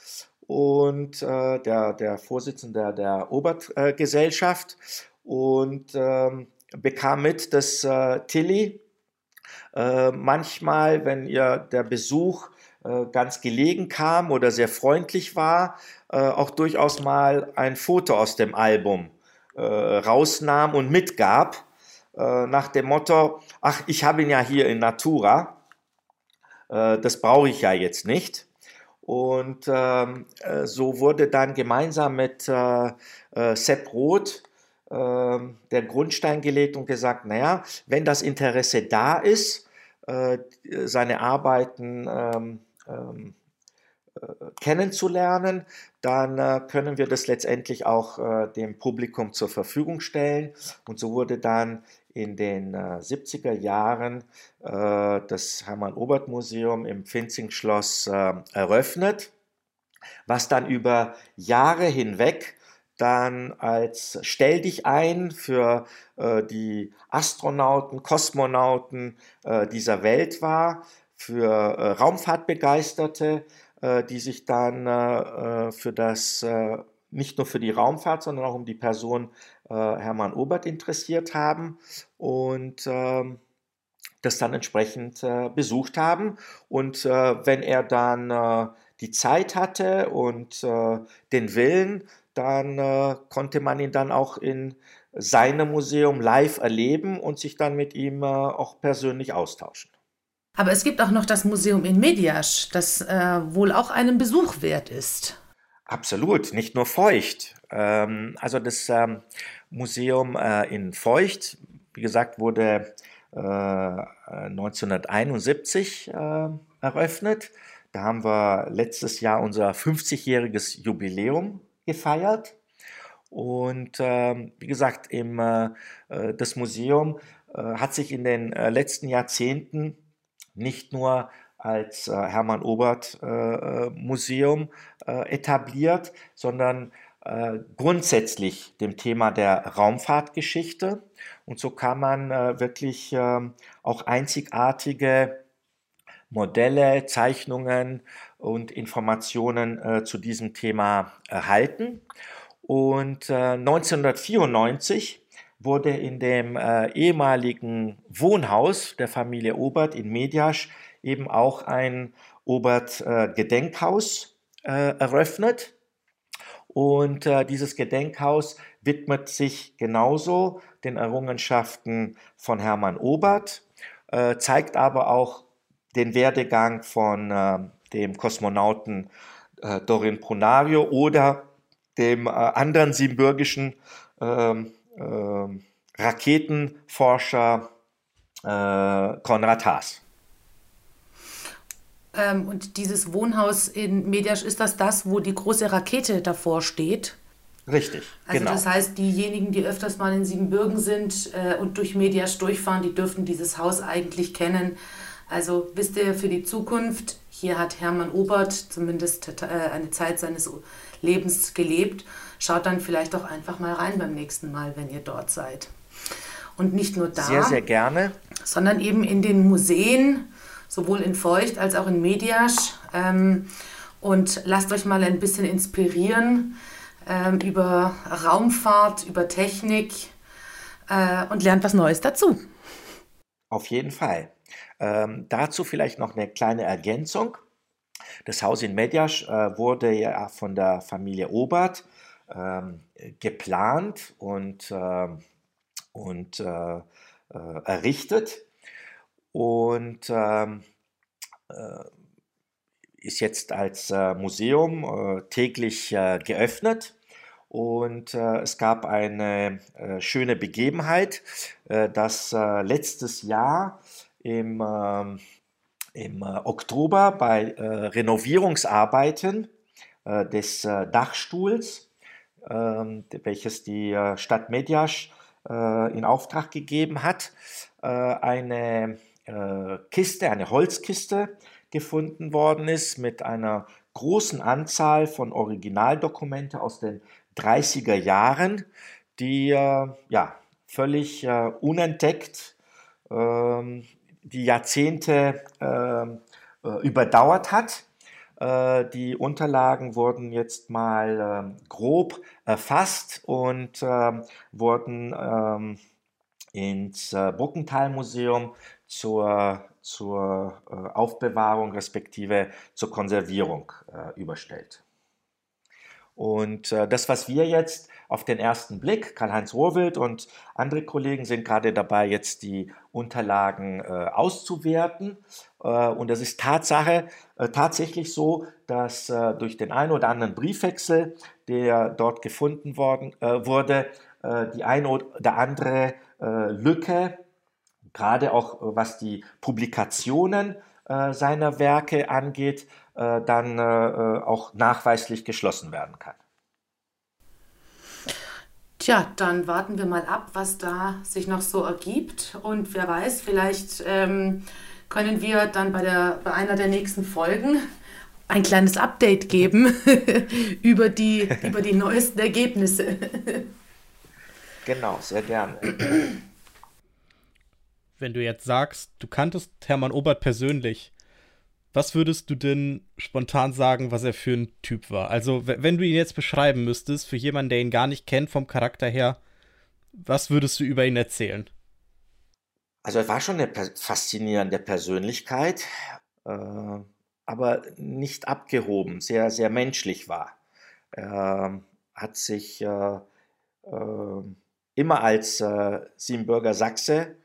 und 0.47 1.21
äh, 1.21 1.59
der, 1.59 1.93
der 1.93 2.17
Vorsitzende 2.17 2.93
der 2.93 3.31
Obergesellschaft 3.31 4.75
und 5.23 5.91
ähm, 5.95 6.47
bekam 6.77 7.21
mit, 7.21 7.53
dass 7.53 7.87
Tilly 8.27 8.81
äh, 9.73 10.11
manchmal, 10.11 11.05
wenn 11.05 11.27
ihr 11.27 11.57
der 11.71 11.83
Besuch 11.83 12.49
äh, 12.83 13.05
ganz 13.11 13.41
gelegen 13.41 13.89
kam 13.89 14.31
oder 14.31 14.51
sehr 14.51 14.67
freundlich 14.67 15.35
war, 15.35 15.77
äh, 16.09 16.17
auch 16.17 16.49
durchaus 16.49 17.01
mal 17.01 17.51
ein 17.55 17.75
Foto 17.75 18.17
aus 18.17 18.35
dem 18.35 18.53
Album 18.53 19.11
äh, 19.55 19.61
rausnahm 19.61 20.75
und 20.75 20.91
mitgab, 20.91 21.63
äh, 22.17 22.47
nach 22.47 22.67
dem 22.67 22.87
Motto, 22.87 23.41
ach, 23.61 23.81
ich 23.87 24.03
habe 24.03 24.23
ihn 24.23 24.29
ja 24.29 24.41
hier 24.41 24.67
in 24.67 24.79
Natura, 24.79 25.57
das 26.73 27.19
brauche 27.19 27.49
ich 27.49 27.59
ja 27.59 27.73
jetzt 27.73 28.07
nicht. 28.07 28.47
Und 29.01 29.65
ähm, 29.67 30.25
so 30.63 31.01
wurde 31.01 31.27
dann 31.27 31.53
gemeinsam 31.53 32.15
mit 32.15 32.43
Sepp 32.43 33.93
Roth 33.93 34.41
ähm, 34.91 35.57
der 35.71 35.83
Grundstein 35.83 36.41
gelegt 36.41 36.75
und 36.75 36.85
gesagt, 36.85 37.25
naja, 37.25 37.63
wenn 37.87 38.05
das 38.05 38.21
Interesse 38.21 38.83
da 38.83 39.17
ist, 39.17 39.67
äh, 40.07 40.39
seine 40.85 41.21
Arbeiten 41.21 42.07
ähm, 42.09 42.59
ähm, 42.87 43.33
kennenzulernen, 44.59 45.65
dann 46.01 46.37
äh, 46.37 46.59
können 46.67 46.97
wir 46.97 47.07
das 47.07 47.27
letztendlich 47.27 47.85
auch 47.85 48.19
äh, 48.19 48.47
dem 48.47 48.77
Publikum 48.79 49.31
zur 49.31 49.47
Verfügung 49.47 49.99
stellen. 50.01 50.53
Und 50.85 50.99
so 50.99 51.11
wurde 51.13 51.37
dann 51.37 51.83
in 52.13 52.35
den 52.35 52.75
70er 52.75 53.53
Jahren 53.53 54.25
das 54.59 55.65
Hermann-Obert-Museum 55.65 56.85
im 56.85 57.05
Pfinzing-Schloss 57.05 58.07
eröffnet, 58.07 59.31
was 60.27 60.49
dann 60.49 60.67
über 60.67 61.15
Jahre 61.37 61.85
hinweg 61.85 62.57
dann 63.01 63.53
als 63.57 64.19
Stell 64.21 64.61
dich 64.61 64.85
ein 64.85 65.31
für 65.31 65.85
äh, 66.17 66.43
die 66.43 66.93
Astronauten, 67.09 68.03
Kosmonauten 68.03 69.17
äh, 69.43 69.67
dieser 69.67 70.03
Welt 70.03 70.41
war, 70.41 70.83
für 71.15 71.45
äh, 71.45 71.91
Raumfahrtbegeisterte, 71.91 73.45
äh, 73.81 74.03
die 74.03 74.19
sich 74.19 74.45
dann 74.45 74.87
äh, 74.87 75.67
äh, 75.67 75.71
für 75.71 75.93
das, 75.93 76.45
nicht 77.09 77.37
nur 77.37 77.45
für 77.45 77.59
die 77.59 77.71
Raumfahrt, 77.71 78.23
sondern 78.23 78.45
auch 78.45 78.53
um 78.53 78.65
die 78.65 78.73
Person 78.73 79.29
Hermann 79.67 80.33
Obert 80.33 80.65
interessiert 80.65 81.33
haben 81.33 81.77
und 82.17 82.87
ähm, 82.87 83.39
das 84.21 84.37
dann 84.37 84.53
entsprechend 84.53 85.25
besucht 85.55 85.97
haben. 85.97 86.37
Und 86.67 87.05
wenn 87.05 87.63
er 87.63 87.83
dann 87.83 88.73
die 88.99 89.11
Zeit 89.11 89.55
hatte 89.55 90.09
und 90.09 90.61
den 90.63 91.55
Willen, 91.55 92.03
dann 92.33 93.17
konnte 93.29 93.59
man 93.59 93.79
ihn 93.79 93.91
dann 93.91 94.11
auch 94.11 94.37
in 94.37 94.75
seinem 95.13 95.71
Museum 95.71 96.21
live 96.21 96.59
erleben 96.59 97.19
und 97.19 97.39
sich 97.39 97.57
dann 97.57 97.75
mit 97.75 97.93
ihm 97.93 98.23
auch 98.23 98.79
persönlich 98.79 99.33
austauschen. 99.33 99.91
Aber 100.55 100.71
es 100.71 100.83
gibt 100.83 101.01
auch 101.01 101.11
noch 101.11 101.25
das 101.25 101.45
Museum 101.45 101.85
in 101.85 101.99
Mediasch, 101.99 102.69
das 102.69 103.01
äh, 103.01 103.41
wohl 103.53 103.71
auch 103.71 103.89
einen 103.89 104.17
Besuch 104.17 104.61
wert 104.61 104.89
ist. 104.89 105.41
Absolut, 105.85 106.51
nicht 106.53 106.75
nur 106.75 106.85
Feucht. 106.85 107.55
Ähm, 107.69 108.35
also 108.39 108.59
das 108.59 108.89
ähm, 108.89 109.21
Museum 109.69 110.35
äh, 110.35 110.65
in 110.73 110.91
Feucht, 110.93 111.57
wie 111.93 112.01
gesagt, 112.01 112.39
wurde 112.39 112.93
äh, 113.33 113.39
1971 113.39 116.13
äh, 116.13 116.49
eröffnet. 116.81 117.51
Da 117.93 118.03
haben 118.03 118.23
wir 118.23 118.67
letztes 118.69 119.19
Jahr 119.21 119.41
unser 119.41 119.71
50-jähriges 119.71 120.81
Jubiläum 120.81 121.61
gefeiert. 121.91 122.55
Und 123.29 123.97
ähm, 123.99 124.51
wie 124.59 124.67
gesagt, 124.67 125.11
im, 125.11 125.39
äh, 125.39 125.69
äh, 126.09 126.33
das 126.33 126.55
Museum 126.55 127.19
hat 127.53 127.93
sich 127.93 128.13
in 128.13 128.23
den 128.23 128.51
letzten 128.51 129.09
Jahrzehnten 129.09 129.97
nicht 130.55 130.93
nur 130.93 131.29
als 131.57 132.07
äh, 132.07 132.13
Hermann 132.13 132.63
Obert 132.63 133.19
äh, 133.21 133.27
äh, 133.27 133.89
Museum 133.91 134.69
äh, 135.05 135.29
etabliert, 135.29 136.11
sondern 136.33 136.91
äh, 137.23 137.59
grundsätzlich 137.77 138.75
dem 138.77 138.97
Thema 138.97 139.31
der 139.31 139.67
Raumfahrtgeschichte. 139.67 141.03
Und 141.45 141.59
so 141.59 141.69
kann 141.69 141.99
man 141.99 142.31
äh, 142.31 142.59
wirklich 142.59 143.13
ähm, 143.13 143.53
auch 143.83 144.07
einzigartige 144.07 145.43
Modelle, 146.31 147.05
Zeichnungen 147.05 148.01
und 148.37 148.71
Informationen 148.71 150.05
zu 150.05 150.17
diesem 150.17 150.55
Thema 150.55 151.11
erhalten. 151.29 152.01
Und 152.63 153.29
1994 153.29 155.21
wurde 155.63 155.91
in 155.91 156.19
dem 156.19 156.57
äh, 156.57 156.91
ehemaligen 156.93 157.97
Wohnhaus 158.09 158.95
der 158.97 159.07
Familie 159.07 159.55
Obert 159.55 159.95
in 159.95 160.09
Mediasch 160.09 160.69
eben 161.03 161.29
auch 161.29 161.63
ein 161.63 162.13
Obert-Gedenkhaus 162.45 164.37
äh, 164.63 164.71
äh, 164.71 164.97
eröffnet. 164.99 165.75
Und 166.67 167.25
äh, 167.25 167.45
dieses 167.45 167.75
Gedenkhaus 167.75 168.57
widmet 168.81 169.29
sich 169.29 169.77
genauso 169.77 170.61
den 170.83 170.97
Errungenschaften 170.97 172.17
von 172.37 172.59
Hermann 172.59 172.97
Obert, 172.97 173.61
äh, 174.07 174.37
zeigt 174.37 174.75
aber 174.77 175.09
auch 175.09 175.43
den 175.95 176.13
Werdegang 176.13 176.83
von 176.83 177.31
äh, 177.31 177.59
dem 177.93 178.17
Kosmonauten 178.17 179.09
Dorin 179.85 180.19
Prunario 180.19 180.89
oder 180.89 181.43
dem 181.99 182.27
anderen 182.27 182.93
siebenbürgischen 182.93 183.75
ähm, 184.19 184.71
äh, 184.95 186.01
Raketenforscher 186.01 187.69
äh, 188.43 189.17
Konrad 189.23 189.65
Haas. 189.65 190.01
Ähm, 192.13 192.47
und 192.47 192.77
dieses 192.77 193.13
Wohnhaus 193.13 193.67
in 193.67 194.09
Mediasch, 194.09 194.43
ist 194.43 194.59
das 194.59 194.77
das, 194.77 195.05
wo 195.05 195.19
die 195.19 195.33
große 195.33 195.71
Rakete 195.71 196.21
davor 196.21 196.61
steht? 196.61 197.15
Richtig, 197.67 198.03
also 198.25 198.39
genau. 198.39 198.51
Das 198.51 198.65
heißt, 198.65 198.97
diejenigen, 198.97 199.51
die 199.51 199.63
öfters 199.63 199.97
mal 199.97 200.11
in 200.13 200.25
Siebenbürgen 200.25 200.79
sind 200.79 201.31
äh, 201.33 201.55
und 201.55 201.77
durch 201.77 201.95
Mediasch 201.95 202.37
durchfahren, 202.37 202.81
die 202.81 202.93
dürften 202.93 203.23
dieses 203.23 203.57
Haus 203.57 203.81
eigentlich 203.81 204.33
kennen. 204.33 204.77
Also 205.31 205.71
wisst 205.73 205.97
ihr 205.97 206.13
für 206.13 206.29
die 206.29 206.43
Zukunft, 206.43 207.17
hier 207.29 207.57
hat 207.57 207.79
Hermann 207.79 208.11
Obert 208.11 208.53
zumindest 208.53 209.41
äh, 209.41 209.45
eine 209.71 209.89
Zeit 209.89 210.19
seines 210.19 210.49
Lebens 211.01 211.53
gelebt 211.53 212.05
schaut 212.41 212.65
dann 212.65 212.81
vielleicht 212.81 213.15
auch 213.15 213.23
einfach 213.23 213.59
mal 213.59 213.73
rein 213.73 213.97
beim 213.99 214.13
nächsten 214.13 214.51
Mal, 214.51 214.73
wenn 214.75 214.89
ihr 214.89 214.99
dort 214.99 215.29
seid. 215.29 215.69
Und 216.57 216.73
nicht 216.73 216.97
nur 216.97 217.07
da. 217.07 217.21
Sehr, 217.21 217.43
sehr 217.43 217.61
gerne. 217.61 218.11
Sondern 218.43 218.79
eben 218.79 219.03
in 219.03 219.21
den 219.21 219.47
Museen, 219.47 220.25
sowohl 220.67 221.01
in 221.01 221.15
Feucht 221.15 221.59
als 221.59 221.75
auch 221.75 221.87
in 221.87 222.01
Mediasch. 222.01 222.73
Ähm, 222.93 223.49
und 224.01 224.41
lasst 224.45 224.73
euch 224.73 224.85
mal 224.85 225.03
ein 225.03 225.19
bisschen 225.19 225.45
inspirieren 225.45 226.57
ähm, 227.07 227.39
über 227.39 227.93
Raumfahrt, 228.25 229.05
über 229.05 229.27
Technik 229.27 229.93
äh, 230.89 231.25
und 231.29 231.43
lernt 231.43 231.63
was 231.63 231.75
Neues 231.75 232.01
dazu. 232.01 232.39
Auf 233.49 233.67
jeden 233.67 233.91
Fall. 233.91 234.31
Ähm, 234.81 235.27
dazu 235.29 235.63
vielleicht 235.63 235.99
noch 235.99 236.15
eine 236.15 236.27
kleine 236.27 236.63
Ergänzung. 236.63 237.37
Das 238.25 238.41
Haus 238.41 238.63
in 238.63 238.73
Mediasch 238.73 239.27
äh, 239.29 239.55
wurde 239.55 239.91
ja 239.91 240.27
von 240.27 240.55
der 240.55 240.81
Familie 240.81 241.29
Obert 241.29 241.85
ähm, 242.33 242.81
geplant 243.19 244.15
und, 244.17 244.71
äh, 244.71 245.07
und 245.91 246.39
äh, 246.39 246.77
äh, 246.77 247.61
errichtet 247.65 248.39
und 249.31 250.09
ähm, 250.09 250.63
äh, 251.49 251.83
ist 252.97 253.19
jetzt 253.19 253.51
als 253.51 253.91
äh, 253.91 254.15
Museum 254.15 255.23
täglich 255.29 255.89
geöffnet. 255.89 256.95
Und 257.49 258.13
es 258.13 258.57
gab 258.57 258.85
eine 258.85 259.59
schöne 259.99 260.37
Begebenheit, 260.37 261.21
dass 261.65 262.31
letztes 262.31 263.23
Jahr 263.23 263.81
im, 264.23 264.61
ähm, 264.61 265.19
im 265.93 266.21
Oktober 266.21 267.11
bei 267.11 267.53
Renovierungsarbeiten 267.57 269.47
des 270.05 270.61
Dachstuhls 270.61 271.91
ähm, 272.49 273.03
welches 273.23 273.63
die 273.63 273.91
äh, 273.91 274.17
Stadt 274.17 274.49
Mediasch 274.49 275.11
äh, 275.47 275.95
in 275.95 276.05
Auftrag 276.05 276.51
gegeben 276.51 277.03
hat, 277.03 277.31
äh, 277.81 277.87
eine 277.87 278.97
Kiste, 279.91 280.29
eine 280.29 280.49
Holzkiste 280.49 281.37
gefunden 281.69 282.33
worden 282.33 282.67
ist 282.67 282.97
mit 282.97 283.21
einer 283.21 283.67
großen 283.93 284.41
Anzahl 284.41 285.07
von 285.07 285.31
Originaldokumente 285.31 286.59
aus 286.59 286.79
den 286.81 287.01
30er 287.37 287.93
Jahren, 287.93 288.65
die 289.19 289.49
ja 289.49 290.35
völlig 290.65 291.25
unentdeckt 291.61 292.57
ähm, 293.09 293.85
die 294.23 294.45
Jahrzehnte 294.45 295.43
ähm, 295.59 296.19
überdauert 296.83 297.51
hat 297.51 297.85
äh, 298.41 298.89
die 298.89 299.15
Unterlagen 299.15 299.95
wurden 299.95 300.31
jetzt 300.31 300.71
mal 300.71 301.45
ähm, 301.45 301.57
grob 301.69 302.19
erfasst 302.43 303.21
und 303.25 303.83
ähm, 303.83 304.23
wurden 304.51 305.77
ins 306.51 307.13
äh, 307.13 307.31
Bruckenthal-Museum 307.37 308.55
zur, 308.87 309.63
zur 309.81 310.59
äh, 310.69 310.73
Aufbewahrung 310.73 311.71
respektive 311.71 312.49
zur 312.73 312.89
Konservierung 312.89 313.71
überstellt. 314.15 314.83
Und 316.21 316.71
das, 316.71 317.09
was 317.09 317.27
wir 317.27 317.47
jetzt 317.47 317.89
auf 318.11 318.25
den 318.25 318.39
ersten 318.39 318.81
Blick, 318.81 319.15
Karl-Heinz 319.15 319.53
Rohwild 319.53 319.97
und 319.97 320.27
andere 320.53 320.83
Kollegen 320.83 321.23
sind 321.23 321.45
gerade 321.45 321.71
dabei, 321.71 322.05
jetzt 322.05 322.43
die 322.43 322.69
Unterlagen 322.91 323.79
äh, 323.79 323.83
auszuwerten. 323.83 325.17
Äh, 325.63 325.87
und 325.87 326.09
das 326.09 326.19
ist 326.19 326.37
Tatsache 326.37 327.07
äh, 327.37 327.47
tatsächlich 327.47 328.13
so, 328.13 328.45
dass 328.67 329.09
äh, 329.09 329.33
durch 329.35 329.55
den 329.55 329.71
einen 329.71 329.93
oder 329.93 330.09
anderen 330.09 330.35
Briefwechsel, 330.35 331.15
der 331.47 331.89
dort 331.89 332.21
gefunden 332.21 332.75
worden, 332.75 333.15
äh, 333.21 333.45
wurde, 333.45 333.87
äh, 334.21 334.47
die 334.53 334.65
eine 334.65 334.89
oder 334.89 335.37
andere 335.37 335.93
Lücke, 336.19 337.17
gerade 337.93 338.31
auch 338.31 338.57
was 338.61 338.99
die 338.99 339.25
Publikationen 339.41 340.55
äh, 340.91 341.13
seiner 341.13 341.57
Werke 341.57 342.09
angeht, 342.09 342.67
äh, 342.95 343.21
dann 343.21 343.57
äh, 343.57 343.61
äh, 343.61 344.23
auch 344.23 344.53
nachweislich 344.53 345.25
geschlossen 345.25 345.71
werden 345.71 345.97
kann. 345.99 346.15
Tja, 348.79 349.11
dann 349.15 349.45
warten 349.45 349.77
wir 349.77 349.85
mal 349.85 350.05
ab, 350.05 350.31
was 350.33 350.57
da 350.57 350.99
sich 351.03 351.27
noch 351.27 351.41
so 351.41 351.63
ergibt. 351.63 352.37
Und 352.41 352.73
wer 352.73 352.87
weiß, 352.87 353.21
vielleicht 353.21 353.83
ähm, 353.85 354.43
können 354.89 355.21
wir 355.21 355.45
dann 355.45 355.71
bei, 355.71 355.81
der, 355.81 356.19
bei 356.23 356.33
einer 356.33 356.55
der 356.55 356.67
nächsten 356.67 357.03
Folgen 357.03 357.59
ein 358.27 358.43
kleines 358.43 358.77
Update 358.77 359.29
geben 359.29 359.67
über, 360.61 360.89
die, 360.89 361.29
über 361.43 361.61
die 361.61 361.73
neuesten 361.73 362.19
Ergebnisse. 362.19 362.97
genau, 364.65 364.97
sehr 365.01 365.21
gerne. 365.21 365.59
Wenn 367.99 368.13
du 368.13 368.23
jetzt 368.23 368.45
sagst, 368.45 368.91
du 368.97 369.07
kanntest 369.07 369.51
Hermann 369.65 369.91
Obert 369.91 370.21
persönlich, 370.21 370.91
was 371.73 371.95
würdest 371.95 372.29
du 372.29 372.35
denn 372.35 372.85
spontan 372.97 373.53
sagen, 373.53 373.91
was 373.91 374.03
er 374.03 374.13
für 374.13 374.33
ein 374.33 374.51
Typ 374.61 374.91
war? 374.91 375.09
Also, 375.09 375.47
wenn 375.47 375.77
du 375.77 375.85
ihn 375.85 375.95
jetzt 375.95 376.15
beschreiben 376.15 376.65
müsstest, 376.65 377.07
für 377.07 377.15
jemanden, 377.15 377.49
der 377.49 377.61
ihn 377.61 377.71
gar 377.71 377.87
nicht 377.87 378.05
kennt 378.05 378.29
vom 378.29 378.47
Charakter 378.47 378.87
her, 378.87 379.17
was 379.93 380.29
würdest 380.29 380.59
du 380.59 380.63
über 380.63 380.85
ihn 380.85 380.97
erzählen? 380.97 381.49
Also, 382.83 382.99
er 382.99 383.07
war 383.07 383.21
schon 383.21 383.39
eine 383.39 383.51
faszinierende 383.75 384.59
Persönlichkeit, 384.59 385.65
äh, 386.25 386.79
aber 387.25 387.61
nicht 387.77 388.27
abgehoben, 388.27 388.99
sehr, 388.99 389.31
sehr 389.31 389.49
menschlich 389.49 390.09
war. 390.09 390.35
Er 390.91 391.61
hat 391.95 392.17
sich 392.17 392.61
äh, 392.61 392.95
äh, 393.63 394.23
immer 394.75 395.03
als 395.03 395.39
äh, 395.39 395.79
Siebenbürger 395.95 396.53
Sachse 396.53 397.15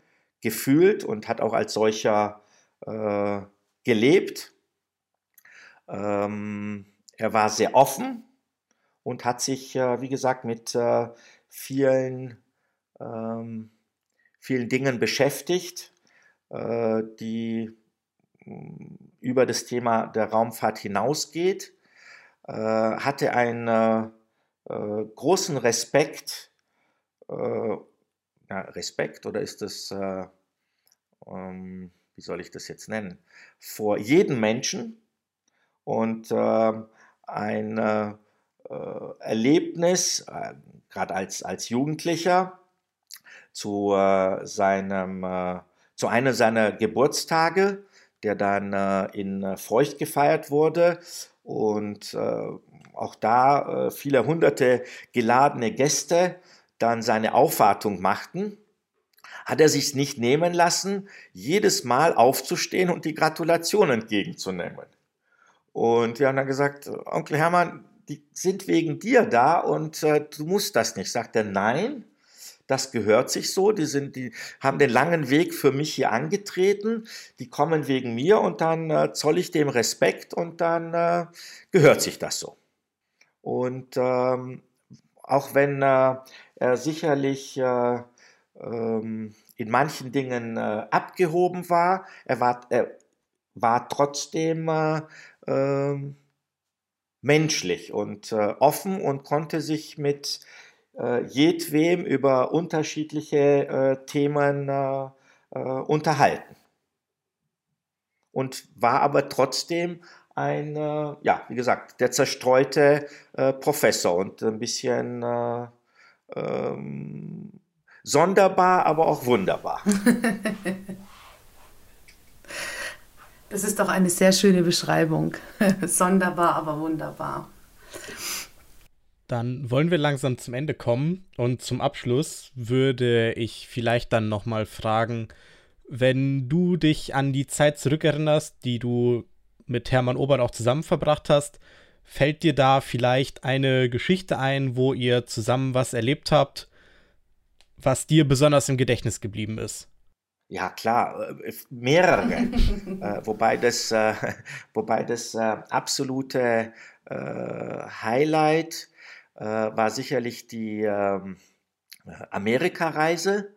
gefühlt 0.41 1.03
und 1.03 1.27
hat 1.27 1.41
auch 1.41 1.53
als 1.53 1.73
solcher 1.73 2.43
äh, 2.87 3.41
gelebt. 3.87 4.53
Ähm, 5.89 6.87
er 7.17 7.33
war 7.33 7.49
sehr 7.49 7.75
offen 7.75 8.25
und 9.05 9.25
hat 9.25 9.41
sich, 9.41 9.77
äh, 9.77 10.01
wie 10.01 10.09
gesagt, 10.09 10.45
mit 10.45 10.75
äh, 10.75 11.09
vielen, 11.49 12.43
ähm, 12.99 13.71
vielen 14.41 14.69
Dingen 14.69 14.99
beschäftigt, 14.99 15.93
äh, 16.51 17.05
die 17.21 17.71
mm, 18.45 18.97
über 19.21 19.47
das 19.47 19.67
Thema 19.67 20.09
der 20.09 20.31
Raumfahrt 20.31 20.79
hinausgeht, 20.79 21.73
äh, 22.49 22.53
hatte 22.53 23.35
einen 23.35 23.69
äh, 23.69 24.75
äh, 24.75 25.05
großen 25.15 25.57
Respekt, 25.59 26.51
ja, 27.29 28.61
Respekt 28.61 29.27
oder 29.27 29.41
ist 29.41 29.63
das 29.63 29.91
ähm, 31.27 31.91
wie 32.17 32.23
soll 32.23 32.41
ich 32.41 32.51
das 32.51 32.69
jetzt 32.69 32.89
nennen, 32.89 33.19
vor 33.59 33.99
jedem 33.99 34.41
Menschen 34.41 35.01
und 35.85 36.31
äh, 36.31 36.73
ein 37.27 37.79
äh, 37.79 38.15
Erlebnis, 39.21 40.21
äh, 40.21 40.55
gerade 40.91 41.15
als, 41.15 41.43
als 41.43 41.69
Jugendlicher, 41.69 42.59
zu, 43.53 43.95
äh, 43.95 44.47
seinem, 44.47 45.25
äh, 45.25 45.61
zu 45.95 46.09
einem 46.09 46.35
seiner 46.35 46.73
Geburtstage, 46.73 47.85
der 48.23 48.35
dann 48.35 48.73
äh, 48.73 49.07
in 49.19 49.57
Feucht 49.57 49.99
gefeiert 49.99 50.51
wurde 50.51 50.99
und 51.43 52.17
auch 52.93 53.15
da 53.15 53.91
viele 53.91 54.27
hunderte 54.27 54.83
geladene 55.13 55.71
Gäste 55.71 56.37
dann 56.79 57.03
seine 57.03 57.35
Aufwartung 57.35 58.01
machten 58.01 58.59
hat 59.47 59.61
er 59.61 59.69
sich 59.69 59.95
nicht 59.95 60.19
nehmen 60.19 60.53
lassen, 60.53 61.09
jedes 61.33 61.85
Mal 61.85 62.15
aufzustehen 62.15 62.91
und 62.91 63.05
die 63.05 63.15
Gratulation 63.15 63.91
entgegenzunehmen. 63.91 64.87
Und 65.73 66.19
wir 66.19 66.29
haben 66.29 66.37
dann 66.37 66.49
gesagt, 66.49 66.91
Onkel 67.07 67.39
Hermann, 67.39 67.85
die 68.09 68.23
sind 68.33 68.67
wegen 68.67 68.99
dir 68.99 69.25
da 69.25 69.61
und 69.61 70.03
äh, 70.03 70.27
du 70.37 70.45
musst 70.45 70.75
das 70.75 70.97
nicht. 70.97 71.13
Sagt 71.13 71.37
er, 71.37 71.45
nein, 71.45 72.05
das 72.67 72.91
gehört 72.91 73.31
sich 73.31 73.55
so. 73.55 73.71
Die 73.71 73.87
sind, 73.87 74.17
die 74.17 74.33
haben 74.61 74.79
den 74.79 74.91
langen 74.91 75.31
Weg 75.31 75.55
für 75.55 75.71
mich 75.71 75.95
hier 75.95 76.11
angetreten. 76.11 77.07
Die 77.39 77.49
kommen 77.49 77.87
wegen 77.87 78.15
mir 78.15 78.41
und 78.41 78.61
dann 78.61 78.91
äh, 78.91 79.13
zoll 79.13 79.39
ich 79.39 79.53
dem 79.53 79.69
Respekt 79.69 80.35
und 80.35 80.61
dann 80.61 80.93
äh, 80.93 81.27
gehört 81.71 82.03
sich 82.03 82.19
das 82.19 82.41
so. 82.41 82.57
Und 83.43 83.97
ähm, 83.97 84.63
auch 85.23 85.55
wenn 85.55 85.83
äh, 85.83 86.17
er 86.57 86.77
sicherlich 86.77 87.59
äh, 87.59 88.03
ähm, 88.61 89.35
in 89.57 89.71
manchen 89.71 90.13
Dingen 90.13 90.57
äh, 90.57 90.87
abgehoben 90.91 91.69
war. 91.69 92.07
Er 92.25 92.41
war, 92.41 92.61
er 92.71 92.97
war 93.55 93.89
trotzdem 93.89 94.69
äh, 94.69 95.01
äh, 95.47 95.99
menschlich 97.23 97.93
und 97.93 98.33
äh, 98.33 98.55
offen 98.61 99.01
und 99.01 99.25
konnte 99.25 99.61
sich 99.61 99.99
mit 99.99 100.41
äh, 100.99 101.25
jedwem 101.25 102.05
über 102.05 102.53
unterschiedliche 102.53 103.67
äh, 103.67 104.07
Themen 104.07 104.71
unterhalten. 105.49 106.57
Und 108.33 108.69
war 108.75 109.01
aber 109.01 109.29
trotzdem 109.29 110.03
ein, 110.35 110.75
ja, 110.75 111.45
wie 111.49 111.55
gesagt, 111.55 112.01
der 112.01 112.11
zerstreute 112.11 113.07
Professor 113.61 114.17
und 114.17 114.43
ein 114.43 114.59
bisschen 114.59 115.23
ähm, 116.35 117.53
sonderbar, 118.07 118.87
aber 118.87 119.07
auch 119.07 119.27
wunderbar. 119.27 119.83
Das 123.49 123.63
ist 123.63 123.79
doch 123.79 123.89
eine 123.89 124.11
sehr 124.11 124.33
schöne 124.33 124.65
Beschreibung. 124.65 125.37
sonderbar, 125.87 126.57
aber 126.57 126.81
wunderbar. 126.81 127.49
Dann 129.29 129.71
wollen 129.71 129.93
wir 129.93 129.99
langsam 129.99 130.37
zum 130.37 130.53
Ende 130.53 130.75
kommen 130.75 131.25
und 131.37 131.63
zum 131.63 131.81
Abschluss 131.81 132.51
würde 132.57 133.35
ich 133.35 133.69
vielleicht 133.69 134.13
dann 134.13 134.29
nochmal 134.29 134.67
fragen, 134.67 135.29
wenn 135.89 136.49
du 136.49 136.77
dich 136.77 137.15
an 137.15 137.33
die 137.33 137.47
Zeit 137.47 137.79
zurückerinnerst, 137.79 138.57
die 138.65 138.81
du 138.81 139.25
mit 139.67 139.93
Hermann 139.93 140.17
Obert 140.17 140.41
auch 140.41 140.51
zusammen 140.51 140.83
verbracht 140.83 141.31
hast, 141.31 141.61
fällt 142.03 142.43
dir 142.43 142.53
da 142.55 142.81
vielleicht 142.81 143.45
eine 143.45 143.89
Geschichte 143.89 144.39
ein, 144.39 144.75
wo 144.75 144.93
ihr 144.93 145.25
zusammen 145.25 145.73
was 145.73 145.95
erlebt 145.95 146.33
habt, 146.33 146.69
was 147.77 148.07
dir 148.07 148.27
besonders 148.27 148.69
im 148.69 148.77
Gedächtnis 148.77 149.21
geblieben 149.21 149.59
ist? 149.59 149.89
Ja, 150.49 150.69
klar, 150.69 151.37
äh, 151.45 151.53
mehrere. 151.71 152.33
äh, 152.35 153.27
wobei 153.27 153.57
das, 153.57 153.91
äh, 153.91 154.15
wobei 154.75 155.03
das 155.03 155.35
äh, 155.35 155.39
absolute 155.39 156.73
äh, 157.05 157.83
Highlight 158.03 158.89
äh, 159.35 159.45
war 159.45 159.91
sicherlich 159.91 160.47
die 160.47 160.83
ähm, 160.83 161.37
Amerikareise 162.31 163.53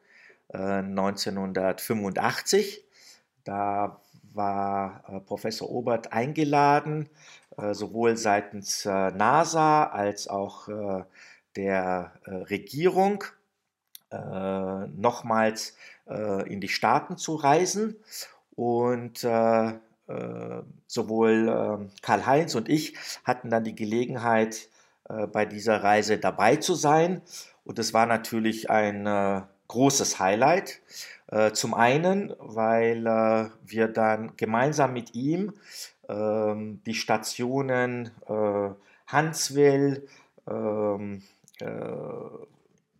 1985. 0.52 2.84
Da 3.44 4.02
war 4.34 5.24
Professor 5.28 5.70
Obert 5.70 6.12
eingeladen, 6.12 7.08
sowohl 7.56 8.18
seitens 8.18 8.84
NASA 8.84 9.84
als 9.84 10.28
auch 10.28 10.68
der 11.56 12.14
Regierung 12.26 13.26
äh, 14.12 14.88
nochmals 14.96 15.76
äh, 16.08 16.52
in 16.52 16.62
die 16.62 16.70
Staaten 16.70 17.18
zu 17.18 17.36
reisen. 17.36 17.96
Und 18.56 19.24
äh, 19.24 19.74
äh 20.08 20.64
sowohl 20.88 21.48
ähm, 21.48 21.92
Karl-Heinz 22.02 22.56
und 22.56 22.68
ich 22.68 22.96
hatten 23.24 23.52
dann 23.52 23.64
die 23.64 23.76
Gelegenheit, 23.76 24.68
äh, 25.08 25.28
bei 25.28 25.46
dieser 25.46 25.84
Reise 25.84 26.18
dabei 26.18 26.56
zu 26.56 26.74
sein. 26.74 27.22
Und 27.64 27.78
es 27.78 27.94
war 27.94 28.08
natürlich 28.08 28.72
ein 28.72 29.44
großes 29.68 30.20
Highlight. 30.20 30.82
zum 31.54 31.76
einen, 31.76 32.34
weil 32.40 33.52
wir 33.64 33.88
dann 33.88 34.36
gemeinsam 34.36 34.94
mit 34.94 35.14
ihm 35.14 35.54
ähm, 36.08 36.82
die 36.88 36.96
Stationen 36.96 38.10
ähm, 38.28 38.76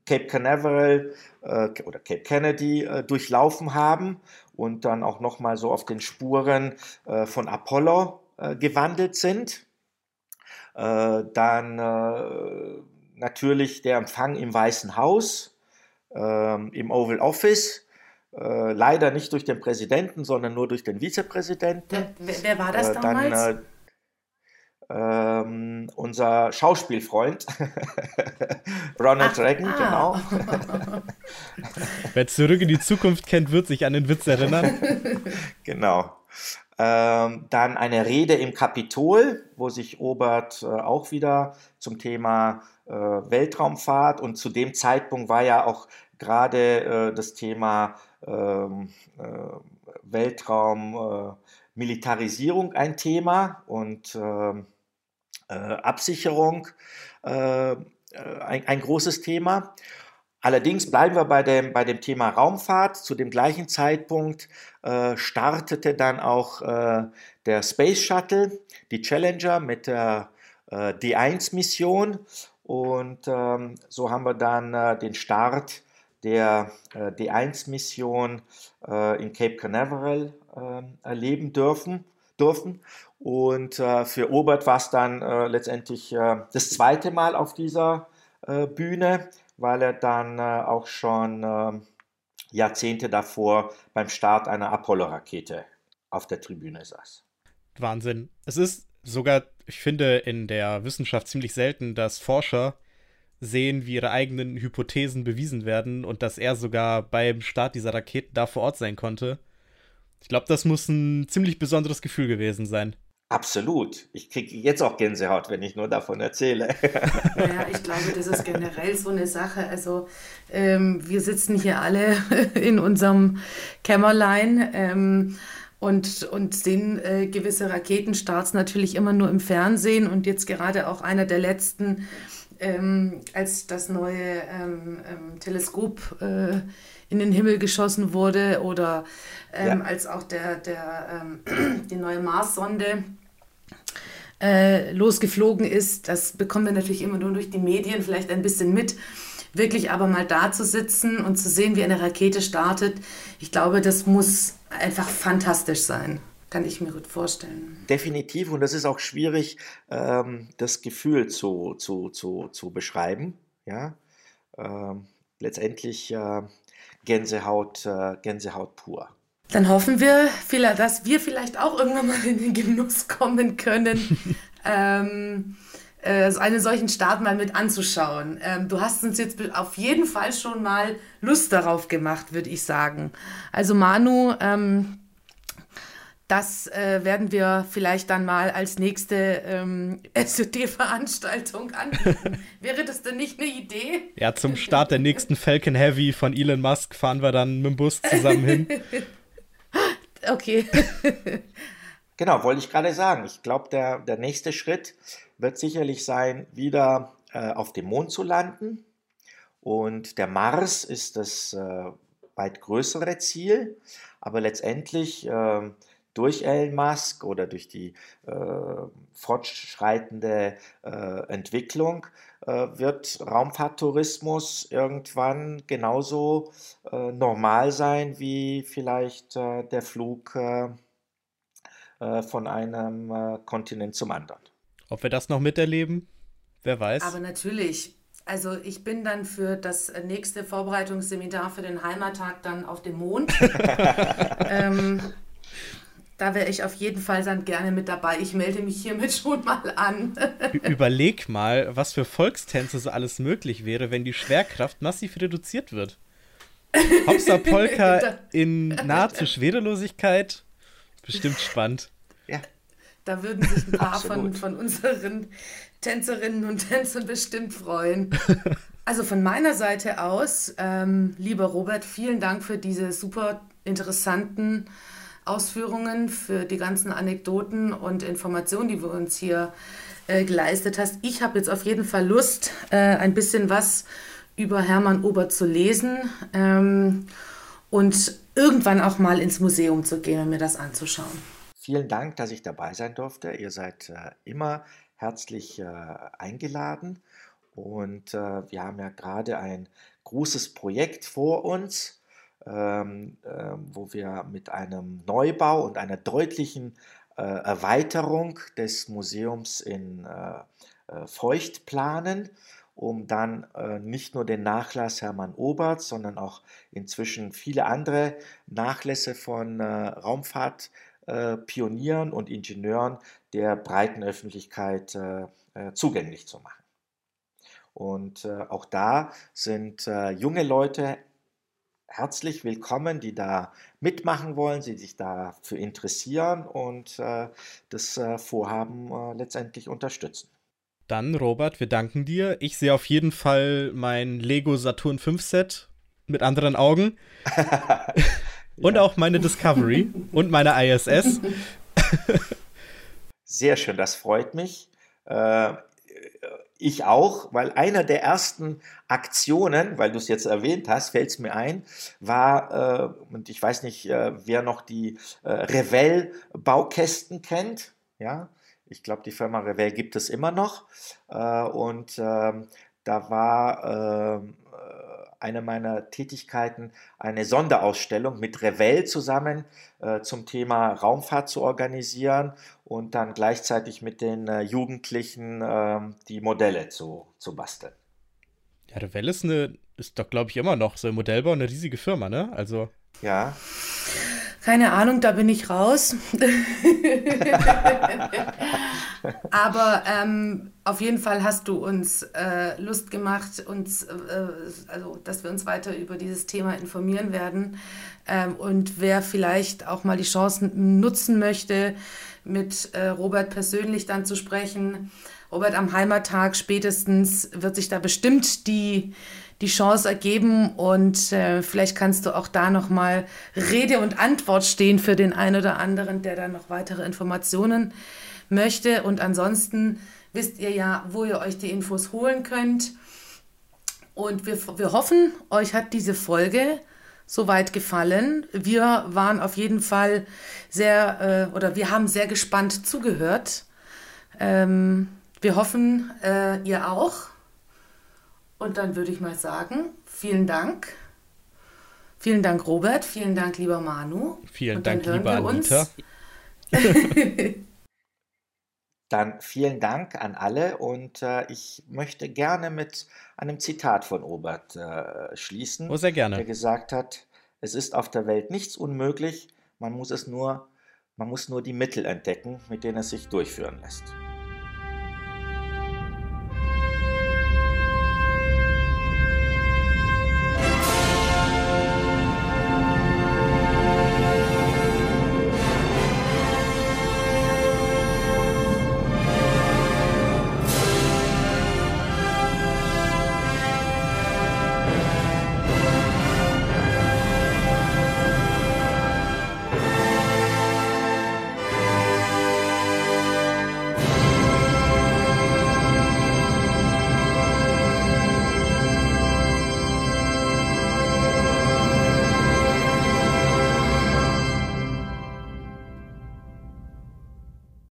Cape 0.10 0.26
Canaveral 0.26 1.14
äh, 1.44 1.70
oder 1.84 2.00
Cape 2.00 2.22
Kennedy 2.22 2.84
äh, 2.84 3.04
durchlaufen 3.04 3.76
haben 3.76 4.20
und 4.56 4.84
dann 4.84 5.04
auch 5.04 5.20
nochmal 5.20 5.56
so 5.56 5.72
auf 5.72 5.86
den 5.86 6.02
Spuren 6.02 6.74
äh, 7.06 7.28
von 7.28 7.48
Apollo 7.48 8.20
äh, 8.38 8.56
gewandelt 8.56 9.16
sind. 9.16 9.68
Äh, 10.74 11.26
dann 11.32 11.78
äh, 11.78 12.82
natürlich 13.18 13.84
der 13.84 13.98
Empfang 13.98 14.36
im 14.36 14.52
Weißen 14.52 14.98
Haus, 14.98 15.56
ähm, 16.16 16.72
im 16.74 16.90
Oval 16.90 17.20
Office. 17.20 17.86
leider 18.32 19.10
nicht 19.10 19.34
durch 19.34 19.44
den 19.44 19.60
Präsidenten, 19.60 20.24
sondern 20.24 20.54
nur 20.54 20.68
durch 20.68 20.84
den 20.84 21.00
Vizepräsidenten. 21.00 22.16
Wer, 22.20 22.36
wer 22.44 22.60
war 22.60 22.72
das 22.72 22.94
damals? 22.94 23.32
Dann, 23.32 23.66
ähm, 24.90 25.90
unser 25.96 26.52
Schauspielfreund 26.52 27.46
Ronald 29.00 29.34
Ach, 29.36 29.40
Reagan, 29.40 29.68
ah. 29.68 29.78
genau. 29.78 30.20
Wer 32.14 32.28
zurück 32.28 32.62
in 32.62 32.68
die 32.68 32.80
Zukunft 32.80 33.28
kennt, 33.28 33.52
wird 33.52 33.68
sich 33.68 33.86
an 33.86 33.94
den 33.94 34.10
Witz 34.10 34.26
erinnern. 34.26 35.22
genau. 35.64 36.16
Ähm, 36.80 37.46
dann 37.50 37.78
eine 37.78 38.06
Rede 38.06 38.34
im 38.36 38.54
Kapitol, 38.54 39.44
wo 39.58 39.70
sich 39.70 40.00
Obert 40.00 40.64
äh, 40.64 40.66
auch 40.66 41.12
wieder 41.12 41.58
zum 41.78 42.00
Thema 42.00 42.62
äh, 42.88 42.94
Weltraumfahrt 42.94 44.22
und 44.22 44.38
zu 44.38 44.50
dem 44.50 44.74
Zeitpunkt 44.74 45.28
war 45.30 45.44
ja 45.44 45.66
auch 45.66 45.88
gerade 46.18 47.10
äh, 47.10 47.14
das 47.14 47.34
Thema 47.34 47.96
ähm, 48.26 48.94
äh, 49.20 49.24
Weltraummilitarisierung 50.04 52.74
ein 52.74 52.96
Thema 52.98 53.64
und 53.68 54.16
ähm, 54.16 54.60
äh, 54.60 54.64
Absicherung 55.54 56.68
äh, 57.24 57.76
ein, 58.12 58.68
ein 58.68 58.82
großes 58.82 59.22
Thema. 59.22 59.76
Allerdings 60.42 60.90
bleiben 60.90 61.16
wir 61.16 61.26
bei 61.26 61.44
dem, 61.44 61.74
bei 61.74 61.84
dem 61.84 62.00
Thema 62.00 62.30
Raumfahrt. 62.30 62.96
Zu 62.96 63.16
dem 63.16 63.30
gleichen 63.30 63.68
Zeitpunkt 63.68 64.48
äh, 64.84 65.18
startete 65.18 65.94
dann 65.94 66.20
auch 66.20 66.62
äh, 66.62 67.04
der 67.46 67.62
Space 67.62 68.02
Shuttle, 68.02 68.60
die 68.92 69.02
Challenger 69.02 69.60
mit 69.60 69.88
der 69.88 70.30
äh, 70.68 70.94
D1-Mission. 70.94 72.20
Und 72.64 73.28
ähm, 73.28 73.76
so 73.90 74.12
haben 74.12 74.24
wir 74.24 74.34
dann 74.34 74.74
äh, 74.74 74.98
den 74.98 75.14
Start 75.14 75.82
der 76.24 76.72
äh, 76.94 77.12
D1-Mission 77.12 78.42
äh, 78.88 79.22
in 79.22 79.34
Cape 79.34 79.58
Canaveral 79.58 80.34
ähm, 80.56 80.98
erleben 81.04 81.52
dürfen. 81.52 82.06
Dürfen. 82.40 82.82
Und 83.20 83.76
für 83.76 84.32
Obert 84.32 84.66
war 84.66 84.78
es 84.78 84.90
dann 84.90 85.20
letztendlich 85.52 86.16
das 86.54 86.70
zweite 86.70 87.12
Mal 87.12 87.36
auf 87.36 87.54
dieser 87.54 88.08
Bühne 88.76 89.30
weil 89.60 89.82
er 89.82 89.94
dann 89.94 90.40
äh, 90.40 90.42
auch 90.42 90.88
schon 90.88 91.44
äh, 91.44 91.80
Jahrzehnte 92.52 93.10
davor 93.10 93.74
beim 93.94 94.10
Start 94.10 94.48
einer 94.48 94.72
Apollo-Rakete 94.72 95.66
auf 96.10 96.26
der 96.28 96.42
Tribüne 96.42 96.84
saß. 96.84 97.24
Wahnsinn. 97.78 98.30
Es 98.46 98.58
ist 98.58 98.88
sogar, 99.04 99.44
ich 99.66 99.80
finde, 99.80 100.18
in 100.18 100.48
der 100.48 100.84
Wissenschaft 100.84 101.28
ziemlich 101.28 101.54
selten, 101.54 101.94
dass 101.96 102.20
Forscher 102.20 102.76
sehen, 103.40 103.86
wie 103.86 103.94
ihre 103.94 104.12
eigenen 104.12 104.58
Hypothesen 104.58 105.24
bewiesen 105.24 105.66
werden 105.66 106.04
und 106.04 106.24
dass 106.24 106.38
er 106.38 106.56
sogar 106.56 107.04
beim 107.04 107.42
Start 107.42 107.76
dieser 107.76 107.94
Raketen 107.94 108.34
da 108.34 108.48
vor 108.48 108.64
Ort 108.64 108.78
sein 108.78 108.96
konnte. 108.96 109.40
Ich 110.22 110.28
glaube, 110.28 110.46
das 110.48 110.66
muss 110.66 110.88
ein 110.90 111.28
ziemlich 111.28 111.60
besonderes 111.60 112.02
Gefühl 112.02 112.28
gewesen 112.28 112.66
sein. 112.66 112.96
Absolut. 113.32 114.10
Ich 114.12 114.32
kriege 114.32 114.56
jetzt 114.56 114.82
auch 114.82 114.98
Gänsehaut, 114.98 115.52
wenn 115.52 115.62
ich 115.62 115.76
nur 115.76 115.88
davon 115.88 116.20
erzähle. 116.20 116.70
Ja, 117.38 117.68
ich 117.72 117.84
glaube, 117.84 118.12
das 118.16 118.26
ist 118.26 118.44
generell 118.44 118.98
so 118.98 119.10
eine 119.10 119.28
Sache. 119.28 119.68
Also 119.68 120.08
ähm, 120.52 121.08
wir 121.08 121.22
sitzen 121.22 121.56
hier 121.56 121.80
alle 121.80 122.18
in 122.56 122.80
unserem 122.80 123.38
Kämmerlein 123.84 124.70
ähm, 124.74 125.38
und, 125.78 126.24
und 126.24 126.56
sehen 126.56 127.00
äh, 127.04 127.28
gewisse 127.28 127.70
Raketenstarts 127.70 128.54
natürlich 128.54 128.96
immer 128.96 129.14
nur 129.14 129.30
im 129.30 129.40
Fernsehen 129.40 130.08
und 130.08 130.26
jetzt 130.26 130.48
gerade 130.48 130.88
auch 130.88 131.02
einer 131.02 131.26
der 131.26 131.40
letzten, 131.40 132.08
ähm, 132.60 133.22
als 133.34 133.68
das 133.68 133.90
neue 133.90 134.42
ähm, 134.52 134.98
ähm, 135.08 135.40
Teleskop 135.40 136.20
äh, 136.20 136.62
in 137.10 137.20
den 137.20 137.32
Himmel 137.32 137.58
geschossen 137.58 138.14
wurde 138.14 138.62
oder 138.64 139.04
ähm, 139.54 139.80
ja. 139.80 139.86
als 139.86 140.08
auch 140.08 140.24
der, 140.24 140.56
der, 140.56 141.22
ähm, 141.22 141.88
die 141.90 141.96
neue 141.96 142.20
Mars-Sonde 142.20 143.04
äh, 144.42 144.92
losgeflogen 144.94 145.66
ist. 145.66 146.08
Das 146.08 146.34
bekommen 146.34 146.66
wir 146.66 146.72
natürlich 146.72 147.02
immer 147.02 147.18
nur 147.18 147.32
durch 147.32 147.50
die 147.50 147.58
Medien 147.58 148.02
vielleicht 148.02 148.32
ein 148.32 148.42
bisschen 148.42 148.74
mit. 148.74 148.96
Wirklich 149.54 149.90
aber 149.90 150.06
mal 150.06 150.26
da 150.26 150.52
zu 150.52 150.64
sitzen 150.64 151.18
und 151.26 151.38
zu 151.38 151.50
sehen, 151.50 151.76
wie 151.76 151.84
eine 151.84 152.00
Rakete 152.00 152.42
startet, 152.42 152.98
ich 153.40 153.52
glaube, 153.52 153.82
das 153.82 154.06
muss 154.06 154.56
einfach 154.70 155.10
fantastisch 155.10 155.82
sein. 155.82 156.20
Kann 156.52 156.66
ich 156.66 156.82
mir 156.82 156.92
gut 156.92 157.08
vorstellen. 157.08 157.78
Definitiv. 157.90 158.52
Und 158.52 158.62
das 158.62 158.74
ist 158.74 158.86
auch 158.86 159.00
schwierig, 159.00 159.58
ähm, 159.90 160.50
das 160.58 160.82
Gefühl 160.82 161.28
zu, 161.28 161.76
zu, 161.76 162.10
zu, 162.10 162.48
zu 162.50 162.72
beschreiben. 162.72 163.38
Ja? 163.66 163.96
Ähm, 164.58 165.06
letztendlich 165.40 166.12
äh, 166.12 166.42
Gänsehaut, 167.06 167.86
äh, 167.86 168.16
Gänsehaut 168.22 168.76
pur. 168.76 169.10
Dann 169.52 169.68
hoffen 169.68 170.00
wir, 170.00 170.30
dass 170.76 171.06
wir 171.06 171.20
vielleicht 171.20 171.60
auch 171.60 171.80
irgendwann 171.80 172.08
mal 172.08 172.24
in 172.24 172.38
den 172.38 172.54
Genuss 172.54 173.08
kommen 173.08 173.58
können, 173.58 174.36
ähm, 174.66 175.58
äh, 176.02 176.32
einen 176.36 176.60
solchen 176.60 176.88
Start 176.88 177.22
mal 177.22 177.36
mit 177.36 177.56
anzuschauen. 177.56 178.40
Ähm, 178.44 178.68
du 178.70 178.80
hast 178.80 179.04
uns 179.04 179.18
jetzt 179.18 179.40
auf 179.56 179.78
jeden 179.78 180.06
Fall 180.06 180.34
schon 180.34 180.62
mal 180.62 180.96
Lust 181.22 181.52
darauf 181.52 181.88
gemacht, 181.88 182.32
würde 182.32 182.50
ich 182.50 182.62
sagen. 182.62 183.12
Also 183.52 183.74
Manu, 183.74 184.34
ähm, 184.40 185.00
das 186.30 186.68
äh, 186.68 187.04
werden 187.04 187.32
wir 187.32 187.66
vielleicht 187.72 188.12
dann 188.12 188.24
mal 188.24 188.52
als 188.52 188.78
nächste 188.78 189.42
ähm, 189.46 190.00
SOD-Veranstaltung 190.16 191.72
anbieten. 191.72 192.44
Wäre 192.62 192.86
das 192.86 193.02
denn 193.02 193.18
nicht 193.18 193.40
eine 193.40 193.50
Idee? 193.50 194.12
Ja, 194.16 194.36
zum 194.36 194.56
Start 194.56 194.92
der 194.92 195.00
nächsten 195.00 195.36
Falcon 195.36 195.74
Heavy 195.74 196.14
von 196.14 196.34
Elon 196.34 196.62
Musk 196.62 196.94
fahren 196.94 197.24
wir 197.24 197.32
dann 197.32 197.64
mit 197.64 197.72
dem 197.72 197.76
Bus 197.76 198.02
zusammen 198.02 198.46
hin. 198.46 198.68
Okay. 200.30 200.66
genau, 202.18 202.44
wollte 202.44 202.60
ich 202.60 202.70
gerade 202.70 202.94
sagen. 202.94 203.24
Ich 203.26 203.42
glaube, 203.42 203.70
der, 203.70 204.00
der 204.00 204.18
nächste 204.18 204.52
Schritt 204.52 204.94
wird 205.38 205.58
sicherlich 205.58 206.04
sein, 206.04 206.46
wieder 206.52 207.14
äh, 207.32 207.54
auf 207.54 207.72
dem 207.72 207.86
Mond 207.86 208.12
zu 208.12 208.24
landen. 208.24 208.84
Und 209.62 210.18
der 210.18 210.28
Mars 210.28 210.84
ist 210.84 211.16
das 211.16 211.54
äh, 211.54 211.86
weit 212.36 212.60
größere 212.60 213.18
Ziel. 213.18 213.78
Aber 214.20 214.42
letztendlich 214.42 215.26
äh, 215.26 215.72
durch 216.20 216.44
Elon 216.44 216.76
Musk 216.76 217.24
oder 217.24 217.48
durch 217.48 217.70
die 217.70 217.94
äh, 218.28 218.34
fortschreitende 219.14 220.58
äh, 220.84 220.90
Entwicklung 221.30 222.08
äh, 222.46 222.68
wird 222.78 223.22
Raumfahrttourismus 223.22 224.68
irgendwann 224.70 225.64
genauso 225.66 226.52
äh, 226.92 227.14
normal 227.14 227.72
sein 227.72 228.20
wie 228.20 228.64
vielleicht 228.64 229.38
äh, 229.38 229.64
der 229.64 229.82
Flug 229.82 230.36
äh, 230.36 230.68
von 232.24 232.48
einem 232.48 233.40
Kontinent 233.46 233.94
zum 233.94 234.12
anderen. 234.12 234.42
Ob 234.90 235.04
wir 235.04 235.10
das 235.10 235.28
noch 235.28 235.42
miterleben? 235.42 236.08
Wer 236.64 236.80
weiß. 236.80 237.04
Aber 237.04 237.20
natürlich. 237.20 237.94
Also 238.24 238.58
ich 238.58 238.86
bin 238.86 239.04
dann 239.04 239.26
für 239.26 239.58
das 239.58 239.92
nächste 240.06 240.46
Vorbereitungsseminar 240.46 241.50
für 241.50 241.62
den 241.62 241.84
Heimattag 241.84 242.42
dann 242.42 242.64
auf 242.64 242.82
dem 242.82 243.00
Mond. 243.00 243.34
ähm, 244.50 245.02
da 246.20 246.36
wäre 246.36 246.50
ich 246.50 246.64
auf 246.64 246.76
jeden 246.76 247.02
Fall 247.02 247.24
dann 247.24 247.46
gerne 247.46 247.72
mit 247.72 247.88
dabei. 247.88 248.20
Ich 248.20 248.34
melde 248.34 248.62
mich 248.62 248.82
hiermit 248.82 249.12
schon 249.24 249.44
mal 249.44 249.74
an. 249.76 250.14
Überleg 250.64 251.30
mal, 251.30 251.76
was 251.76 251.94
für 251.94 252.06
Volkstänze 252.06 252.78
so 252.78 252.92
alles 252.92 253.18
möglich 253.20 253.66
wäre, 253.66 253.90
wenn 253.90 254.04
die 254.04 254.14
Schwerkraft 254.14 254.82
massiv 254.82 255.16
reduziert 255.20 255.74
wird. 255.74 255.98
Hopsa 257.08 257.38
Polka 257.44 258.20
in 258.32 258.68
nahezu 258.68 259.26
Schwerelosigkeit. 259.26 260.44
Bestimmt 261.06 261.40
spannend. 261.40 261.90
Ja. 262.28 262.42
Da 263.06 263.24
würden 263.24 263.42
sich 263.48 263.66
ein 263.68 263.72
paar 263.72 264.00
von, 264.00 264.34
von 264.34 264.56
unseren 264.56 265.28
Tänzerinnen 265.82 266.44
und 266.46 266.70
Tänzern 266.70 267.08
bestimmt 267.08 267.54
freuen. 267.54 268.12
Also 268.84 269.04
von 269.04 269.24
meiner 269.24 269.54
Seite 269.54 270.04
aus, 270.04 270.54
ähm, 270.58 271.16
lieber 271.18 271.46
Robert, 271.46 271.86
vielen 271.86 272.20
Dank 272.20 272.44
für 272.44 272.58
diese 272.58 272.92
super 272.92 273.42
interessanten 273.64 274.66
Ausführungen, 275.30 276.10
für 276.10 276.46
die 276.46 276.58
ganzen 276.58 276.92
Anekdoten 276.92 277.72
und 277.72 278.04
Informationen, 278.04 278.68
die 278.68 278.80
du 278.80 278.88
uns 278.88 279.18
hier 279.18 279.54
äh, 280.08 280.26
geleistet 280.26 280.80
hast. 280.80 280.98
Ich 281.02 281.22
habe 281.22 281.38
jetzt 281.38 281.50
auf 281.50 281.64
jeden 281.64 281.86
Fall 281.86 282.06
Lust, 282.06 282.52
äh, 282.72 282.78
ein 282.78 283.14
bisschen 283.14 283.50
was 283.50 283.86
über 284.36 284.62
Hermann 284.62 285.04
Ober 285.04 285.30
zu 285.30 285.46
lesen 285.46 285.98
ähm, 286.34 287.08
und 287.70 288.20
irgendwann 288.36 288.82
auch 288.82 288.98
mal 288.98 289.20
ins 289.20 289.40
Museum 289.40 289.84
zu 289.84 290.02
gehen 290.02 290.22
und 290.22 290.30
mir 290.30 290.38
das 290.38 290.56
anzuschauen. 290.56 291.22
Vielen 291.60 291.88
Dank, 291.88 292.16
dass 292.16 292.32
ich 292.32 292.42
dabei 292.42 292.74
sein 292.74 292.96
durfte. 292.96 293.32
Ihr 293.32 293.52
seid 293.52 293.90
äh, 293.90 294.12
immer 294.24 294.64
herzlich 294.96 295.60
äh, 295.60 295.66
eingeladen 296.18 297.04
und 297.54 298.14
äh, 298.14 298.50
wir 298.50 298.64
haben 298.64 298.80
ja 298.80 298.90
gerade 298.90 299.38
ein 299.38 299.70
großes 300.06 300.54
Projekt 300.54 301.06
vor 301.06 301.46
uns 301.46 301.99
ähm, 302.46 303.18
äh, 303.24 303.54
wo 303.74 303.92
wir 303.94 304.26
mit 304.32 304.50
einem 304.50 305.02
Neubau 305.06 305.66
und 305.66 305.78
einer 305.78 305.98
deutlichen 305.98 306.74
äh, 307.18 307.22
Erweiterung 307.22 308.40
des 308.58 308.88
Museums 308.88 309.60
in 309.62 310.06
äh, 310.06 310.40
äh 310.88 311.06
Feucht 311.08 311.66
planen, 311.66 312.30
um 312.76 313.08
dann 313.08 313.46
äh, 313.56 313.80
nicht 313.80 314.16
nur 314.16 314.26
den 314.26 314.44
Nachlass 314.44 315.02
Hermann 315.02 315.34
Oberts, 315.36 315.90
sondern 315.90 316.18
auch 316.18 316.42
inzwischen 316.72 317.34
viele 317.34 317.66
andere 317.66 318.16
Nachlässe 318.48 319.16
von 319.16 319.60
äh, 319.60 319.66
Raumfahrtpionieren 319.66 322.14
und 322.14 322.30
Ingenieuren 322.30 323.00
der 323.34 323.56
breiten 323.56 324.04
Öffentlichkeit 324.04 324.98
zugänglich 325.74 326.28
zu 326.28 326.40
machen. 326.40 326.60
Und 327.80 328.26
äh, 328.26 328.42
auch 328.50 328.66
da 328.66 329.14
sind 329.34 329.88
äh, 329.88 330.10
junge 330.10 330.44
Leute 330.44 330.98
herzlich 331.90 332.44
willkommen, 332.44 333.00
die 333.00 333.14
da 333.14 333.52
mitmachen 333.80 334.36
wollen, 334.36 334.62
die 334.62 334.78
sich 334.78 334.96
dafür 334.96 335.58
interessieren 335.58 336.44
und 336.44 337.00
äh, 337.00 337.28
das 337.70 337.98
äh, 337.98 338.18
Vorhaben 338.18 338.92
äh, 338.92 339.14
letztendlich 339.18 339.68
unterstützen. 339.68 340.30
Dann, 340.88 341.16
Robert, 341.16 341.60
wir 341.60 341.68
danken 341.68 342.06
dir. 342.06 342.38
Ich 342.40 342.58
sehe 342.58 342.74
auf 342.74 342.86
jeden 342.86 343.12
Fall 343.12 343.72
mein 343.74 344.20
Lego 344.20 344.56
Saturn 344.56 344.98
5 344.98 345.22
Set 345.22 345.70
mit 346.08 346.24
anderen 346.24 346.56
Augen. 346.56 346.98
und 348.58 348.78
auch 348.78 348.98
meine 348.98 349.20
Discovery 349.20 349.92
und 350.12 350.32
meine 350.32 350.54
ISS. 350.64 351.20
Sehr 353.24 353.56
schön, 353.56 353.78
das 353.78 353.96
freut 353.96 354.34
mich. 354.34 354.68
Ich 356.62 356.84
auch, 356.84 357.34
weil 357.34 357.54
einer 357.54 357.86
der 357.86 358.04
ersten 358.04 358.60
Aktionen, 358.90 359.78
weil 359.78 359.94
du 359.94 359.98
es 359.98 360.10
jetzt 360.10 360.26
erwähnt 360.26 360.68
hast, 360.68 360.90
fällt 360.90 361.10
es 361.10 361.18
mir 361.18 361.34
ein, 361.34 361.64
war, 362.02 363.00
äh, 363.00 363.14
und 363.14 363.30
ich 363.30 363.42
weiß 363.42 363.64
nicht, 363.64 363.90
äh, 363.90 364.12
wer 364.28 364.42
noch 364.42 364.62
die 364.62 365.00
äh, 365.24 365.32
Revell-Baukästen 365.32 367.22
kennt, 367.22 367.74
ja, 367.98 368.28
ich 368.66 368.84
glaube, 368.84 369.04
die 369.04 369.12
Firma 369.12 369.40
Revell 369.40 369.72
gibt 369.72 369.96
es 369.96 370.10
immer 370.10 370.32
noch, 370.32 370.66
äh, 371.08 371.44
und 371.44 371.98
ähm, 371.98 372.50
da 372.84 373.10
war 373.10 374.22
eine 375.20 375.42
meiner 375.42 375.90
Tätigkeiten, 375.90 376.72
eine 376.98 377.26
Sonderausstellung 377.26 378.20
mit 378.20 378.42
Revell 378.42 378.86
zusammen 378.86 379.46
äh, 379.80 380.02
zum 380.02 380.26
Thema 380.26 380.74
Raumfahrt 380.74 381.30
zu 381.30 381.42
organisieren 381.42 382.34
und 382.66 382.96
dann 382.96 383.14
gleichzeitig 383.14 383.82
mit 383.82 384.02
den 384.02 384.28
äh, 384.28 384.42
Jugendlichen 384.42 385.42
äh, 385.42 385.80
die 386.08 386.22
Modelle 386.22 386.70
zu, 386.70 387.08
zu 387.18 387.36
basteln. 387.36 387.74
Ja, 388.70 388.78
Revell 388.78 389.08
ist 389.10 389.24
eine, 389.24 389.58
ist 389.78 389.98
doch, 389.98 390.10
glaube 390.10 390.30
ich, 390.30 390.38
immer 390.38 390.56
noch 390.56 390.78
so 390.78 390.88
ein 390.88 390.96
Modellbau, 390.96 391.32
eine 391.32 391.50
riesige 391.50 391.78
Firma, 391.78 392.10
ne? 392.10 392.32
Also. 392.34 392.70
Ja. 393.02 393.36
Keine 394.42 394.72
Ahnung, 394.72 395.02
da 395.02 395.12
bin 395.12 395.28
ich 395.28 395.50
raus. 395.50 395.96
Aber 399.32 399.84
ähm, 399.86 400.52
auf 400.64 400.80
jeden 400.82 400.98
Fall 400.98 401.24
hast 401.24 401.48
du 401.48 401.58
uns 401.66 402.04
äh, 402.04 402.60
Lust 402.62 402.90
gemacht, 402.90 403.44
uns, 403.46 403.84
äh, 403.84 403.98
also, 404.68 404.98
dass 405.04 405.24
wir 405.24 405.32
uns 405.32 405.46
weiter 405.46 405.76
über 405.76 405.98
dieses 405.98 406.26
Thema 406.26 406.54
informieren 406.54 407.12
werden. 407.12 407.58
Ähm, 408.08 408.36
und 408.36 408.80
wer 408.80 409.02
vielleicht 409.02 409.68
auch 409.68 409.84
mal 409.84 409.98
die 409.98 410.04
Chancen 410.04 410.80
nutzen 410.80 411.20
möchte, 411.20 411.76
mit 412.24 412.74
äh, 412.74 412.88
Robert 412.88 413.30
persönlich 413.32 413.86
dann 413.88 414.06
zu 414.06 414.16
sprechen, 414.16 414.90
Robert 415.32 415.56
am 415.56 415.74
Heimattag 415.74 416.36
spätestens 416.36 417.30
wird 417.34 417.56
sich 417.56 417.70
da 417.70 417.78
bestimmt 417.80 418.48
die 418.48 418.94
die 419.42 419.48
Chance 419.48 419.88
ergeben 419.88 420.50
und 420.56 421.14
äh, 421.14 421.42
vielleicht 421.42 421.76
kannst 421.76 422.06
du 422.06 422.16
auch 422.16 422.28
da 422.28 422.50
noch 422.50 422.70
mal 422.70 423.06
Rede 423.36 423.80
und 423.80 423.98
Antwort 423.98 424.44
stehen 424.44 424.80
für 424.80 424.96
den 424.96 425.14
einen 425.14 425.38
oder 425.38 425.58
anderen, 425.60 426.02
der 426.02 426.16
dann 426.16 426.34
noch 426.34 426.50
weitere 426.50 426.84
Informationen 426.84 427.74
möchte. 428.30 428.84
Und 428.84 429.00
ansonsten 429.00 429.80
wisst 430.12 430.40
ihr 430.40 430.52
ja, 430.52 430.86
wo 430.90 431.06
ihr 431.06 431.20
euch 431.20 431.38
die 431.38 431.52
Infos 431.52 431.92
holen 431.94 432.24
könnt. 432.24 432.74
Und 433.94 434.26
wir, 434.26 434.38
wir 434.58 434.72
hoffen, 434.72 435.14
euch 435.30 435.54
hat 435.54 435.74
diese 435.74 435.94
Folge 435.94 436.60
soweit 437.06 437.54
gefallen. 437.54 438.26
Wir 438.32 438.86
waren 438.88 439.20
auf 439.20 439.36
jeden 439.36 439.62
Fall 439.62 440.06
sehr, 440.50 441.30
äh, 441.32 441.36
oder 441.36 441.56
wir 441.56 441.72
haben 441.72 441.88
sehr 441.88 442.08
gespannt 442.08 442.68
zugehört. 442.68 443.46
Ähm, 444.20 444.90
wir 445.22 445.36
hoffen, 445.36 445.92
äh, 446.04 446.42
ihr 446.44 446.72
auch. 446.72 447.08
Und 448.40 448.58
dann 448.58 448.76
würde 448.76 448.92
ich 448.92 449.02
mal 449.02 449.16
sagen, 449.16 449.74
vielen 449.86 450.26
Dank. 450.26 450.74
Vielen 451.98 452.24
Dank, 452.24 452.48
Robert. 452.48 452.86
Vielen 452.86 453.14
Dank, 453.14 453.38
lieber 453.38 453.60
Manu. 453.60 454.18
Vielen 454.32 454.64
Dank, 454.64 454.86
lieber 454.86 455.18
Anita. 455.18 455.68
dann 458.90 459.22
vielen 459.22 459.60
Dank 459.60 459.96
an 459.96 460.16
alle 460.16 460.58
und 460.58 461.02
äh, 461.04 461.32
ich 461.32 461.64
möchte 461.68 462.10
gerne 462.10 462.50
mit 462.50 462.88
einem 463.18 463.40
Zitat 463.40 463.86
von 463.86 464.02
Robert 464.02 464.56
äh, 464.56 465.16
schließen. 465.16 465.70
Oh, 465.70 465.78
sehr 465.78 465.92
gerne. 465.92 466.16
Der 466.16 466.26
gesagt 466.26 466.72
hat, 466.72 467.06
es 467.40 467.54
ist 467.54 467.76
auf 467.76 467.90
der 467.90 468.08
Welt 468.08 468.32
nichts 468.32 468.58
unmöglich, 468.58 469.28
man 469.60 469.74
muss 469.74 469.92
es 469.92 470.08
nur, 470.08 470.48
man 470.98 471.08
muss 471.08 471.30
nur 471.30 471.44
die 471.44 471.54
Mittel 471.54 471.86
entdecken, 471.86 472.40
mit 472.50 472.64
denen 472.64 472.80
es 472.80 472.90
sich 472.90 473.08
durchführen 473.08 473.60
lässt. 473.62 473.84